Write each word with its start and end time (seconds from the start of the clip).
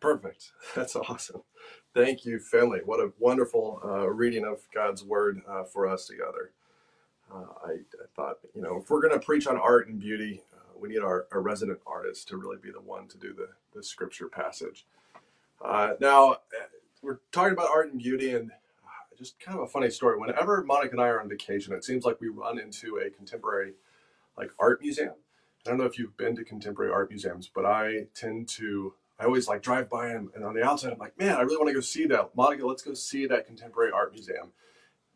Perfect. 0.00 0.52
That's 0.74 0.96
awesome. 0.96 1.42
Thank 1.94 2.24
you, 2.24 2.38
Finley. 2.38 2.80
What 2.84 3.00
a 3.00 3.12
wonderful 3.18 3.80
uh, 3.84 4.08
reading 4.08 4.44
of 4.44 4.60
God's 4.72 5.04
word 5.04 5.42
uh, 5.48 5.64
for 5.64 5.88
us 5.88 6.06
together. 6.06 6.52
Uh, 7.32 7.46
I, 7.66 7.70
I, 7.72 8.06
thought, 8.16 8.38
you 8.54 8.62
know, 8.62 8.78
if 8.78 8.90
we're 8.90 9.00
going 9.00 9.12
to 9.12 9.24
preach 9.24 9.46
on 9.46 9.56
art 9.56 9.88
and 9.88 10.00
beauty, 10.00 10.42
uh, 10.54 10.78
we 10.80 10.88
need 10.88 11.00
our, 11.00 11.26
our, 11.32 11.40
resident 11.40 11.78
artist 11.86 12.28
to 12.28 12.36
really 12.36 12.56
be 12.60 12.70
the 12.70 12.80
one 12.80 13.06
to 13.08 13.18
do 13.18 13.32
the, 13.32 13.48
the 13.74 13.82
scripture 13.82 14.28
passage. 14.28 14.86
Uh, 15.64 15.92
now, 16.00 16.36
we're 17.02 17.20
talking 17.30 17.52
about 17.52 17.70
art 17.70 17.92
and 17.92 18.00
beauty, 18.00 18.34
and 18.34 18.50
just 19.20 19.38
kind 19.38 19.58
of 19.58 19.64
a 19.64 19.68
funny 19.68 19.90
story. 19.90 20.18
Whenever 20.18 20.64
Monica 20.64 20.92
and 20.92 21.00
I 21.00 21.08
are 21.08 21.20
on 21.20 21.28
vacation, 21.28 21.74
it 21.74 21.84
seems 21.84 22.04
like 22.04 22.20
we 22.20 22.28
run 22.28 22.58
into 22.58 22.96
a 22.96 23.10
contemporary 23.10 23.74
like 24.36 24.50
art 24.58 24.80
museum. 24.80 25.14
I 25.66 25.70
don't 25.70 25.78
know 25.78 25.84
if 25.84 25.98
you've 25.98 26.16
been 26.16 26.34
to 26.36 26.44
contemporary 26.44 26.90
art 26.90 27.10
museums, 27.10 27.50
but 27.54 27.66
I 27.66 28.06
tend 28.14 28.48
to 28.48 28.94
I 29.18 29.24
always 29.26 29.46
like 29.46 29.62
drive 29.62 29.90
by 29.90 30.08
them, 30.08 30.32
and 30.34 30.42
on 30.44 30.54
the 30.54 30.64
outside, 30.64 30.94
I'm 30.94 30.98
like, 30.98 31.18
man, 31.18 31.36
I 31.36 31.42
really 31.42 31.58
want 31.58 31.68
to 31.68 31.74
go 31.74 31.80
see 31.80 32.06
that. 32.06 32.34
Monica, 32.34 32.66
let's 32.66 32.82
go 32.82 32.94
see 32.94 33.26
that 33.26 33.46
contemporary 33.46 33.92
art 33.92 34.14
museum. 34.14 34.52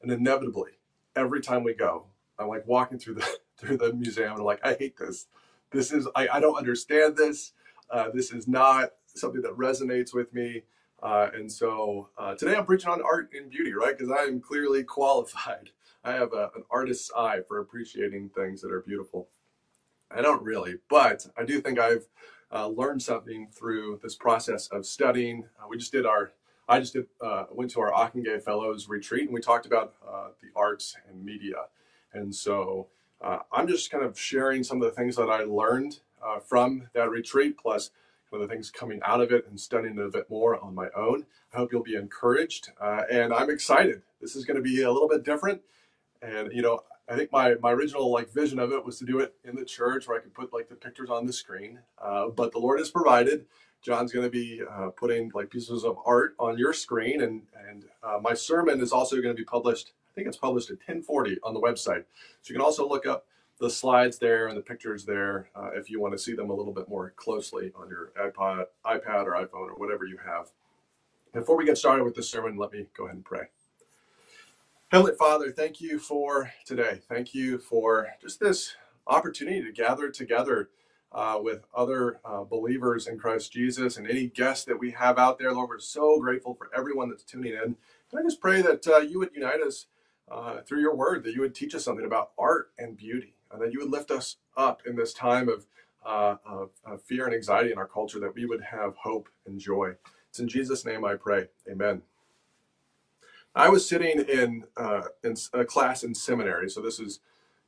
And 0.02 0.12
inevitably, 0.12 0.72
every 1.16 1.41
time 1.41 1.64
we 1.64 1.72
go, 1.72 2.05
I'm 2.39 2.48
like 2.48 2.66
walking 2.66 2.98
through 2.98 3.14
the 3.14 3.39
through 3.56 3.78
the 3.78 3.94
museum, 3.94 4.33
and 4.33 4.41
I'm 4.41 4.44
like, 4.44 4.64
I 4.64 4.74
hate 4.74 4.98
this. 4.98 5.27
This 5.70 5.91
is 5.91 6.06
I, 6.14 6.28
I 6.34 6.41
don't 6.41 6.56
understand 6.56 7.16
this. 7.16 7.52
Uh, 7.91 8.11
this 8.12 8.30
is 8.30 8.46
not 8.46 8.91
something 9.14 9.41
that 9.41 9.56
resonates 9.56 10.12
with 10.12 10.34
me. 10.34 10.64
Uh, 11.05 11.28
and 11.34 11.52
so 11.52 12.08
uh, 12.16 12.34
today 12.34 12.56
I'm 12.56 12.64
preaching 12.64 12.88
on 12.91 13.02
art 13.02 13.30
and 13.36 13.50
beauty, 13.50 13.74
right? 13.74 13.97
Because 13.97 14.10
I 14.10 14.22
am 14.22 14.41
clearly 14.41 14.83
qualified. 14.84 15.69
I 16.02 16.12
have 16.12 16.33
a, 16.33 16.50
an 16.56 16.64
artist's 16.70 17.11
eye 17.14 17.41
for 17.46 17.61
appreciating 17.61 18.30
things 18.30 18.62
that 18.62 18.72
are 18.72 18.80
beautiful. 18.80 19.28
I 20.11 20.22
don't 20.22 20.42
really, 20.42 20.77
but 20.88 21.27
I 21.36 21.44
do 21.44 21.61
think 21.61 21.78
I've 21.78 22.06
uh, 22.50 22.69
learned 22.69 23.02
something 23.02 23.48
through 23.52 24.00
this 24.02 24.14
process 24.14 24.69
of 24.69 24.86
studying. 24.86 25.44
Uh, 25.61 25.66
we 25.69 25.77
just 25.77 25.92
did 25.92 26.06
our, 26.06 26.33
I 26.69 26.80
just 26.80 26.94
did, 26.94 27.06
uh, 27.20 27.44
went 27.50 27.70
to 27.72 27.80
our 27.80 27.92
Ockenga 27.92 28.42
Fellows 28.42 28.89
retreat 28.89 29.24
and 29.24 29.34
we 29.34 29.42
talked 29.42 29.66
about 29.66 29.94
uh, 30.08 30.28
the 30.41 30.48
arts 30.56 30.96
and 31.11 31.22
media. 31.22 31.66
And 32.14 32.34
so 32.34 32.89
I'm 33.52 33.66
just 33.66 33.91
kind 33.91 34.05
of 34.05 34.18
sharing 34.18 34.62
some 34.62 34.83
of 34.83 34.89
the 34.89 34.94
things 34.94 35.16
that 35.16 35.30
I 35.30 35.44
learned 35.44 36.00
from 36.46 36.89
that 36.92 37.08
retreat, 37.08 37.56
plus 37.56 37.91
of 38.33 38.41
the 38.41 38.48
things 38.48 38.70
coming 38.70 39.00
out 39.05 39.20
of 39.20 39.30
it 39.33 39.47
and 39.48 39.58
studying 39.58 39.98
it 39.98 40.05
a 40.05 40.11
bit 40.11 40.28
more 40.28 40.58
on 40.58 40.75
my 40.75 40.89
own. 40.97 41.27
I 41.53 41.58
hope 41.58 41.72
you'll 41.72 41.83
be 41.83 41.94
encouraged. 41.94 42.70
and 42.80 43.33
I'm 43.33 43.50
excited. 43.50 44.03
This 44.20 44.34
is 44.36 44.44
going 44.44 44.56
to 44.56 44.62
be 44.62 44.83
a 44.83 44.91
little 44.91 45.08
bit 45.08 45.25
different. 45.25 45.61
And, 46.22 46.50
you 46.52 46.62
know, 46.62 46.80
I 47.08 47.17
think 47.17 47.30
my, 47.33 47.55
my 47.61 47.72
original 47.72 48.11
like 48.11 48.33
vision 48.33 48.58
of 48.58 48.72
it 48.72 48.84
was 48.84 48.98
to 48.98 49.05
do 49.05 49.20
it 49.20 49.34
in 49.45 49.56
the 49.56 49.64
church 49.64 50.08
where 50.08 50.19
I 50.19 50.22
could 50.22 50.34
put 50.34 50.52
like 50.52 50.69
the 50.69 50.75
pictures 50.75 51.11
on 51.11 51.27
the 51.27 51.33
screen. 51.33 51.80
Uh, 52.02 52.28
but 52.28 52.52
the 52.52 52.58
Lord 52.58 52.78
has 52.78 52.91
provided. 52.91 53.47
John's 53.83 54.12
going 54.12 54.25
to 54.25 54.30
be 54.30 54.62
uh, 54.69 54.89
putting 54.97 55.30
like 55.34 55.50
pieces 55.50 55.84
of 55.84 55.98
art 56.06 56.35
on 56.39 56.56
your 56.56 56.73
screen, 56.73 57.20
and 57.20 57.42
and 57.68 57.85
uh, 58.02 58.18
my 58.23 58.33
sermon 58.33 58.80
is 58.80 58.92
also 58.92 59.17
going 59.17 59.35
to 59.36 59.41
be 59.41 59.45
published. 59.45 59.92
I 60.11 60.14
think 60.14 60.27
it's 60.27 60.39
published 60.39 60.70
at 60.70 60.79
10:40 60.80 61.36
on 61.42 61.52
the 61.52 61.61
website. 61.61 62.05
So 62.41 62.48
you 62.48 62.55
can 62.55 62.62
also 62.62 62.89
look 62.89 63.06
up 63.06 63.27
the 63.61 63.70
slides 63.70 64.19
there 64.19 64.48
and 64.48 64.57
the 64.57 64.63
pictures 64.63 65.05
there 65.05 65.48
uh, 65.55 65.70
if 65.75 65.89
you 65.89 66.01
want 66.01 66.13
to 66.13 66.19
see 66.19 66.35
them 66.35 66.51
a 66.51 66.55
little 66.55 66.73
bit 66.73 66.89
more 66.89 67.13
closely 67.17 67.73
on 67.75 67.89
your 67.89 68.13
iPod, 68.20 68.67
iPad, 68.85 69.27
or 69.27 69.33
iPhone, 69.33 69.70
or 69.70 69.75
whatever 69.77 70.05
you 70.05 70.19
have. 70.25 70.51
Before 71.33 71.57
we 71.57 71.65
get 71.65 71.79
started 71.79 72.05
with 72.05 72.15
the 72.15 72.23
sermon, 72.23 72.57
let 72.57 72.73
me 72.73 72.87
go 72.97 73.05
ahead 73.05 73.17
and 73.17 73.25
pray. 73.25 73.47
Heavenly 74.91 75.17
Father, 75.17 75.51
thank 75.51 75.81
you 75.81 75.98
for 75.98 76.53
today. 76.65 77.01
Thank 77.09 77.35
you 77.35 77.59
for 77.59 78.09
just 78.20 78.39
this 78.39 78.77
opportunity 79.07 79.63
to 79.63 79.73
gather 79.73 80.11
together 80.11 80.71
uh, 81.11 81.39
with 81.41 81.65
other 81.75 82.21
uh, 82.25 82.45
believers 82.45 83.07
in 83.07 83.19
Christ 83.19 83.53
Jesus 83.53 83.97
and 83.97 84.09
any 84.09 84.27
guests 84.27 84.65
that 84.67 84.79
we 84.79 84.91
have 84.92 85.19
out 85.19 85.39
there. 85.39 85.53
Lord, 85.53 85.69
we're 85.69 85.79
so 85.79 86.21
grateful 86.21 86.55
for 86.55 86.71
everyone 86.77 87.09
that's 87.09 87.25
tuning 87.25 87.53
in. 87.53 87.63
And 87.63 87.77
I 88.21 88.23
just 88.23 88.41
pray 88.41 88.63
that 88.63 88.86
uh, 88.86 88.98
you 88.98 89.19
would 89.19 89.31
unite 89.35 89.61
us 89.61 89.86
uh, 90.30 90.61
through 90.62 90.80
your 90.80 90.95
word, 90.95 91.24
that 91.24 91.35
you 91.35 91.40
would 91.40 91.55
teach 91.55 91.74
us 91.74 91.85
something 91.85 92.07
about 92.07 92.33
art 92.39 92.70
and 92.79 92.96
beauty, 92.96 93.35
and 93.51 93.61
that 93.61 93.73
you 93.73 93.80
would 93.80 93.90
lift 93.90 94.11
us 94.11 94.36
up 94.57 94.83
in 94.86 94.96
this 94.96 95.12
time 95.12 95.48
of, 95.48 95.67
uh, 96.05 96.36
of, 96.45 96.70
of 96.85 97.02
fear 97.02 97.27
and 97.27 97.35
anxiety 97.35 97.73
in 97.73 97.79
our 97.79 97.86
culture, 97.86 98.20
that 98.20 98.35
we 98.35 98.46
would 98.46 98.62
have 98.62 98.96
hope 98.96 99.29
and 99.46 99.58
joy. 99.61 99.92
It's 100.30 100.40
in 100.40 100.48
Jesus' 100.48 100.85
name 100.85 101.05
I 101.05 101.14
pray. 101.14 101.48
Amen. 101.70 102.02
I 103.55 103.68
was 103.68 103.89
sitting 103.89 104.20
in 104.20 104.64
uh, 104.77 105.02
in 105.23 105.36
a 105.52 105.64
class 105.64 106.02
in 106.02 106.14
seminary, 106.14 106.68
so 106.68 106.80
this 106.80 106.98
is 106.98 107.20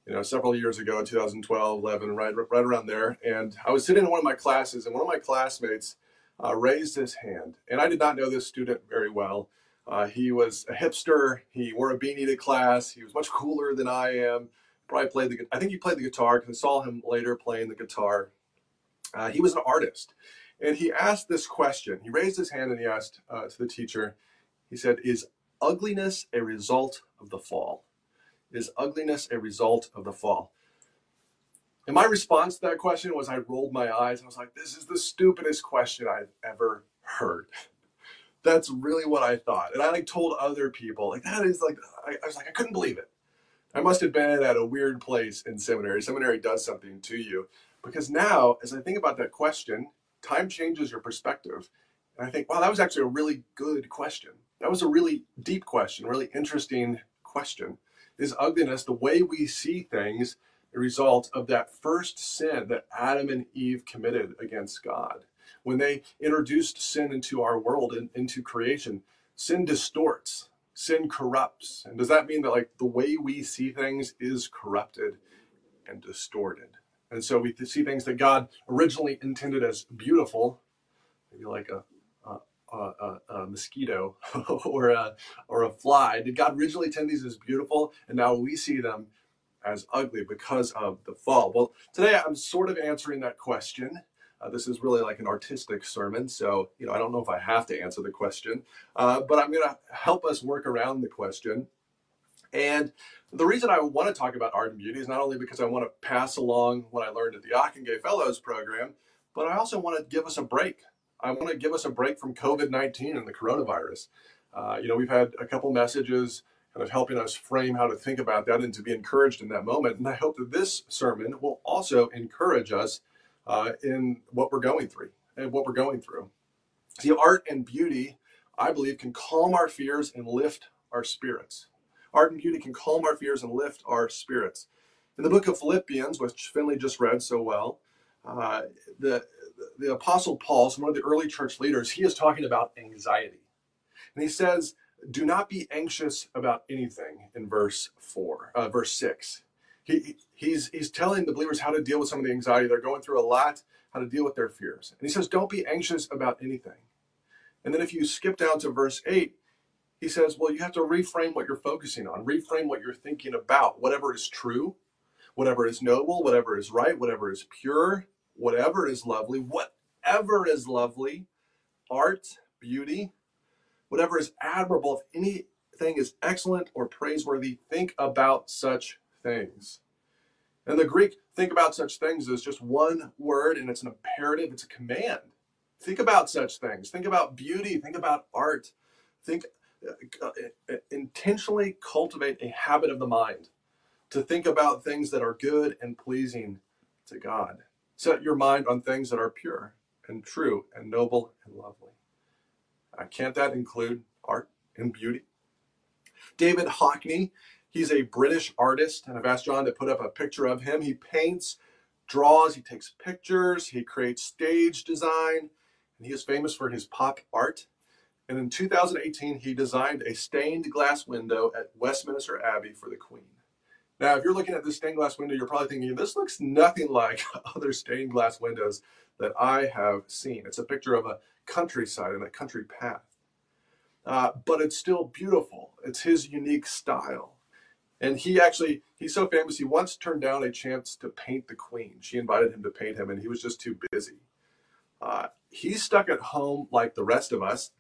you 0.05 0.12
know 0.12 0.23
several 0.23 0.55
years 0.55 0.81
ago, 0.81 1.05
2012, 1.05 1.78
11, 1.84 2.17
right 2.17 2.34
right 2.37 2.65
around 2.65 2.87
there, 2.87 3.19
and 3.25 3.56
I 3.65 3.71
was 3.71 3.87
sitting 3.87 4.05
in 4.05 4.11
one 4.11 4.19
of 4.19 4.25
my 4.25 4.34
classes, 4.34 4.87
and 4.87 4.94
one 4.94 5.03
of 5.03 5.09
my 5.09 5.21
classmates 5.21 5.94
uh, 6.43 6.56
raised 6.56 6.97
his 6.97 7.15
hand, 7.15 7.59
and 7.71 7.81
I 7.81 7.88
did 7.88 8.00
not 8.00 8.17
know 8.17 8.28
this 8.28 8.49
student 8.49 8.81
very 8.88 9.11
well. 9.11 9.49
Uh, 9.87 10.07
he 10.07 10.33
was 10.33 10.67
a 10.69 10.73
hipster. 10.73 11.41
He 11.51 11.73
wore 11.73 11.91
a 11.91 11.99
beanie 11.99 12.27
to 12.27 12.37
class. 12.37 12.91
He 12.91 13.05
was 13.05 13.15
much 13.15 13.31
cooler 13.31 13.75
than 13.75 13.89
I 13.89 14.17
am. 14.19 14.49
Probably 14.89 15.11
played 15.11 15.31
the. 15.31 15.39
I 15.53 15.59
think 15.59 15.71
he 15.71 15.77
played 15.77 15.99
the 15.99 16.03
guitar 16.03 16.41
because 16.41 16.59
I 16.59 16.61
saw 16.61 16.83
him 16.83 17.03
later 17.07 17.37
playing 17.37 17.69
the 17.69 17.75
guitar. 17.75 18.31
Uh, 19.15 19.31
he 19.31 19.41
was 19.41 19.55
an 19.55 19.63
artist, 19.65 20.15
and 20.61 20.77
he 20.77 20.93
asked 20.93 21.29
this 21.29 21.47
question. 21.47 22.01
He 22.03 22.11
raised 22.11 22.37
his 22.37 22.51
hand 22.51 22.71
and 22.71 22.81
he 22.81 22.87
asked 22.87 23.21
uh, 23.31 23.47
to 23.47 23.59
the 23.59 23.67
teacher. 23.67 24.17
He 24.71 24.77
said, 24.77 24.99
"Is 25.05 25.27
ugliness 25.61 26.27
a 26.33 26.43
result 26.43 27.03
of 27.21 27.31
the 27.31 27.39
fall? 27.39 27.85
Is 28.53 28.71
ugliness 28.77 29.29
a 29.31 29.39
result 29.39 29.91
of 29.95 30.05
the 30.05 30.13
fall? 30.13 30.53
And 31.87 31.95
my 31.95 32.05
response 32.05 32.59
to 32.59 32.67
that 32.67 32.79
question 32.79 33.15
was 33.15 33.29
I 33.29 33.39
rolled 33.39 33.73
my 33.73 33.91
eyes 33.93 34.21
I 34.23 34.27
was 34.27 34.37
like, 34.37 34.55
this 34.55 34.77
is 34.77 34.87
the 34.87 34.99
stupidest 34.99 35.63
question 35.63 36.07
I've 36.09 36.33
ever 36.45 36.85
heard. 37.03 37.47
That's 38.47 38.71
really 38.71 39.05
what 39.05 39.23
I 39.23 39.37
thought. 39.37 39.75
And 39.75 39.83
I 39.83 39.91
like 39.91 40.07
told 40.07 40.37
other 40.39 40.71
people, 40.71 41.11
like, 41.11 41.25
that 41.25 41.45
is 41.45 41.61
like, 41.61 41.77
I, 42.07 42.12
I 42.12 42.27
was 42.27 42.37
like, 42.37 42.49
I 42.49 42.53
couldn't 42.53 42.73
believe 42.73 42.97
it. 42.97 43.11
I 43.75 43.81
must 43.81 44.01
have 44.01 44.12
been 44.12 44.43
at 44.43 44.57
a 44.57 44.65
weird 44.65 45.01
place 45.01 45.43
in 45.45 45.59
seminary. 45.59 46.01
Seminary 46.01 46.39
does 46.39 46.65
something 46.65 47.01
to 47.03 47.17
you. 47.17 47.49
Because 47.85 48.09
now, 48.09 48.56
as 48.62 48.73
I 48.73 48.81
think 48.81 48.97
about 48.97 49.19
that 49.19 49.33
question, 49.33 49.89
time 50.23 50.49
changes 50.49 50.91
your 50.91 51.01
perspective. 51.01 51.69
And 52.17 52.27
I 52.27 52.31
think, 52.31 52.49
wow, 52.49 52.61
that 52.61 52.71
was 52.71 52.81
actually 52.81 53.03
a 53.03 53.06
really 53.06 53.43
good 53.55 53.89
question. 53.89 54.31
That 54.61 54.71
was 54.71 54.83
a 54.83 54.89
really 54.89 55.25
deep 55.43 55.65
question, 55.67 56.06
really 56.06 56.31
interesting 56.35 57.01
question. 57.23 57.79
Is 58.19 58.35
ugliness 58.41 58.85
the 58.85 58.93
way 58.93 59.21
we 59.21 59.47
see 59.47 59.83
things 59.91 60.37
result 60.81 61.31
of 61.32 61.47
that 61.48 61.75
first 61.75 62.19
sin 62.19 62.69
that 62.69 62.87
Adam 62.97 63.28
and 63.28 63.47
Eve 63.54 63.84
committed 63.84 64.34
against 64.41 64.82
God? 64.82 65.25
When 65.62 65.78
they 65.78 66.03
introduced 66.20 66.81
sin 66.81 67.12
into 67.12 67.42
our 67.42 67.59
world 67.59 67.92
and 67.92 68.10
into 68.14 68.42
creation, 68.42 69.03
sin 69.34 69.64
distorts, 69.64 70.48
sin 70.75 71.09
corrupts. 71.09 71.84
And 71.87 71.98
does 71.98 72.09
that 72.09 72.26
mean 72.26 72.42
that 72.42 72.50
like 72.50 72.70
the 72.78 72.87
way 72.87 73.16
we 73.16 73.42
see 73.42 73.72
things 73.72 74.14
is 74.20 74.48
corrupted 74.48 75.16
and 75.88 76.00
distorted? 76.00 76.70
And 77.11 77.25
so 77.25 77.38
we 77.38 77.55
see 77.55 77.84
things 77.84 78.05
that 78.05 78.17
God 78.17 78.49
originally 78.69 79.19
intended 79.22 79.62
as 79.62 79.84
beautiful, 79.84 80.61
maybe 81.32 81.44
like 81.44 81.69
a 81.69 81.84
a, 82.72 83.19
a, 83.29 83.46
mosquito 83.46 84.17
or 84.64 84.90
a 84.90 85.14
or 85.49 85.62
a 85.62 85.70
fly? 85.70 86.20
Did 86.22 86.37
God 86.37 86.58
originally 86.58 86.88
intend 86.88 87.08
these 87.08 87.25
as 87.25 87.37
beautiful, 87.37 87.93
and 88.08 88.17
now 88.17 88.34
we 88.34 88.56
see 88.56 88.81
them 88.81 89.06
as 89.67 89.87
ugly 89.93 90.25
because 90.29 90.71
of 90.73 90.99
the 91.05 91.15
fall? 91.15 91.53
Well, 91.55 91.73
today 91.93 92.19
I'm 92.25 92.37
sort 92.37 92.71
of 92.71 92.79
answering 92.79 93.21
that 93.21 93.39
question. 93.39 93.91
Uh, 94.41 94.51
this 94.51 94.69
is 94.69 94.83
really 94.83 95.01
like 95.01 95.19
an 95.19 95.27
artistic 95.27 95.85
sermon, 95.85 96.29
so 96.29 96.71
you 96.79 96.87
know 96.87 96.93
I 96.93 96.99
don't 96.99 97.13
know 97.13 97.23
if 97.23 97.29
I 97.29 97.39
have 97.39 97.67
to 97.67 97.81
answer 97.81 98.03
the 98.03 98.11
question, 98.11 98.63
uh, 98.95 99.21
but 99.21 99.39
I'm 99.39 99.51
going 99.51 99.67
to 99.69 99.77
help 99.91 100.25
us 100.25 100.43
work 100.43 100.67
around 100.67 101.01
the 101.01 101.09
question. 101.09 101.67
And 102.53 102.93
the 103.33 103.47
reason 103.47 103.71
I 103.71 103.81
want 103.81 104.09
to 104.09 104.15
talk 104.15 104.37
about 104.37 104.53
art 104.55 104.71
and 104.71 104.79
beauty 104.79 105.01
is 105.01 105.09
not 105.09 105.21
only 105.21 105.39
because 105.39 105.61
I 105.61 105.65
want 105.65 105.85
to 105.85 106.07
pass 106.07 106.37
along 106.37 106.87
what 106.91 107.07
I 107.07 107.11
learned 107.11 107.35
at 107.35 107.43
the 107.43 107.51
Ockenga 107.51 108.01
Fellows 108.01 108.39
program, 108.39 108.95
but 109.35 109.49
I 109.49 109.57
also 109.57 109.79
want 109.79 109.99
to 109.99 110.05
give 110.05 110.27
us 110.27 110.39
a 110.39 110.43
break 110.43 110.77
I 111.21 111.31
want 111.31 111.49
to 111.49 111.57
give 111.57 111.73
us 111.73 111.85
a 111.85 111.91
break 111.91 112.19
from 112.19 112.35
COVID 112.35 112.71
19 112.71 113.17
and 113.17 113.27
the 113.27 113.33
coronavirus. 113.33 114.09
Uh, 114.53 114.79
you 114.81 114.89
know, 114.89 114.97
we've 114.97 115.09
had 115.09 115.33
a 115.41 115.47
couple 115.47 115.73
messages 115.73 116.43
kind 116.76 116.84
of 116.84 116.90
helping 116.90 117.17
us 117.17 117.34
frame 117.34 117.75
how 117.75 117.87
to 117.87 117.96
think 117.96 118.19
about 118.19 118.44
that 118.44 118.61
and 118.61 118.75
to 118.75 118.82
be 118.82 118.93
encouraged 118.93 119.40
in 119.40 119.49
that 119.49 119.64
moment. 119.64 119.96
And 119.96 120.06
I 120.06 120.12
hope 120.12 120.37
that 120.37 120.52
this 120.52 120.82
sermon 120.88 121.34
will 121.40 121.58
also 121.64 122.08
encourage 122.08 122.70
us 122.70 123.00
uh, 123.46 123.73
in 123.82 124.20
what 124.32 124.52
we're 124.52 124.61
going 124.61 124.88
through 124.88 125.08
and 125.38 125.50
what 125.50 125.64
we're 125.64 125.73
going 125.73 126.02
through. 126.02 126.28
See, 126.99 127.11
art 127.12 127.46
and 127.50 127.64
beauty, 127.64 128.19
I 128.58 128.73
believe, 128.73 128.99
can 128.99 129.14
calm 129.14 129.55
our 129.55 129.69
fears 129.69 130.12
and 130.14 130.26
lift 130.26 130.69
our 130.93 131.02
spirits. 131.02 131.69
Art 132.12 132.32
and 132.32 132.43
beauty 132.43 132.58
can 132.58 132.75
calm 132.75 133.06
our 133.06 133.17
fears 133.17 133.43
and 133.43 133.52
lift 133.52 133.82
our 133.87 134.11
spirits. 134.11 134.67
In 135.17 135.25
the 135.25 135.31
book 135.31 135.49
of 135.49 135.58
Philippians, 135.58 136.20
which 136.20 136.50
Finley 136.52 136.76
just 136.76 137.00
read 137.00 137.22
so 137.22 137.40
well, 137.40 137.79
uh, 138.26 138.62
the, 138.99 139.25
the 139.79 139.94
Apostle 139.94 140.37
Paul, 140.37 140.70
one 140.76 140.90
of 140.90 140.94
the 140.94 141.00
early 141.00 141.26
church 141.26 141.58
leaders, 141.58 141.90
he 141.90 142.05
is 142.05 142.14
talking 142.14 142.44
about 142.44 142.72
anxiety. 142.76 143.40
And 144.14 144.22
he 144.22 144.29
says, 144.29 144.75
do 145.10 145.25
not 145.25 145.48
be 145.48 145.66
anxious 145.70 146.28
about 146.34 146.64
anything 146.69 147.31
in 147.34 147.48
verse 147.48 147.90
4, 148.00 148.52
uh, 148.54 148.69
verse 148.69 148.93
6. 148.93 149.43
He, 149.84 150.16
he's, 150.34 150.69
he's 150.69 150.90
telling 150.90 151.26
the 151.26 151.32
believers 151.32 151.60
how 151.60 151.70
to 151.70 151.82
deal 151.82 152.00
with 152.00 152.08
some 152.08 152.19
of 152.19 152.25
the 152.25 152.32
anxiety. 152.32 152.66
They're 152.66 152.81
going 152.81 153.02
through 153.02 153.20
a 153.20 153.26
lot, 153.26 153.62
how 153.93 154.00
to 154.00 154.06
deal 154.06 154.25
with 154.25 154.34
their 154.34 154.48
fears. 154.48 154.94
And 154.98 155.08
he 155.08 155.12
says, 155.12 155.28
don't 155.28 155.50
be 155.50 155.66
anxious 155.66 156.08
about 156.10 156.38
anything. 156.43 156.72
And 157.64 157.72
then 157.72 157.81
if 157.81 157.93
you 157.93 158.04
skip 158.04 158.37
down 158.37 158.58
to 158.60 158.70
verse 158.70 159.02
8, 159.06 159.34
he 160.00 160.08
says, 160.08 160.37
well, 160.38 160.52
you 160.52 160.58
have 160.58 160.72
to 160.72 160.81
reframe 160.81 161.34
what 161.34 161.46
you're 161.48 161.56
focusing 161.56 162.06
on, 162.06 162.25
reframe 162.25 162.66
what 162.66 162.81
you're 162.81 162.94
thinking 162.94 163.34
about, 163.34 163.81
whatever 163.81 164.14
is 164.14 164.28
true, 164.28 164.76
whatever 165.34 165.66
is 165.66 165.82
noble, 165.82 166.22
whatever 166.22 166.58
is 166.58 166.70
right, 166.70 166.98
whatever 166.98 167.31
is 167.31 167.46
pure, 167.60 168.06
whatever 168.34 168.87
is 168.87 169.06
lovely, 169.06 169.38
whatever 169.38 170.46
is 170.46 170.66
lovely, 170.69 171.26
art, 171.90 172.26
beauty, 172.60 173.12
whatever 173.88 174.19
is 174.19 174.33
admirable, 174.41 174.99
if 174.99 175.05
anything 175.15 175.97
is 175.97 176.15
excellent 176.23 176.71
or 176.75 176.87
praiseworthy, 176.87 177.59
think 177.71 177.94
about 177.99 178.50
such 178.50 178.99
things. 179.23 179.81
And 180.67 180.79
the 180.79 180.85
Greek, 180.85 181.17
think 181.37 181.53
about 181.53 181.75
such 181.75 181.99
things, 181.99 182.29
is 182.29 182.43
just 182.43 182.61
one 182.61 183.12
word 183.19 183.56
and 183.56 183.71
it's 183.71 183.83
an 183.83 183.93
imperative, 183.93 184.53
it's 184.53 184.65
a 184.65 184.69
command. 184.69 185.21
Think 185.83 185.99
about 185.99 186.31
such 186.31 186.59
things. 186.59 186.91
Think 186.91 187.06
about 187.06 187.37
beauty. 187.37 187.79
Think 187.79 187.97
about 187.97 188.27
art. 188.35 188.73
Think, 189.25 189.44
uh, 190.23 190.29
uh, 190.71 190.77
intentionally 190.91 191.77
cultivate 191.93 192.39
a 192.41 192.49
habit 192.49 192.91
of 192.91 192.99
the 192.99 193.06
mind 193.06 193.50
to 194.11 194.23
think 194.23 194.47
about 194.47 194.82
things 194.82 195.11
that 195.11 195.23
are 195.23 195.37
good 195.41 195.77
and 195.82 195.99
pleasing 195.99 196.59
to 197.09 197.19
God. 197.19 197.59
Set 197.97 198.23
your 198.23 198.35
mind 198.35 198.67
on 198.69 198.82
things 198.82 199.11
that 199.11 199.19
are 199.19 199.31
pure 199.31 199.75
and 200.09 200.25
true 200.25 200.65
and 200.75 200.91
noble 200.91 201.35
and 201.44 201.55
lovely. 201.55 201.95
Uh, 202.98 203.04
can't 203.04 203.34
that 203.34 203.52
include 203.52 204.02
art 204.25 204.48
and 204.76 204.93
beauty? 204.93 205.22
David 206.37 206.66
Hockney, 206.66 207.31
he's 207.70 207.93
a 207.93 208.02
British 208.02 208.52
artist, 208.58 209.06
and 209.06 209.19
I've 209.19 209.26
asked 209.26 209.44
John 209.44 209.64
to 209.64 209.72
put 209.72 209.88
up 209.88 210.02
a 210.02 210.08
picture 210.08 210.46
of 210.46 210.62
him. 210.62 210.82
He 210.82 210.94
paints, 210.94 211.58
draws, 212.08 212.54
he 212.54 212.62
takes 212.62 212.94
pictures, 213.02 213.69
he 213.69 213.82
creates 213.82 214.22
stage 214.22 214.84
design, 214.84 215.50
and 215.98 216.06
he 216.06 216.12
is 216.12 216.22
famous 216.22 216.54
for 216.54 216.70
his 216.70 216.87
pop 216.87 217.20
art. 217.32 217.66
And 218.28 218.38
in 218.38 218.50
2018, 218.50 219.38
he 219.38 219.54
designed 219.54 220.02
a 220.02 220.14
stained 220.14 220.70
glass 220.70 221.06
window 221.06 221.52
at 221.56 221.70
Westminster 221.78 222.43
Abbey 222.43 222.72
for 222.72 222.88
the 222.90 222.96
Queen. 222.96 223.36
Now, 223.98 224.16
if 224.16 224.25
you're 224.25 224.34
looking 224.34 224.54
at 224.54 224.64
this 224.64 224.76
stained 224.76 224.96
glass 224.96 225.19
window, 225.19 225.34
you're 225.34 225.46
probably 225.46 225.69
thinking, 225.69 225.94
this 225.94 226.16
looks 226.16 226.40
nothing 226.40 226.88
like 226.90 227.22
other 227.56 227.72
stained 227.72 228.10
glass 228.10 228.40
windows 228.40 228.82
that 229.19 229.32
I 229.40 229.66
have 229.66 230.02
seen. 230.06 230.43
It's 230.46 230.58
a 230.58 230.64
picture 230.64 230.94
of 230.94 231.06
a 231.06 231.19
countryside 231.46 232.12
and 232.12 232.22
a 232.22 232.31
country 232.31 232.64
path. 232.64 233.04
Uh, 234.04 234.31
but 234.44 234.60
it's 234.60 234.76
still 234.76 235.04
beautiful. 235.04 235.72
It's 235.84 236.02
his 236.02 236.28
unique 236.28 236.66
style. 236.66 237.37
And 238.00 238.19
he 238.19 238.38
actually, 238.40 238.82
he's 238.98 239.14
so 239.14 239.26
famous, 239.26 239.56
he 239.56 239.64
once 239.64 239.96
turned 239.96 240.20
down 240.20 240.44
a 240.44 240.50
chance 240.50 240.96
to 240.96 241.08
paint 241.08 241.48
the 241.48 241.54
queen. 241.54 241.96
She 242.00 242.19
invited 242.19 242.52
him 242.52 242.62
to 242.62 242.70
paint 242.70 242.98
him, 242.98 243.08
and 243.08 243.20
he 243.20 243.28
was 243.28 243.40
just 243.40 243.60
too 243.60 243.78
busy. 243.90 244.20
Uh, 245.00 245.28
he's 245.48 245.82
stuck 245.82 246.08
at 246.10 246.20
home 246.20 246.69
like 246.70 246.94
the 246.94 247.04
rest 247.04 247.32
of 247.32 247.43
us. 247.43 247.70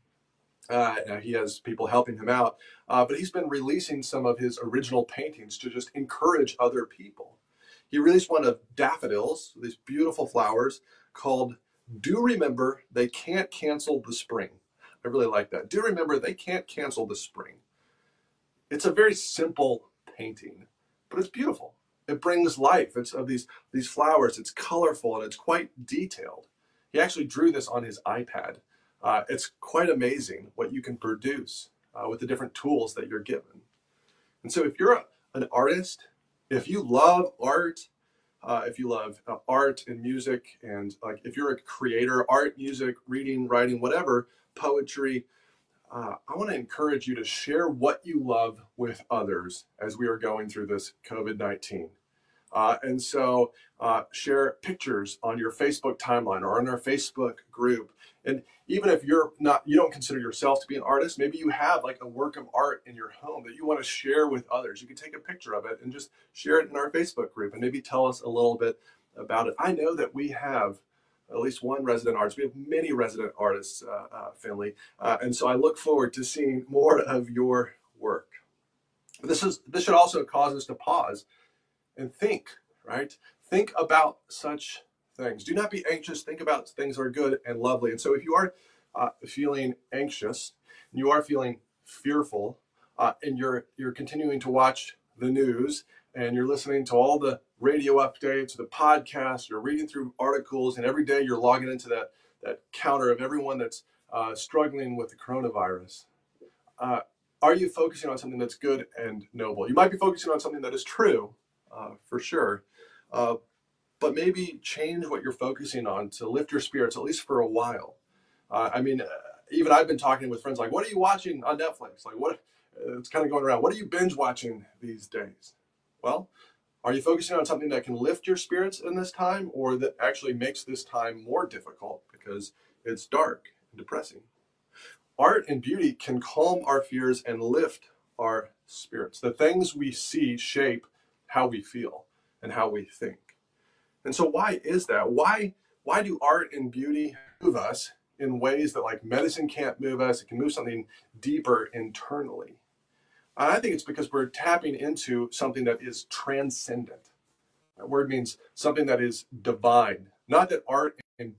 Uh, 0.68 1.16
he 1.22 1.32
has 1.32 1.60
people 1.60 1.86
helping 1.86 2.16
him 2.16 2.28
out, 2.28 2.56
uh, 2.88 3.04
but 3.04 3.18
he's 3.18 3.30
been 3.30 3.48
releasing 3.48 4.02
some 4.02 4.26
of 4.26 4.38
his 4.38 4.58
original 4.62 5.04
paintings 5.04 5.58
to 5.58 5.70
just 5.70 5.90
encourage 5.94 6.56
other 6.58 6.84
people. 6.84 7.38
He 7.90 7.98
released 7.98 8.30
one 8.30 8.44
of 8.44 8.60
daffodils, 8.74 9.54
these 9.60 9.76
beautiful 9.76 10.26
flowers, 10.26 10.80
called 11.12 11.56
do 12.00 12.20
remember 12.20 12.82
they 12.90 13.08
can't 13.08 13.50
cancel 13.50 14.02
the 14.04 14.12
spring. 14.12 14.50
I 15.04 15.08
really 15.08 15.26
like 15.26 15.50
that. 15.50 15.70
Do 15.70 15.82
remember 15.82 16.18
they 16.18 16.34
can't 16.34 16.66
cancel 16.66 17.06
the 17.06 17.14
spring. 17.14 17.54
It's 18.70 18.84
a 18.84 18.92
very 18.92 19.14
simple 19.14 19.90
painting, 20.16 20.66
but 21.08 21.20
it's 21.20 21.28
beautiful. 21.28 21.74
It 22.08 22.20
brings 22.20 22.58
life. 22.58 22.96
It's 22.96 23.12
of 23.14 23.28
these 23.28 23.46
these 23.72 23.88
flowers. 23.88 24.38
It's 24.38 24.50
colorful 24.50 25.16
and 25.16 25.24
it's 25.24 25.36
quite 25.36 25.86
detailed. 25.86 26.48
He 26.92 27.00
actually 27.00 27.26
drew 27.26 27.52
this 27.52 27.68
on 27.68 27.84
his 27.84 28.00
iPad. 28.06 28.56
Uh, 29.06 29.22
it's 29.28 29.52
quite 29.60 29.88
amazing 29.88 30.50
what 30.56 30.72
you 30.72 30.82
can 30.82 30.96
produce 30.96 31.68
uh, 31.94 32.08
with 32.08 32.18
the 32.18 32.26
different 32.26 32.52
tools 32.54 32.92
that 32.94 33.06
you're 33.06 33.20
given. 33.20 33.62
And 34.42 34.52
so, 34.52 34.64
if 34.64 34.80
you're 34.80 34.94
a, 34.94 35.04
an 35.32 35.46
artist, 35.52 36.08
if 36.50 36.66
you 36.66 36.82
love 36.82 37.30
art, 37.40 37.88
uh, 38.42 38.62
if 38.66 38.80
you 38.80 38.88
love 38.88 39.22
uh, 39.28 39.36
art 39.46 39.84
and 39.86 40.02
music, 40.02 40.58
and 40.60 40.96
like 41.04 41.20
if 41.22 41.36
you're 41.36 41.52
a 41.52 41.60
creator, 41.60 42.28
art, 42.28 42.58
music, 42.58 42.96
reading, 43.06 43.46
writing, 43.46 43.80
whatever, 43.80 44.26
poetry, 44.56 45.24
uh, 45.92 46.16
I 46.28 46.36
want 46.36 46.50
to 46.50 46.56
encourage 46.56 47.06
you 47.06 47.14
to 47.14 47.24
share 47.24 47.68
what 47.68 48.00
you 48.02 48.20
love 48.24 48.60
with 48.76 49.04
others 49.08 49.66
as 49.78 49.96
we 49.96 50.08
are 50.08 50.18
going 50.18 50.48
through 50.48 50.66
this 50.66 50.94
COVID 51.08 51.38
19. 51.38 51.90
Uh, 52.52 52.76
and 52.82 53.00
so 53.00 53.52
uh, 53.80 54.02
share 54.12 54.56
pictures 54.62 55.18
on 55.22 55.38
your 55.38 55.52
Facebook 55.52 55.98
timeline 55.98 56.42
or 56.42 56.58
on 56.58 56.68
our 56.68 56.78
Facebook 56.80 57.36
group. 57.50 57.92
And 58.24 58.42
even 58.66 58.90
if 58.90 59.04
you're 59.04 59.32
not, 59.38 59.62
you 59.66 59.76
don't 59.76 59.92
consider 59.92 60.18
yourself 60.18 60.60
to 60.60 60.66
be 60.66 60.76
an 60.76 60.82
artist, 60.82 61.18
maybe 61.18 61.38
you 61.38 61.50
have 61.50 61.84
like 61.84 61.98
a 62.00 62.08
work 62.08 62.36
of 62.36 62.48
art 62.54 62.82
in 62.86 62.96
your 62.96 63.10
home 63.10 63.44
that 63.46 63.54
you 63.54 63.66
want 63.66 63.78
to 63.78 63.84
share 63.84 64.26
with 64.26 64.48
others. 64.50 64.80
You 64.80 64.88
can 64.88 64.96
take 64.96 65.14
a 65.14 65.20
picture 65.20 65.52
of 65.54 65.64
it 65.66 65.78
and 65.82 65.92
just 65.92 66.10
share 66.32 66.58
it 66.58 66.70
in 66.70 66.76
our 66.76 66.90
Facebook 66.90 67.32
group 67.32 67.52
and 67.52 67.62
maybe 67.62 67.80
tell 67.80 68.06
us 68.06 68.22
a 68.22 68.28
little 68.28 68.56
bit 68.56 68.78
about 69.16 69.46
it. 69.46 69.54
I 69.58 69.72
know 69.72 69.94
that 69.94 70.14
we 70.14 70.28
have 70.28 70.78
at 71.30 71.38
least 71.38 71.62
one 71.62 71.84
resident 71.84 72.16
artist. 72.16 72.36
We 72.36 72.44
have 72.44 72.56
many 72.56 72.92
resident 72.92 73.32
artists, 73.38 73.82
uh, 73.82 74.06
uh, 74.14 74.30
Finley, 74.36 74.74
uh, 74.98 75.18
and 75.20 75.34
so 75.34 75.48
I 75.48 75.54
look 75.54 75.76
forward 75.78 76.12
to 76.14 76.24
seeing 76.24 76.64
more 76.68 77.00
of 77.00 77.30
your 77.30 77.74
work. 77.98 78.28
This 79.22 79.42
is 79.42 79.60
this 79.66 79.84
should 79.84 79.94
also 79.94 80.24
cause 80.24 80.54
us 80.54 80.66
to 80.66 80.74
pause 80.74 81.24
and 81.96 82.14
think, 82.14 82.48
right? 82.84 83.16
Think 83.48 83.72
about 83.78 84.18
such 84.28 84.82
things. 85.16 85.44
Do 85.44 85.54
not 85.54 85.70
be 85.70 85.84
anxious. 85.90 86.22
Think 86.22 86.40
about 86.40 86.68
things 86.68 86.96
that 86.96 87.02
are 87.02 87.10
good 87.10 87.38
and 87.46 87.60
lovely. 87.60 87.90
And 87.90 88.00
so, 88.00 88.14
if 88.14 88.24
you 88.24 88.34
are 88.34 88.54
uh, 88.94 89.10
feeling 89.26 89.74
anxious, 89.92 90.52
and 90.92 90.98
you 90.98 91.10
are 91.10 91.22
feeling 91.22 91.60
fearful, 91.84 92.58
uh, 92.98 93.12
and 93.22 93.38
you're 93.38 93.66
you're 93.76 93.92
continuing 93.92 94.40
to 94.40 94.50
watch 94.50 94.96
the 95.18 95.30
news, 95.30 95.84
and 96.14 96.34
you're 96.34 96.46
listening 96.46 96.84
to 96.86 96.94
all 96.94 97.18
the 97.18 97.40
radio 97.60 97.94
updates, 97.96 98.56
the 98.56 98.64
podcast, 98.64 99.48
you're 99.48 99.60
reading 99.60 99.86
through 99.86 100.14
articles, 100.18 100.76
and 100.76 100.86
every 100.86 101.04
day 101.04 101.22
you're 101.22 101.40
logging 101.40 101.70
into 101.70 101.88
that 101.88 102.10
that 102.42 102.62
counter 102.72 103.10
of 103.10 103.20
everyone 103.20 103.58
that's 103.58 103.84
uh, 104.12 104.34
struggling 104.34 104.96
with 104.96 105.10
the 105.10 105.16
coronavirus. 105.16 106.04
Uh, 106.78 107.00
are 107.42 107.54
you 107.54 107.68
focusing 107.68 108.10
on 108.10 108.18
something 108.18 108.38
that's 108.38 108.54
good 108.54 108.86
and 108.98 109.26
noble? 109.32 109.68
You 109.68 109.74
might 109.74 109.90
be 109.90 109.98
focusing 109.98 110.32
on 110.32 110.40
something 110.40 110.62
that 110.62 110.74
is 110.74 110.84
true, 110.84 111.34
uh, 111.74 111.90
for 112.04 112.18
sure. 112.18 112.64
Uh, 113.12 113.36
but 113.98 114.14
maybe 114.14 114.60
change 114.62 115.06
what 115.06 115.22
you're 115.22 115.32
focusing 115.32 115.86
on 115.86 116.10
to 116.10 116.28
lift 116.28 116.52
your 116.52 116.60
spirits, 116.60 116.96
at 116.96 117.02
least 117.02 117.22
for 117.22 117.40
a 117.40 117.46
while. 117.46 117.96
Uh, 118.50 118.70
I 118.74 118.82
mean, 118.82 119.00
uh, 119.00 119.06
even 119.50 119.72
I've 119.72 119.86
been 119.86 119.98
talking 119.98 120.28
with 120.28 120.42
friends 120.42 120.58
like, 120.58 120.72
what 120.72 120.86
are 120.86 120.90
you 120.90 120.98
watching 120.98 121.42
on 121.44 121.58
Netflix? 121.58 122.04
Like, 122.04 122.16
what? 122.16 122.42
It's 122.98 123.08
kind 123.08 123.24
of 123.24 123.30
going 123.30 123.42
around. 123.42 123.62
What 123.62 123.72
are 123.72 123.76
you 123.76 123.86
binge 123.86 124.14
watching 124.14 124.66
these 124.82 125.06
days? 125.06 125.54
Well, 126.02 126.28
are 126.84 126.92
you 126.92 127.00
focusing 127.00 127.36
on 127.36 127.46
something 127.46 127.70
that 127.70 127.84
can 127.84 127.96
lift 127.96 128.26
your 128.26 128.36
spirits 128.36 128.80
in 128.80 128.94
this 128.96 129.10
time 129.10 129.50
or 129.54 129.76
that 129.76 129.96
actually 130.00 130.34
makes 130.34 130.62
this 130.62 130.84
time 130.84 131.24
more 131.24 131.46
difficult 131.46 132.02
because 132.12 132.52
it's 132.84 133.06
dark 133.06 133.46
and 133.72 133.78
depressing? 133.78 134.20
Art 135.18 135.46
and 135.48 135.62
beauty 135.62 135.94
can 135.94 136.20
calm 136.20 136.60
our 136.66 136.82
fears 136.82 137.22
and 137.22 137.42
lift 137.42 137.88
our 138.18 138.50
spirits. 138.66 139.20
The 139.20 139.32
things 139.32 139.74
we 139.74 139.90
see 139.90 140.36
shape 140.36 140.86
how 141.26 141.46
we 141.46 141.62
feel 141.62 142.04
and 142.42 142.52
how 142.52 142.68
we 142.68 142.84
think. 142.84 143.18
And 144.04 144.14
so 144.14 144.24
why 144.24 144.60
is 144.64 144.86
that? 144.86 145.10
Why 145.10 145.54
why 145.82 146.02
do 146.02 146.18
art 146.20 146.52
and 146.52 146.70
beauty 146.70 147.14
move 147.40 147.56
us 147.56 147.92
in 148.18 148.40
ways 148.40 148.72
that 148.72 148.82
like 148.82 149.04
medicine 149.04 149.48
can't 149.48 149.80
move 149.80 150.00
us? 150.00 150.22
It 150.22 150.28
can 150.28 150.38
move 150.38 150.52
something 150.52 150.86
deeper 151.20 151.68
internally. 151.72 152.56
I 153.36 153.60
think 153.60 153.74
it's 153.74 153.84
because 153.84 154.10
we're 154.10 154.26
tapping 154.26 154.74
into 154.74 155.28
something 155.30 155.64
that 155.64 155.82
is 155.82 156.04
transcendent. 156.04 157.10
That 157.76 157.90
word 157.90 158.08
means 158.08 158.38
something 158.54 158.86
that 158.86 159.02
is 159.02 159.26
divine. 159.42 160.08
Not 160.26 160.48
that 160.48 160.64
art 160.66 160.98
and 161.18 161.34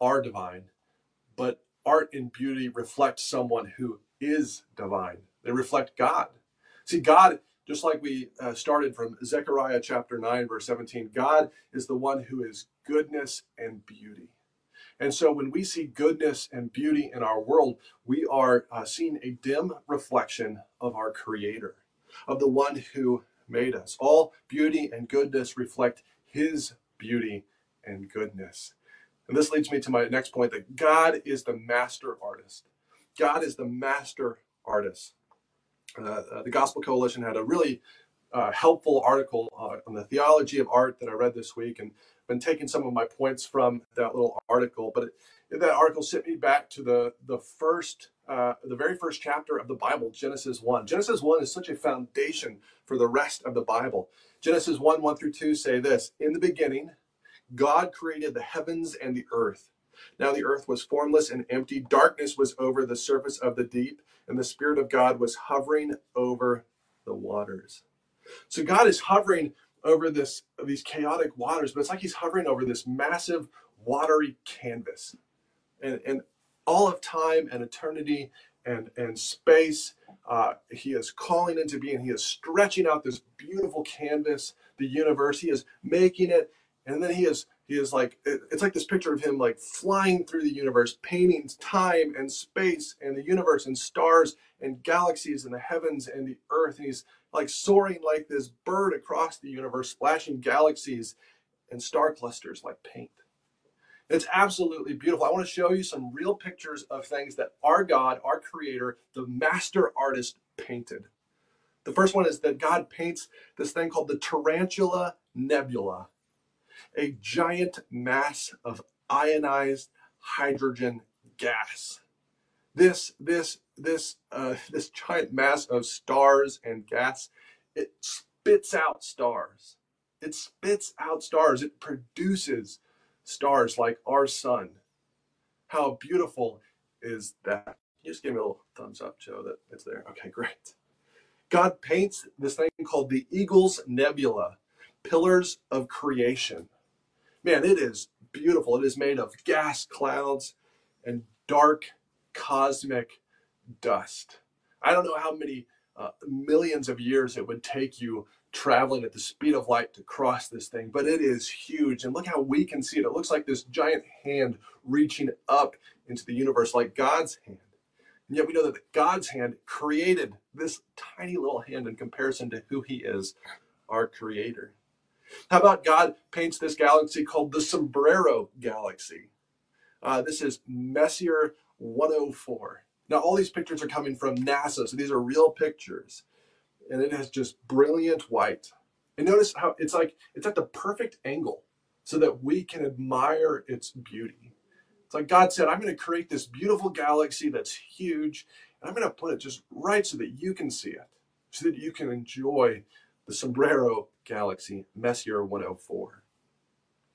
are 0.00 0.22
divine, 0.22 0.64
but 1.36 1.60
art 1.84 2.10
and 2.12 2.32
beauty 2.32 2.68
reflect 2.68 3.20
someone 3.20 3.72
who 3.76 4.00
is 4.20 4.64
divine. 4.76 5.18
They 5.44 5.52
reflect 5.52 5.96
God. 5.96 6.28
See, 6.84 7.00
God, 7.00 7.40
just 7.66 7.84
like 7.84 8.00
we 8.00 8.28
uh, 8.40 8.54
started 8.54 8.94
from 8.94 9.16
Zechariah 9.24 9.80
chapter 9.80 10.18
9, 10.18 10.48
verse 10.48 10.66
17, 10.66 11.10
God 11.14 11.50
is 11.72 11.86
the 11.86 11.96
one 11.96 12.24
who 12.24 12.44
is 12.44 12.66
goodness 12.86 13.42
and 13.58 13.84
beauty. 13.84 14.28
And 15.00 15.12
so 15.12 15.32
when 15.32 15.50
we 15.50 15.64
see 15.64 15.84
goodness 15.84 16.48
and 16.52 16.72
beauty 16.72 17.10
in 17.12 17.22
our 17.22 17.40
world, 17.40 17.76
we 18.04 18.24
are 18.30 18.66
uh, 18.70 18.84
seeing 18.84 19.18
a 19.22 19.30
dim 19.42 19.72
reflection 19.86 20.60
of 20.80 20.94
our 20.94 21.12
Creator, 21.12 21.74
of 22.26 22.38
the 22.38 22.48
one 22.48 22.84
who 22.94 23.24
made 23.48 23.74
us. 23.74 23.96
All 24.00 24.32
beauty 24.48 24.88
and 24.92 25.08
goodness 25.08 25.58
reflect 25.58 26.02
His 26.24 26.74
beauty 26.98 27.44
and 27.84 28.10
goodness. 28.10 28.74
And 29.28 29.36
this 29.36 29.50
leads 29.50 29.70
me 29.70 29.80
to 29.80 29.90
my 29.90 30.06
next 30.06 30.32
point 30.32 30.52
that 30.52 30.76
God 30.76 31.20
is 31.24 31.42
the 31.42 31.56
master 31.56 32.16
artist. 32.22 32.68
God 33.18 33.42
is 33.42 33.56
the 33.56 33.66
master 33.66 34.38
artist. 34.64 35.15
Uh, 35.98 36.02
uh, 36.04 36.42
the 36.42 36.50
Gospel 36.50 36.82
Coalition 36.82 37.22
had 37.22 37.36
a 37.36 37.44
really 37.44 37.80
uh, 38.32 38.52
helpful 38.52 39.02
article 39.04 39.52
uh, 39.58 39.78
on 39.86 39.94
the 39.94 40.04
theology 40.04 40.58
of 40.58 40.68
art 40.70 40.98
that 41.00 41.08
I 41.08 41.12
read 41.12 41.34
this 41.34 41.56
week, 41.56 41.78
and 41.78 41.92
been 42.28 42.40
taking 42.40 42.68
some 42.68 42.86
of 42.86 42.92
my 42.92 43.04
points 43.04 43.46
from 43.46 43.82
that 43.94 44.14
little 44.14 44.38
article. 44.48 44.92
But 44.94 45.04
it, 45.04 45.60
that 45.60 45.70
article 45.70 46.02
sent 46.02 46.26
me 46.26 46.36
back 46.36 46.68
to 46.70 46.82
the 46.82 47.14
the 47.26 47.38
first, 47.38 48.10
uh, 48.28 48.54
the 48.64 48.76
very 48.76 48.96
first 48.96 49.22
chapter 49.22 49.56
of 49.56 49.68
the 49.68 49.74
Bible, 49.74 50.10
Genesis 50.10 50.60
one. 50.60 50.86
Genesis 50.86 51.22
one 51.22 51.42
is 51.42 51.52
such 51.52 51.68
a 51.68 51.76
foundation 51.76 52.58
for 52.84 52.98
the 52.98 53.08
rest 53.08 53.42
of 53.44 53.54
the 53.54 53.62
Bible. 53.62 54.08
Genesis 54.40 54.78
one 54.78 55.02
one 55.02 55.16
through 55.16 55.32
two 55.32 55.54
say 55.54 55.78
this: 55.80 56.12
In 56.20 56.32
the 56.32 56.40
beginning, 56.40 56.90
God 57.54 57.92
created 57.92 58.34
the 58.34 58.42
heavens 58.42 58.94
and 58.94 59.16
the 59.16 59.26
earth. 59.32 59.70
Now 60.18 60.32
the 60.32 60.44
earth 60.44 60.68
was 60.68 60.82
formless 60.82 61.30
and 61.30 61.44
empty. 61.50 61.80
Darkness 61.80 62.36
was 62.36 62.54
over 62.58 62.84
the 62.84 62.96
surface 62.96 63.38
of 63.38 63.56
the 63.56 63.64
deep, 63.64 64.02
and 64.28 64.38
the 64.38 64.44
Spirit 64.44 64.78
of 64.78 64.88
God 64.88 65.20
was 65.20 65.34
hovering 65.34 65.94
over 66.14 66.64
the 67.04 67.14
waters. 67.14 67.82
So 68.48 68.64
God 68.64 68.86
is 68.86 69.00
hovering 69.00 69.52
over 69.84 70.10
this 70.10 70.42
these 70.64 70.82
chaotic 70.82 71.36
waters, 71.36 71.72
but 71.72 71.80
it's 71.80 71.90
like 71.90 72.00
he's 72.00 72.14
hovering 72.14 72.46
over 72.46 72.64
this 72.64 72.86
massive 72.86 73.48
watery 73.84 74.36
canvas. 74.44 75.16
And, 75.80 76.00
and 76.06 76.22
all 76.66 76.88
of 76.88 77.00
time 77.00 77.48
and 77.52 77.62
eternity 77.62 78.30
and, 78.64 78.90
and 78.96 79.16
space, 79.18 79.94
uh, 80.28 80.54
he 80.70 80.92
is 80.92 81.12
calling 81.12 81.58
into 81.58 81.78
being. 81.78 82.00
He 82.00 82.10
is 82.10 82.24
stretching 82.24 82.86
out 82.86 83.04
this 83.04 83.20
beautiful 83.36 83.82
canvas, 83.84 84.54
the 84.78 84.86
universe. 84.86 85.38
He 85.38 85.50
is 85.50 85.64
making 85.84 86.30
it, 86.30 86.50
and 86.84 87.02
then 87.02 87.14
he 87.14 87.26
is 87.26 87.46
he 87.66 87.74
is 87.78 87.92
like 87.92 88.18
it's 88.24 88.62
like 88.62 88.72
this 88.72 88.84
picture 88.84 89.12
of 89.12 89.20
him 89.20 89.38
like 89.38 89.58
flying 89.58 90.24
through 90.24 90.42
the 90.42 90.54
universe 90.54 90.98
painting 91.02 91.48
time 91.60 92.14
and 92.16 92.30
space 92.30 92.94
and 93.00 93.16
the 93.16 93.24
universe 93.24 93.66
and 93.66 93.76
stars 93.76 94.36
and 94.60 94.82
galaxies 94.84 95.44
and 95.44 95.52
the 95.52 95.58
heavens 95.58 96.06
and 96.06 96.26
the 96.26 96.36
earth. 96.50 96.76
And 96.76 96.86
he's 96.86 97.04
like 97.32 97.48
soaring 97.48 97.98
like 98.04 98.28
this 98.28 98.48
bird 98.48 98.94
across 98.94 99.38
the 99.38 99.50
universe 99.50 99.90
splashing 99.90 100.40
galaxies 100.40 101.16
and 101.72 101.82
star 101.82 102.14
clusters 102.14 102.62
like 102.62 102.76
paint. 102.84 103.10
It's 104.08 104.28
absolutely 104.32 104.94
beautiful. 104.94 105.26
I 105.26 105.30
want 105.30 105.44
to 105.44 105.52
show 105.52 105.72
you 105.72 105.82
some 105.82 106.14
real 106.14 106.36
pictures 106.36 106.84
of 106.84 107.04
things 107.04 107.34
that 107.34 107.54
our 107.64 107.82
god 107.82 108.20
our 108.24 108.38
creator 108.38 108.98
the 109.14 109.26
master 109.26 109.92
artist 110.00 110.38
painted. 110.56 111.06
The 111.82 111.92
first 111.92 112.14
one 112.14 112.26
is 112.26 112.38
that 112.40 112.58
god 112.58 112.88
paints 112.88 113.26
this 113.56 113.72
thing 113.72 113.90
called 113.90 114.06
the 114.06 114.18
tarantula 114.18 115.16
nebula 115.34 116.06
a 116.96 117.16
giant 117.20 117.80
mass 117.90 118.54
of 118.64 118.82
ionized 119.08 119.90
hydrogen 120.18 121.02
gas. 121.36 122.00
This, 122.74 123.12
this, 123.20 123.58
this, 123.76 124.16
uh, 124.32 124.56
this 124.70 124.90
giant 124.90 125.32
mass 125.32 125.66
of 125.66 125.86
stars 125.86 126.60
and 126.64 126.86
gas, 126.86 127.30
it 127.74 127.92
spits 128.00 128.74
out 128.74 129.04
stars. 129.04 129.76
It 130.22 130.34
spits 130.34 130.94
out 130.98 131.22
stars. 131.22 131.62
It 131.62 131.78
produces 131.78 132.80
stars 133.24 133.78
like 133.78 133.98
our 134.06 134.26
sun. 134.26 134.70
How 135.68 135.98
beautiful 136.00 136.60
is 137.02 137.34
that? 137.44 137.76
You 138.02 138.12
just 138.12 138.22
give 138.22 138.32
me 138.32 138.38
a 138.38 138.42
little 138.42 138.64
thumbs 138.76 139.00
up, 139.00 139.18
Joe, 139.18 139.42
that 139.42 139.58
it's 139.70 139.84
there. 139.84 140.04
Okay, 140.10 140.30
great. 140.30 140.74
God 141.50 141.80
paints 141.80 142.26
this 142.38 142.54
thing 142.54 142.68
called 142.84 143.10
the 143.10 143.26
Eagles 143.30 143.80
Nebula, 143.86 144.58
pillars 145.04 145.58
of 145.70 145.88
creation 145.88 146.68
man, 147.46 147.64
it 147.64 147.78
is 147.78 148.08
beautiful. 148.32 148.76
It 148.76 148.84
is 148.84 148.98
made 148.98 149.20
of 149.20 149.32
gas 149.44 149.86
clouds 149.86 150.56
and 151.04 151.22
dark 151.46 151.84
cosmic 152.34 153.20
dust. 153.80 154.40
I 154.82 154.92
don't 154.92 155.04
know 155.04 155.16
how 155.16 155.34
many 155.34 155.66
uh, 155.96 156.10
millions 156.26 156.88
of 156.88 157.00
years 157.00 157.36
it 157.36 157.46
would 157.46 157.62
take 157.62 158.00
you 158.00 158.26
traveling 158.52 159.04
at 159.04 159.12
the 159.12 159.20
speed 159.20 159.54
of 159.54 159.68
light 159.68 159.94
to 159.94 160.02
cross 160.02 160.48
this 160.48 160.66
thing, 160.66 160.90
but 160.92 161.06
it 161.06 161.20
is 161.20 161.48
huge. 161.48 162.04
And 162.04 162.12
look 162.12 162.26
how 162.26 162.40
we 162.40 162.64
can 162.64 162.82
see 162.82 162.98
it. 162.98 163.06
It 163.06 163.12
looks 163.12 163.30
like 163.30 163.46
this 163.46 163.62
giant 163.62 164.04
hand 164.24 164.58
reaching 164.84 165.30
up 165.48 165.76
into 166.08 166.24
the 166.24 166.34
universe 166.34 166.74
like 166.74 166.96
God's 166.96 167.38
hand. 167.46 167.58
And 168.28 168.36
yet 168.36 168.48
we 168.48 168.54
know 168.54 168.64
that 168.64 168.92
God's 168.92 169.28
hand 169.28 169.54
created 169.66 170.34
this 170.52 170.80
tiny 170.96 171.36
little 171.36 171.60
hand 171.60 171.86
in 171.86 171.94
comparison 171.94 172.50
to 172.50 172.64
who 172.68 172.82
he 172.82 172.96
is, 172.96 173.34
our 173.88 174.08
creator. 174.08 174.74
How 175.50 175.60
about 175.60 175.84
God 175.84 176.14
paints 176.32 176.58
this 176.58 176.74
galaxy 176.74 177.24
called 177.24 177.52
the 177.52 177.60
Sombrero 177.60 178.50
Galaxy? 178.58 179.30
Uh, 180.02 180.22
this 180.22 180.42
is 180.42 180.60
Messier 180.66 181.54
104. 181.78 182.84
Now, 183.08 183.18
all 183.18 183.36
these 183.36 183.50
pictures 183.50 183.82
are 183.82 183.88
coming 183.88 184.16
from 184.16 184.36
NASA, 184.36 184.88
so 184.88 184.96
these 184.96 185.10
are 185.10 185.20
real 185.20 185.50
pictures. 185.50 186.24
And 186.90 187.02
it 187.02 187.12
has 187.12 187.30
just 187.30 187.56
brilliant 187.66 188.30
white. 188.30 188.70
And 189.18 189.26
notice 189.26 189.54
how 189.56 189.74
it's 189.78 189.94
like 189.94 190.16
it's 190.34 190.46
at 190.46 190.54
the 190.54 190.62
perfect 190.62 191.18
angle 191.24 191.64
so 192.04 192.18
that 192.18 192.42
we 192.44 192.62
can 192.62 192.84
admire 192.84 193.64
its 193.66 193.90
beauty. 193.90 194.52
It's 195.04 195.14
like 195.14 195.28
God 195.28 195.52
said, 195.52 195.68
I'm 195.68 195.80
going 195.80 195.92
to 195.92 196.02
create 196.02 196.28
this 196.28 196.46
beautiful 196.46 196.90
galaxy 196.90 197.48
that's 197.48 197.74
huge, 197.74 198.46
and 198.80 198.88
I'm 198.88 198.94
going 198.94 199.08
to 199.08 199.14
put 199.14 199.32
it 199.32 199.40
just 199.40 199.62
right 199.70 200.06
so 200.06 200.16
that 200.18 200.34
you 200.36 200.52
can 200.52 200.70
see 200.70 200.90
it, 200.90 201.08
so 201.50 201.64
that 201.66 201.76
you 201.76 201.92
can 201.92 202.10
enjoy 202.10 202.82
the 203.26 203.34
Sombrero 203.34 204.08
Galaxy, 204.24 204.86
Messier 204.94 205.44
104. 205.44 206.22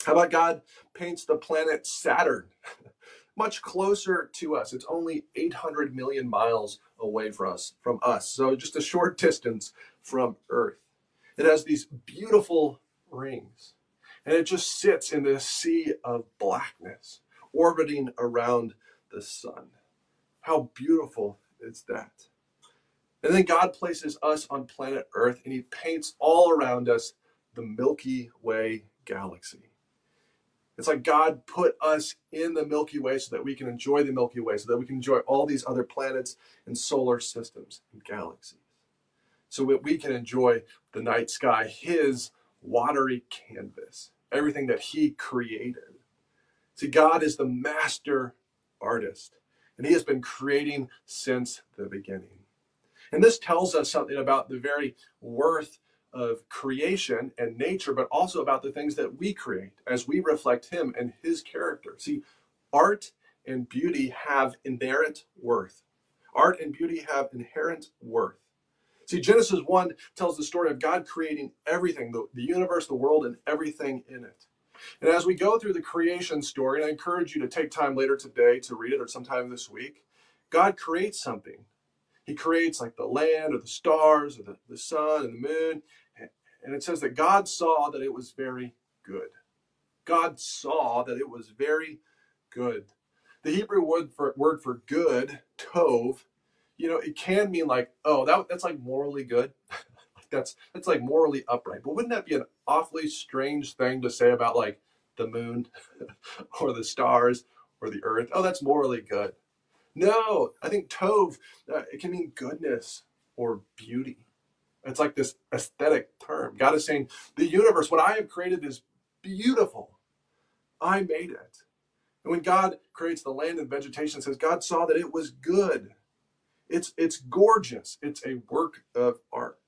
How 0.06 0.13
about 0.13 0.32
God 0.32 0.62
paints 0.94 1.25
the 1.25 1.36
planet 1.36 1.86
Saturn 1.86 2.50
much 3.38 3.62
closer 3.62 4.30
to 4.34 4.56
us? 4.56 4.74
It's 4.74 4.86
only 4.89 5.25
800 5.36 5.96
million 5.96 6.30
miles 6.30 6.80
away 7.00 7.32
from 7.32 7.53
us, 7.53 7.74
from 7.82 8.00
us. 8.03 8.27
So 8.30 8.56
just 8.56 8.75
a 8.75 8.82
short 8.82 9.18
distance 9.20 9.74
from 10.01 10.38
Earth. 10.50 10.77
It 11.38 11.46
has 11.46 11.63
these 11.63 11.86
beautiful 11.86 12.82
rings, 13.10 13.74
and 14.25 14.36
it 14.36 14.44
just 14.44 14.80
sits 14.80 15.12
in 15.12 15.24
this 15.24 15.46
sea 15.46 15.94
of 16.03 16.25
blackness, 16.39 17.22
orbiting 17.53 18.10
around 18.18 18.74
the 19.12 19.22
sun. 19.22 19.70
How 20.41 20.72
beautiful 20.74 21.39
is 21.60 21.86
that? 21.88 22.27
And 23.24 23.34
then 23.34 23.44
God 23.44 23.74
places 23.74 24.18
us 24.24 24.48
on 24.50 24.66
planet 24.66 25.08
Earth 25.13 25.42
and 25.44 25.54
He 25.54 25.62
paints 25.62 26.16
all 26.20 26.51
around 26.51 26.90
us 26.90 27.13
the 27.54 27.62
Milky 27.62 28.32
Way 28.42 28.86
galaxy. 29.06 29.72
It's 30.78 30.88
like 30.88 31.04
God 31.04 31.46
put 31.46 31.75
us 31.82 32.16
in 32.32 32.56
the 32.56 32.66
Milky 32.66 32.98
Way 32.98 33.20
so 33.20 33.36
that 33.36 33.44
we 33.44 33.54
can 33.54 33.68
enjoy 33.68 34.04
the 34.04 34.12
Milky 34.13 34.40
Way, 34.40 34.58
so 34.58 34.72
that 34.72 34.80
we 34.80 34.86
can 34.86 34.96
enjoy 34.96 35.20
all 35.20 35.46
these 35.46 35.63
other 35.68 35.84
planets 35.84 36.38
and 36.66 36.75
solar 36.75 37.20
systems 37.20 37.82
and 37.94 38.04
galaxies. 38.04 38.58
So 39.50 39.66
that 39.66 39.84
we 39.84 39.98
can 39.98 40.12
enjoy 40.12 40.63
the 40.94 41.04
night 41.04 41.30
sky, 41.30 41.68
His 41.68 42.32
watery 42.62 43.25
canvas, 43.30 44.12
everything 44.32 44.66
that 44.68 44.80
He 44.80 45.12
created. 45.12 46.00
See, 46.74 46.88
God 46.88 47.22
is 47.22 47.36
the 47.36 47.46
master 47.46 48.34
artist, 48.80 49.36
and 49.78 49.86
He 49.86 49.94
has 49.94 50.04
been 50.04 50.22
creating 50.22 50.90
since 51.06 51.62
the 51.78 51.86
beginning. 51.86 52.40
And 53.12 53.24
this 53.24 53.39
tells 53.39 53.75
us 53.75 53.91
something 53.91 54.18
about 54.18 54.50
the 54.50 54.58
very 54.58 54.96
worth 55.20 55.80
of 56.13 56.48
creation 56.50 57.32
and 57.38 57.58
nature, 57.58 57.94
but 57.94 58.08
also 58.12 58.41
about 58.41 58.63
the 58.63 58.72
things 58.72 58.96
that 58.96 59.18
we 59.18 59.34
create 59.34 59.72
as 59.88 60.08
we 60.08 60.20
reflect 60.20 60.70
Him 60.70 60.94
and 60.98 61.13
His 61.22 61.41
character. 61.41 61.96
See, 61.98 62.22
art 62.74 63.12
and 63.46 63.68
beauty 63.68 64.13
have 64.27 64.56
inherent 64.63 65.25
worth. 65.41 65.84
Art 66.34 66.60
and 66.62 66.72
beauty 66.74 67.06
have 67.12 67.30
inherent 67.34 67.88
worth. 68.01 68.38
See, 69.08 69.20
Genesis 69.20 69.60
1 69.65 69.91
tells 70.15 70.38
the 70.38 70.44
story 70.44 70.70
of 70.70 70.80
God 70.80 71.06
creating 71.06 71.51
everything 71.68 72.12
the, 72.12 72.27
the 72.34 72.44
universe, 72.44 72.88
the 72.88 72.96
world, 72.96 73.25
and 73.25 73.36
everything 73.46 74.03
in 74.08 74.24
it. 74.24 74.46
And 75.01 75.10
as 75.10 75.25
we 75.25 75.36
go 75.36 75.60
through 75.60 75.74
the 75.74 75.82
creation 75.82 76.41
story, 76.41 76.80
and 76.80 76.88
I 76.88 76.91
encourage 76.91 77.36
you 77.36 77.41
to 77.41 77.48
take 77.48 77.72
time 77.72 77.96
later 77.96 78.15
today 78.15 78.60
to 78.62 78.75
read 78.75 78.94
it 78.94 79.01
or 79.01 79.08
sometime 79.08 79.50
this 79.50 79.70
week, 79.70 80.03
God 80.50 80.77
creates 80.77 81.22
something 81.22 81.65
he 82.32 82.38
creates 82.38 82.80
like 82.80 82.96
the 82.96 83.06
land 83.06 83.54
or 83.54 83.58
the 83.58 83.68
stars 83.68 84.40
or 84.40 84.44
the, 84.44 84.56
the 84.70 84.78
sun 84.78 85.26
and 85.26 85.34
the 85.44 85.50
moon. 85.50 85.82
And 86.64 86.74
it 86.74 86.82
says 86.82 87.02
that 87.02 87.14
God 87.14 87.50
saw 87.50 87.90
that 87.90 88.02
it 88.02 88.14
was 88.14 88.32
very 88.32 88.74
good. 89.06 89.28
God 90.06 90.40
saw 90.40 91.04
that 91.04 91.18
it 91.18 91.30
was 91.30 91.50
very 91.50 92.00
good. 92.50 92.86
The 93.44 93.52
Hebrew 93.52 93.84
word 93.84 94.14
for, 94.16 94.34
word 94.38 94.62
for 94.62 94.82
good, 94.88 95.40
tov, 95.58 96.20
you 96.78 96.90
know, 96.90 97.00
it 97.00 97.18
can 97.18 97.52
mean 97.52 97.68
like, 97.68 97.92
oh, 98.06 98.24
that, 98.26 98.48
that's 98.50 98.64
like 98.64 98.80
morally 98.80 99.26
good. 99.26 99.52
that's 100.32 100.56
that's 100.74 100.88
like 100.88 101.02
morally 101.02 101.44
upright. 101.50 101.82
But 101.84 101.96
wouldn't 101.96 102.14
that 102.14 102.26
be 102.26 102.36
an 102.36 102.46
awfully 102.66 103.10
strange 103.10 103.76
thing 103.76 104.02
to 104.04 104.10
say 104.10 104.32
about 104.32 104.56
like 104.56 104.80
the 105.18 105.28
moon 105.28 105.68
or 106.62 106.72
the 106.72 106.86
stars 106.86 107.44
or 107.82 107.90
the 107.90 108.02
earth? 108.04 108.30
Oh, 108.32 108.42
that's 108.42 108.64
morally 108.64 109.02
good. 109.02 109.34
No, 109.95 110.51
I 110.62 110.69
think 110.69 110.89
tov 110.89 111.38
uh, 111.74 111.83
it 111.91 112.00
can 112.00 112.12
mean 112.12 112.31
goodness 112.36 113.03
or 113.36 113.62
beauty. 113.75 114.25
It's 114.83 115.00
like 115.00 115.15
this 115.15 115.36
aesthetic 115.53 116.10
term. 116.19 116.57
God 116.57 116.75
is 116.75 116.86
saying 116.86 117.10
the 117.36 117.45
universe, 117.48 117.91
what 117.91 118.00
I 118.07 118.13
have 118.15 118.29
created, 118.29 118.65
is 118.65 118.83
beautiful. 119.21 120.00
I 120.81 121.01
made 121.01 121.31
it. 121.31 121.60
And 122.24 122.31
when 122.31 122.41
God 122.41 122.77
creates 122.93 123.24
the 123.24 123.31
land 123.31 123.60
and 123.60 123.69
vegetation, 123.69 124.21
says 124.21 124.38
God 124.38 124.63
saw 124.63 124.86
that 124.86 124.98
it 124.98 125.13
was 125.13 125.31
good. 125.31 125.89
It's 126.69 126.93
it's 126.98 127.17
gorgeous. 127.17 127.98
It's 128.01 128.25
a 128.25 128.41
work 128.50 128.83
of 128.95 129.19
art. 129.33 129.60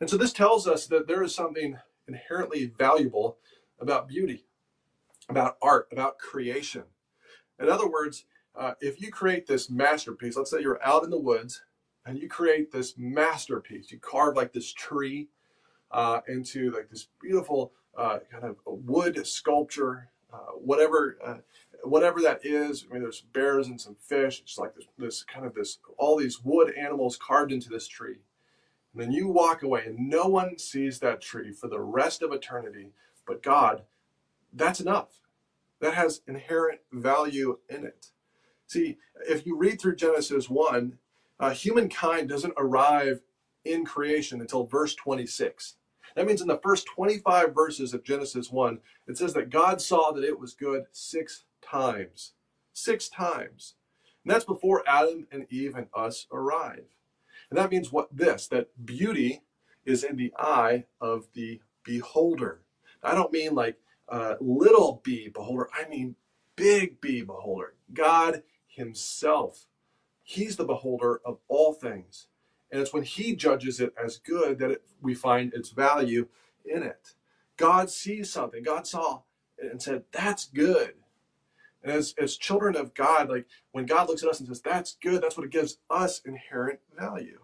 And 0.00 0.10
so 0.10 0.16
this 0.16 0.32
tells 0.32 0.66
us 0.68 0.86
that 0.88 1.06
there 1.08 1.22
is 1.22 1.34
something 1.34 1.78
inherently 2.08 2.72
valuable 2.78 3.38
about 3.80 4.08
beauty, 4.08 4.46
about 5.28 5.56
art, 5.62 5.88
about 5.92 6.18
creation. 6.18 6.84
In 7.60 7.68
other 7.70 7.88
words, 7.88 8.24
uh, 8.56 8.74
if 8.80 9.00
you 9.00 9.10
create 9.10 9.46
this 9.46 9.68
masterpiece, 9.70 10.36
let's 10.36 10.50
say 10.50 10.60
you're 10.60 10.84
out 10.84 11.04
in 11.04 11.10
the 11.10 11.18
woods 11.18 11.62
and 12.06 12.18
you 12.18 12.28
create 12.28 12.70
this 12.70 12.94
masterpiece, 12.96 13.90
you 13.90 13.98
carve 13.98 14.36
like 14.36 14.52
this 14.52 14.72
tree 14.72 15.28
uh, 15.90 16.20
into 16.28 16.70
like 16.70 16.90
this 16.90 17.08
beautiful 17.20 17.72
uh, 17.96 18.18
kind 18.30 18.44
of 18.44 18.56
wood 18.66 19.26
sculpture, 19.26 20.08
uh, 20.32 20.52
whatever 20.56 21.16
uh, 21.24 21.36
whatever 21.82 22.20
that 22.22 22.44
is. 22.44 22.84
I 22.88 22.92
mean, 22.92 23.02
there's 23.02 23.20
bears 23.20 23.68
and 23.68 23.80
some 23.80 23.96
fish. 23.96 24.40
It's 24.40 24.58
like 24.58 24.74
this, 24.74 24.86
this 24.98 25.22
kind 25.22 25.46
of 25.46 25.54
this 25.54 25.78
all 25.98 26.16
these 26.16 26.40
wood 26.42 26.74
animals 26.74 27.16
carved 27.16 27.52
into 27.52 27.68
this 27.68 27.88
tree. 27.88 28.18
And 28.92 29.02
then 29.02 29.12
you 29.12 29.28
walk 29.28 29.62
away 29.62 29.84
and 29.86 30.08
no 30.08 30.26
one 30.26 30.58
sees 30.58 31.00
that 31.00 31.20
tree 31.20 31.52
for 31.52 31.68
the 31.68 31.80
rest 31.80 32.22
of 32.22 32.32
eternity 32.32 32.92
but 33.26 33.42
God. 33.42 33.82
That's 34.52 34.80
enough. 34.80 35.20
That 35.80 35.94
has 35.94 36.22
inherent 36.26 36.80
value 36.92 37.58
in 37.68 37.84
it. 37.84 38.10
See, 38.66 38.98
if 39.28 39.46
you 39.46 39.56
read 39.56 39.80
through 39.80 39.96
Genesis 39.96 40.48
1, 40.48 40.98
uh, 41.40 41.50
humankind 41.50 42.28
doesn't 42.28 42.54
arrive 42.56 43.20
in 43.64 43.84
creation 43.84 44.40
until 44.40 44.64
verse 44.64 44.94
26. 44.94 45.76
That 46.16 46.26
means 46.26 46.40
in 46.40 46.48
the 46.48 46.60
first 46.62 46.86
25 46.86 47.54
verses 47.54 47.92
of 47.92 48.04
Genesis 48.04 48.50
1, 48.50 48.78
it 49.08 49.18
says 49.18 49.34
that 49.34 49.50
God 49.50 49.80
saw 49.80 50.12
that 50.12 50.24
it 50.24 50.38
was 50.38 50.54
good 50.54 50.84
six 50.92 51.44
times. 51.62 52.32
Six 52.72 53.08
times. 53.08 53.74
And 54.24 54.32
that's 54.32 54.44
before 54.44 54.82
Adam 54.86 55.26
and 55.30 55.46
Eve 55.50 55.74
and 55.74 55.88
us 55.94 56.26
arrive. 56.32 56.84
And 57.50 57.58
that 57.58 57.70
means 57.70 57.92
what 57.92 58.16
this 58.16 58.46
that 58.48 58.68
beauty 58.84 59.42
is 59.84 60.02
in 60.02 60.16
the 60.16 60.32
eye 60.38 60.84
of 61.00 61.26
the 61.34 61.60
beholder. 61.84 62.62
I 63.02 63.14
don't 63.14 63.32
mean 63.32 63.54
like 63.54 63.76
uh, 64.08 64.36
little 64.40 65.00
b 65.04 65.28
beholder, 65.28 65.68
I 65.74 65.88
mean 65.88 66.16
big 66.56 67.00
B 67.00 67.22
beholder. 67.22 67.74
God 67.92 68.42
Himself. 68.74 69.66
He's 70.22 70.56
the 70.56 70.64
beholder 70.64 71.20
of 71.24 71.38
all 71.48 71.72
things. 71.72 72.26
And 72.70 72.80
it's 72.80 72.92
when 72.92 73.04
He 73.04 73.36
judges 73.36 73.80
it 73.80 73.94
as 74.02 74.18
good 74.18 74.58
that 74.58 74.70
it, 74.70 74.82
we 75.00 75.14
find 75.14 75.52
its 75.54 75.70
value 75.70 76.28
in 76.64 76.82
it. 76.82 77.14
God 77.56 77.90
sees 77.90 78.30
something. 78.30 78.62
God 78.62 78.86
saw 78.86 79.22
and 79.58 79.80
said, 79.80 80.04
That's 80.12 80.46
good. 80.46 80.94
And 81.84 81.92
as, 81.92 82.14
as 82.18 82.36
children 82.36 82.76
of 82.76 82.94
God, 82.94 83.28
like 83.28 83.46
when 83.72 83.84
God 83.84 84.08
looks 84.08 84.22
at 84.22 84.30
us 84.30 84.40
and 84.40 84.48
says, 84.48 84.62
that's 84.62 84.96
good, 85.02 85.22
that's 85.22 85.36
what 85.36 85.44
it 85.44 85.52
gives 85.52 85.76
us 85.90 86.22
inherent 86.24 86.80
value. 86.98 87.40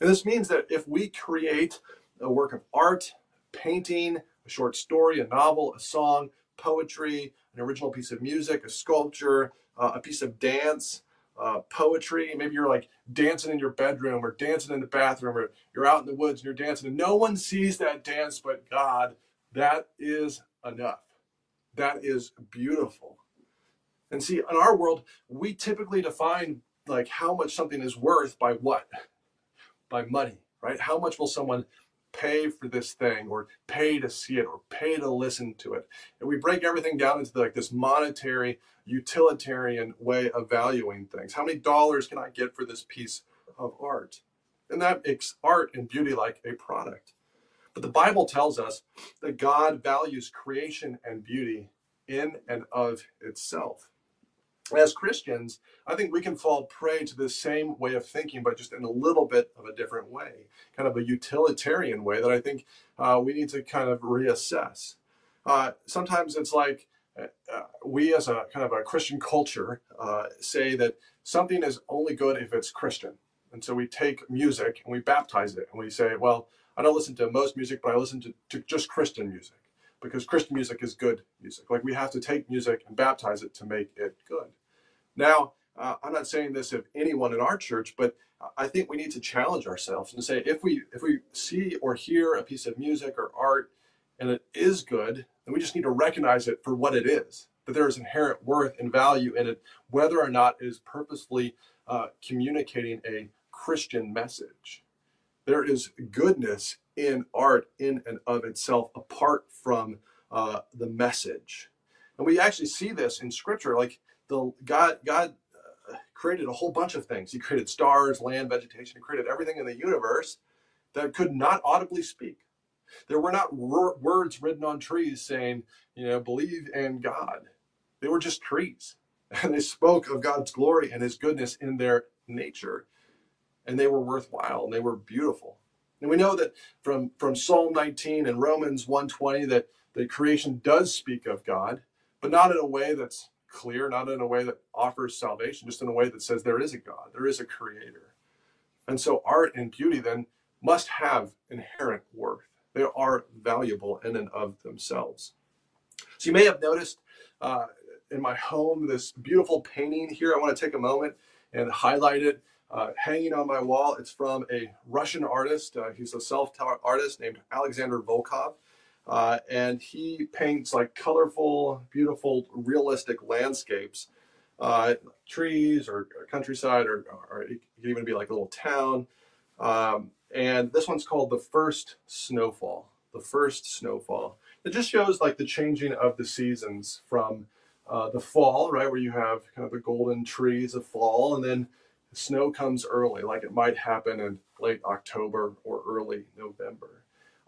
And 0.00 0.10
this 0.10 0.24
means 0.24 0.48
that 0.48 0.66
if 0.68 0.88
we 0.88 1.08
create 1.08 1.78
a 2.20 2.30
work 2.30 2.52
of 2.52 2.62
art, 2.74 3.12
painting, 3.52 4.18
a 4.44 4.48
short 4.48 4.74
story, 4.74 5.20
a 5.20 5.26
novel, 5.26 5.72
a 5.74 5.80
song, 5.80 6.30
poetry, 6.56 7.32
an 7.54 7.60
original 7.60 7.90
piece 7.90 8.12
of 8.12 8.22
music, 8.22 8.64
a 8.64 8.70
sculpture, 8.70 9.52
uh, 9.76 9.92
a 9.94 10.00
piece 10.00 10.22
of 10.22 10.38
dance, 10.38 11.02
uh, 11.40 11.60
poetry. 11.70 12.34
Maybe 12.36 12.54
you're 12.54 12.68
like 12.68 12.88
dancing 13.12 13.52
in 13.52 13.58
your 13.58 13.70
bedroom 13.70 14.24
or 14.24 14.32
dancing 14.32 14.74
in 14.74 14.80
the 14.80 14.86
bathroom 14.86 15.36
or 15.36 15.52
you're 15.74 15.86
out 15.86 16.00
in 16.00 16.06
the 16.06 16.14
woods 16.14 16.40
and 16.40 16.44
you're 16.44 16.54
dancing 16.54 16.88
and 16.88 16.96
no 16.96 17.16
one 17.16 17.36
sees 17.36 17.78
that 17.78 18.04
dance 18.04 18.40
but 18.40 18.68
God. 18.70 19.16
That 19.52 19.88
is 19.98 20.42
enough. 20.64 21.00
That 21.74 22.04
is 22.04 22.32
beautiful. 22.50 23.16
And 24.10 24.22
see, 24.22 24.38
in 24.38 24.56
our 24.56 24.76
world, 24.76 25.04
we 25.28 25.54
typically 25.54 26.02
define 26.02 26.62
like 26.86 27.08
how 27.08 27.34
much 27.34 27.54
something 27.54 27.80
is 27.80 27.96
worth 27.96 28.38
by 28.38 28.54
what? 28.54 28.88
By 29.88 30.04
money, 30.04 30.38
right? 30.62 30.80
How 30.80 30.98
much 30.98 31.18
will 31.18 31.26
someone 31.26 31.64
pay 32.12 32.48
for 32.50 32.68
this 32.68 32.92
thing 32.92 33.28
or 33.28 33.48
pay 33.66 33.98
to 33.98 34.10
see 34.10 34.38
it 34.38 34.46
or 34.46 34.60
pay 34.70 34.96
to 34.96 35.10
listen 35.10 35.54
to 35.58 35.74
it? 35.74 35.88
And 36.20 36.28
we 36.28 36.36
break 36.36 36.64
everything 36.64 36.96
down 36.96 37.18
into 37.18 37.38
like 37.38 37.54
this 37.54 37.72
monetary, 37.72 38.58
utilitarian 38.84 39.94
way 39.98 40.30
of 40.30 40.50
valuing 40.50 41.06
things. 41.06 41.34
How 41.34 41.44
many 41.44 41.58
dollars 41.58 42.06
can 42.06 42.18
I 42.18 42.30
get 42.30 42.54
for 42.54 42.64
this 42.64 42.84
piece 42.88 43.22
of 43.58 43.74
art? 43.80 44.22
And 44.68 44.80
that 44.82 45.06
makes 45.06 45.36
art 45.42 45.70
and 45.74 45.88
beauty 45.88 46.14
like 46.14 46.40
a 46.44 46.52
product. 46.52 47.12
But 47.74 47.82
the 47.82 47.88
Bible 47.88 48.26
tells 48.26 48.58
us 48.58 48.82
that 49.22 49.36
God 49.36 49.82
values 49.82 50.30
creation 50.30 50.98
and 51.04 51.24
beauty 51.24 51.70
in 52.06 52.36
and 52.48 52.64
of 52.72 53.04
itself 53.20 53.88
as 54.78 54.92
Christians, 54.92 55.60
I 55.86 55.94
think 55.94 56.12
we 56.12 56.20
can 56.20 56.36
fall 56.36 56.64
prey 56.64 57.04
to 57.04 57.16
the 57.16 57.28
same 57.28 57.78
way 57.78 57.94
of 57.94 58.06
thinking, 58.06 58.42
but 58.42 58.56
just 58.56 58.72
in 58.72 58.84
a 58.84 58.90
little 58.90 59.26
bit 59.26 59.50
of 59.58 59.64
a 59.64 59.74
different 59.74 60.08
way, 60.08 60.46
kind 60.76 60.88
of 60.88 60.96
a 60.96 61.04
utilitarian 61.04 62.04
way 62.04 62.20
that 62.20 62.30
I 62.30 62.40
think 62.40 62.66
uh, 62.98 63.20
we 63.22 63.32
need 63.32 63.48
to 63.50 63.62
kind 63.62 63.88
of 63.88 64.00
reassess. 64.00 64.94
Uh, 65.46 65.72
sometimes 65.86 66.36
it's 66.36 66.52
like 66.52 66.86
uh, 67.18 67.26
uh 67.52 67.62
we, 67.84 68.14
as 68.14 68.28
a 68.28 68.44
kind 68.52 68.64
of 68.64 68.72
a 68.72 68.82
Christian 68.82 69.18
culture, 69.18 69.80
uh, 69.98 70.26
say 70.40 70.76
that 70.76 70.96
something 71.22 71.62
is 71.62 71.80
only 71.88 72.14
good 72.14 72.40
if 72.40 72.52
it's 72.52 72.70
Christian. 72.70 73.14
And 73.52 73.64
so 73.64 73.74
we 73.74 73.86
take 73.86 74.28
music 74.30 74.82
and 74.84 74.92
we 74.92 75.00
baptize 75.00 75.56
it 75.56 75.68
and 75.72 75.80
we 75.80 75.90
say, 75.90 76.16
well, 76.16 76.48
I 76.76 76.82
don't 76.82 76.94
listen 76.94 77.16
to 77.16 77.30
most 77.30 77.56
music, 77.56 77.80
but 77.82 77.94
I 77.94 77.96
listen 77.96 78.20
to, 78.22 78.34
to 78.50 78.60
just 78.60 78.88
Christian 78.88 79.30
music 79.30 79.56
because 80.00 80.24
Christian 80.24 80.54
music 80.54 80.82
is 80.82 80.94
good 80.94 81.22
music. 81.40 81.70
Like 81.70 81.84
we 81.84 81.94
have 81.94 82.10
to 82.12 82.20
take 82.20 82.48
music 82.48 82.84
and 82.86 82.96
baptize 82.96 83.42
it 83.42 83.54
to 83.54 83.66
make 83.66 83.90
it 83.96 84.16
good. 84.28 84.46
Now, 85.20 85.52
uh, 85.78 85.96
I'm 86.02 86.14
not 86.14 86.26
saying 86.26 86.54
this 86.54 86.72
of 86.72 86.86
anyone 86.94 87.34
in 87.34 87.40
our 87.40 87.58
church, 87.58 87.94
but 87.98 88.16
I 88.56 88.66
think 88.68 88.88
we 88.88 88.96
need 88.96 89.10
to 89.10 89.20
challenge 89.20 89.66
ourselves 89.66 90.14
and 90.14 90.24
say 90.24 90.42
if 90.46 90.62
we 90.62 90.80
if 90.94 91.02
we 91.02 91.18
see 91.32 91.76
or 91.82 91.94
hear 91.94 92.34
a 92.34 92.42
piece 92.42 92.64
of 92.64 92.78
music 92.78 93.16
or 93.18 93.30
art 93.38 93.70
and 94.18 94.30
it 94.30 94.42
is 94.54 94.80
good, 94.82 95.26
then 95.44 95.52
we 95.52 95.60
just 95.60 95.74
need 95.74 95.82
to 95.82 95.90
recognize 95.90 96.48
it 96.48 96.64
for 96.64 96.74
what 96.74 96.96
it 96.96 97.06
is. 97.06 97.48
That 97.66 97.74
there 97.74 97.86
is 97.86 97.98
inherent 97.98 98.42
worth 98.46 98.78
and 98.80 98.90
value 98.90 99.34
in 99.34 99.46
it, 99.46 99.62
whether 99.90 100.18
or 100.18 100.30
not 100.30 100.56
it 100.58 100.66
is 100.66 100.78
purposefully 100.78 101.54
uh, 101.86 102.06
communicating 102.26 103.02
a 103.06 103.28
Christian 103.50 104.14
message. 104.14 104.84
There 105.44 105.62
is 105.62 105.90
goodness 106.10 106.78
in 106.96 107.26
art 107.34 107.68
in 107.78 108.02
and 108.06 108.20
of 108.26 108.44
itself, 108.44 108.90
apart 108.96 109.44
from 109.50 109.98
uh, 110.30 110.60
the 110.72 110.86
message. 110.86 111.68
And 112.16 112.26
we 112.26 112.40
actually 112.40 112.66
see 112.66 112.92
this 112.92 113.20
in 113.20 113.30
Scripture. 113.30 113.76
Like 113.76 114.00
the 114.30 114.52
God 114.64 115.00
God 115.04 115.34
uh, 115.90 115.96
created 116.14 116.48
a 116.48 116.52
whole 116.52 116.70
bunch 116.70 116.94
of 116.94 117.04
things. 117.04 117.32
He 117.32 117.38
created 117.38 117.68
stars, 117.68 118.22
land, 118.22 118.48
vegetation. 118.48 118.96
He 118.96 119.02
created 119.02 119.30
everything 119.30 119.58
in 119.58 119.66
the 119.66 119.76
universe 119.76 120.38
that 120.94 121.12
could 121.12 121.32
not 121.32 121.60
audibly 121.64 122.02
speak. 122.02 122.38
There 123.08 123.20
were 123.20 123.32
not 123.32 123.54
words 123.54 124.40
written 124.40 124.64
on 124.64 124.78
trees 124.78 125.20
saying, 125.20 125.64
you 125.94 126.06
know, 126.06 126.20
believe 126.20 126.68
in 126.74 127.00
God. 127.00 127.40
They 128.00 128.08
were 128.08 128.18
just 128.18 128.40
trees. 128.40 128.96
And 129.44 129.54
they 129.54 129.60
spoke 129.60 130.10
of 130.10 130.20
God's 130.20 130.50
glory 130.50 130.90
and 130.90 131.00
his 131.00 131.16
goodness 131.16 131.54
in 131.60 131.76
their 131.76 132.06
nature. 132.26 132.86
And 133.64 133.78
they 133.78 133.86
were 133.86 134.00
worthwhile 134.00 134.64
and 134.64 134.72
they 134.72 134.80
were 134.80 134.96
beautiful. 134.96 135.58
And 136.00 136.10
we 136.10 136.16
know 136.16 136.34
that 136.34 136.52
from, 136.82 137.12
from 137.16 137.36
Psalm 137.36 137.72
19 137.72 138.26
and 138.26 138.42
Romans 138.42 138.88
120 138.88 139.44
that 139.44 139.68
the 139.94 140.06
creation 140.06 140.60
does 140.64 140.92
speak 140.92 141.26
of 141.26 141.44
God, 141.44 141.82
but 142.20 142.32
not 142.32 142.50
in 142.50 142.56
a 142.56 142.66
way 142.66 142.92
that's 142.92 143.30
clear, 143.50 143.88
not 143.88 144.08
in 144.08 144.20
a 144.20 144.26
way 144.26 144.44
that 144.44 144.58
offers 144.74 145.16
salvation, 145.16 145.68
just 145.68 145.82
in 145.82 145.88
a 145.88 145.92
way 145.92 146.08
that 146.08 146.22
says 146.22 146.42
there 146.42 146.60
is 146.60 146.74
a 146.74 146.78
God, 146.78 147.10
there 147.12 147.26
is 147.26 147.40
a 147.40 147.44
creator. 147.44 148.14
And 148.88 149.00
so 149.00 149.22
art 149.24 149.52
and 149.54 149.70
beauty 149.70 150.00
then 150.00 150.26
must 150.62 150.88
have 150.88 151.32
inherent 151.50 152.02
worth. 152.12 152.46
They 152.74 152.84
are 152.96 153.24
valuable 153.42 154.00
in 154.04 154.16
and 154.16 154.28
of 154.30 154.62
themselves. 154.62 155.32
So 156.18 156.28
you 156.28 156.32
may 156.32 156.44
have 156.44 156.60
noticed 156.60 156.98
uh, 157.40 157.66
in 158.10 158.20
my 158.20 158.34
home 158.34 158.86
this 158.86 159.12
beautiful 159.12 159.60
painting 159.60 160.08
here. 160.08 160.34
I 160.34 160.38
want 160.38 160.56
to 160.56 160.64
take 160.64 160.74
a 160.74 160.78
moment 160.78 161.14
and 161.52 161.70
highlight 161.70 162.22
it. 162.22 162.42
Uh, 162.70 162.90
hanging 162.96 163.32
on 163.32 163.48
my 163.48 163.60
wall, 163.60 163.96
it's 163.98 164.12
from 164.12 164.46
a 164.52 164.72
Russian 164.86 165.24
artist. 165.24 165.76
Uh, 165.76 165.90
he's 165.90 166.14
a 166.14 166.20
self-taught 166.20 166.78
artist 166.84 167.18
named 167.18 167.38
Alexander 167.50 167.98
Volkov. 167.98 168.54
Uh, 169.06 169.38
and 169.50 169.82
he 169.82 170.26
paints 170.32 170.72
like 170.74 170.94
colorful, 170.94 171.86
beautiful, 171.90 172.46
realistic 172.54 173.22
landscapes. 173.22 174.08
uh, 174.60 174.94
trees 175.26 175.88
or, 175.88 176.08
or 176.18 176.26
countryside, 176.30 176.86
or, 176.86 177.04
or, 177.30 177.42
it 177.42 177.60
could 177.76 177.90
even 177.90 178.04
be 178.04 178.12
like 178.12 178.30
a 178.30 178.32
little 178.32 178.48
town. 178.48 179.06
Um, 179.58 180.10
and 180.34 180.72
this 180.72 180.86
one's 180.88 181.06
called 181.06 181.30
the 181.30 181.38
first 181.38 181.96
snowfall. 182.06 182.92
The 183.14 183.20
first 183.20 183.76
snowfall. 183.76 184.38
It 184.64 184.70
just 184.70 184.90
shows 184.90 185.20
like 185.20 185.36
the 185.38 185.44
changing 185.44 185.92
of 185.94 186.16
the 186.16 186.24
seasons 186.24 187.02
from 187.08 187.46
uh, 187.88 188.10
the 188.10 188.20
fall, 188.20 188.70
right, 188.70 188.90
where 188.90 189.00
you 189.00 189.10
have 189.12 189.42
kind 189.54 189.64
of 189.66 189.72
the 189.72 189.80
golden 189.80 190.24
trees 190.24 190.74
of 190.74 190.86
fall, 190.86 191.34
and 191.34 191.44
then 191.44 191.66
snow 192.12 192.50
comes 192.50 192.86
early, 192.86 193.22
like 193.22 193.42
it 193.42 193.52
might 193.52 193.78
happen 193.78 194.20
in 194.20 194.38
late 194.60 194.80
October 194.84 195.54
or 195.64 195.82
early 195.88 196.24
November. 196.36 196.99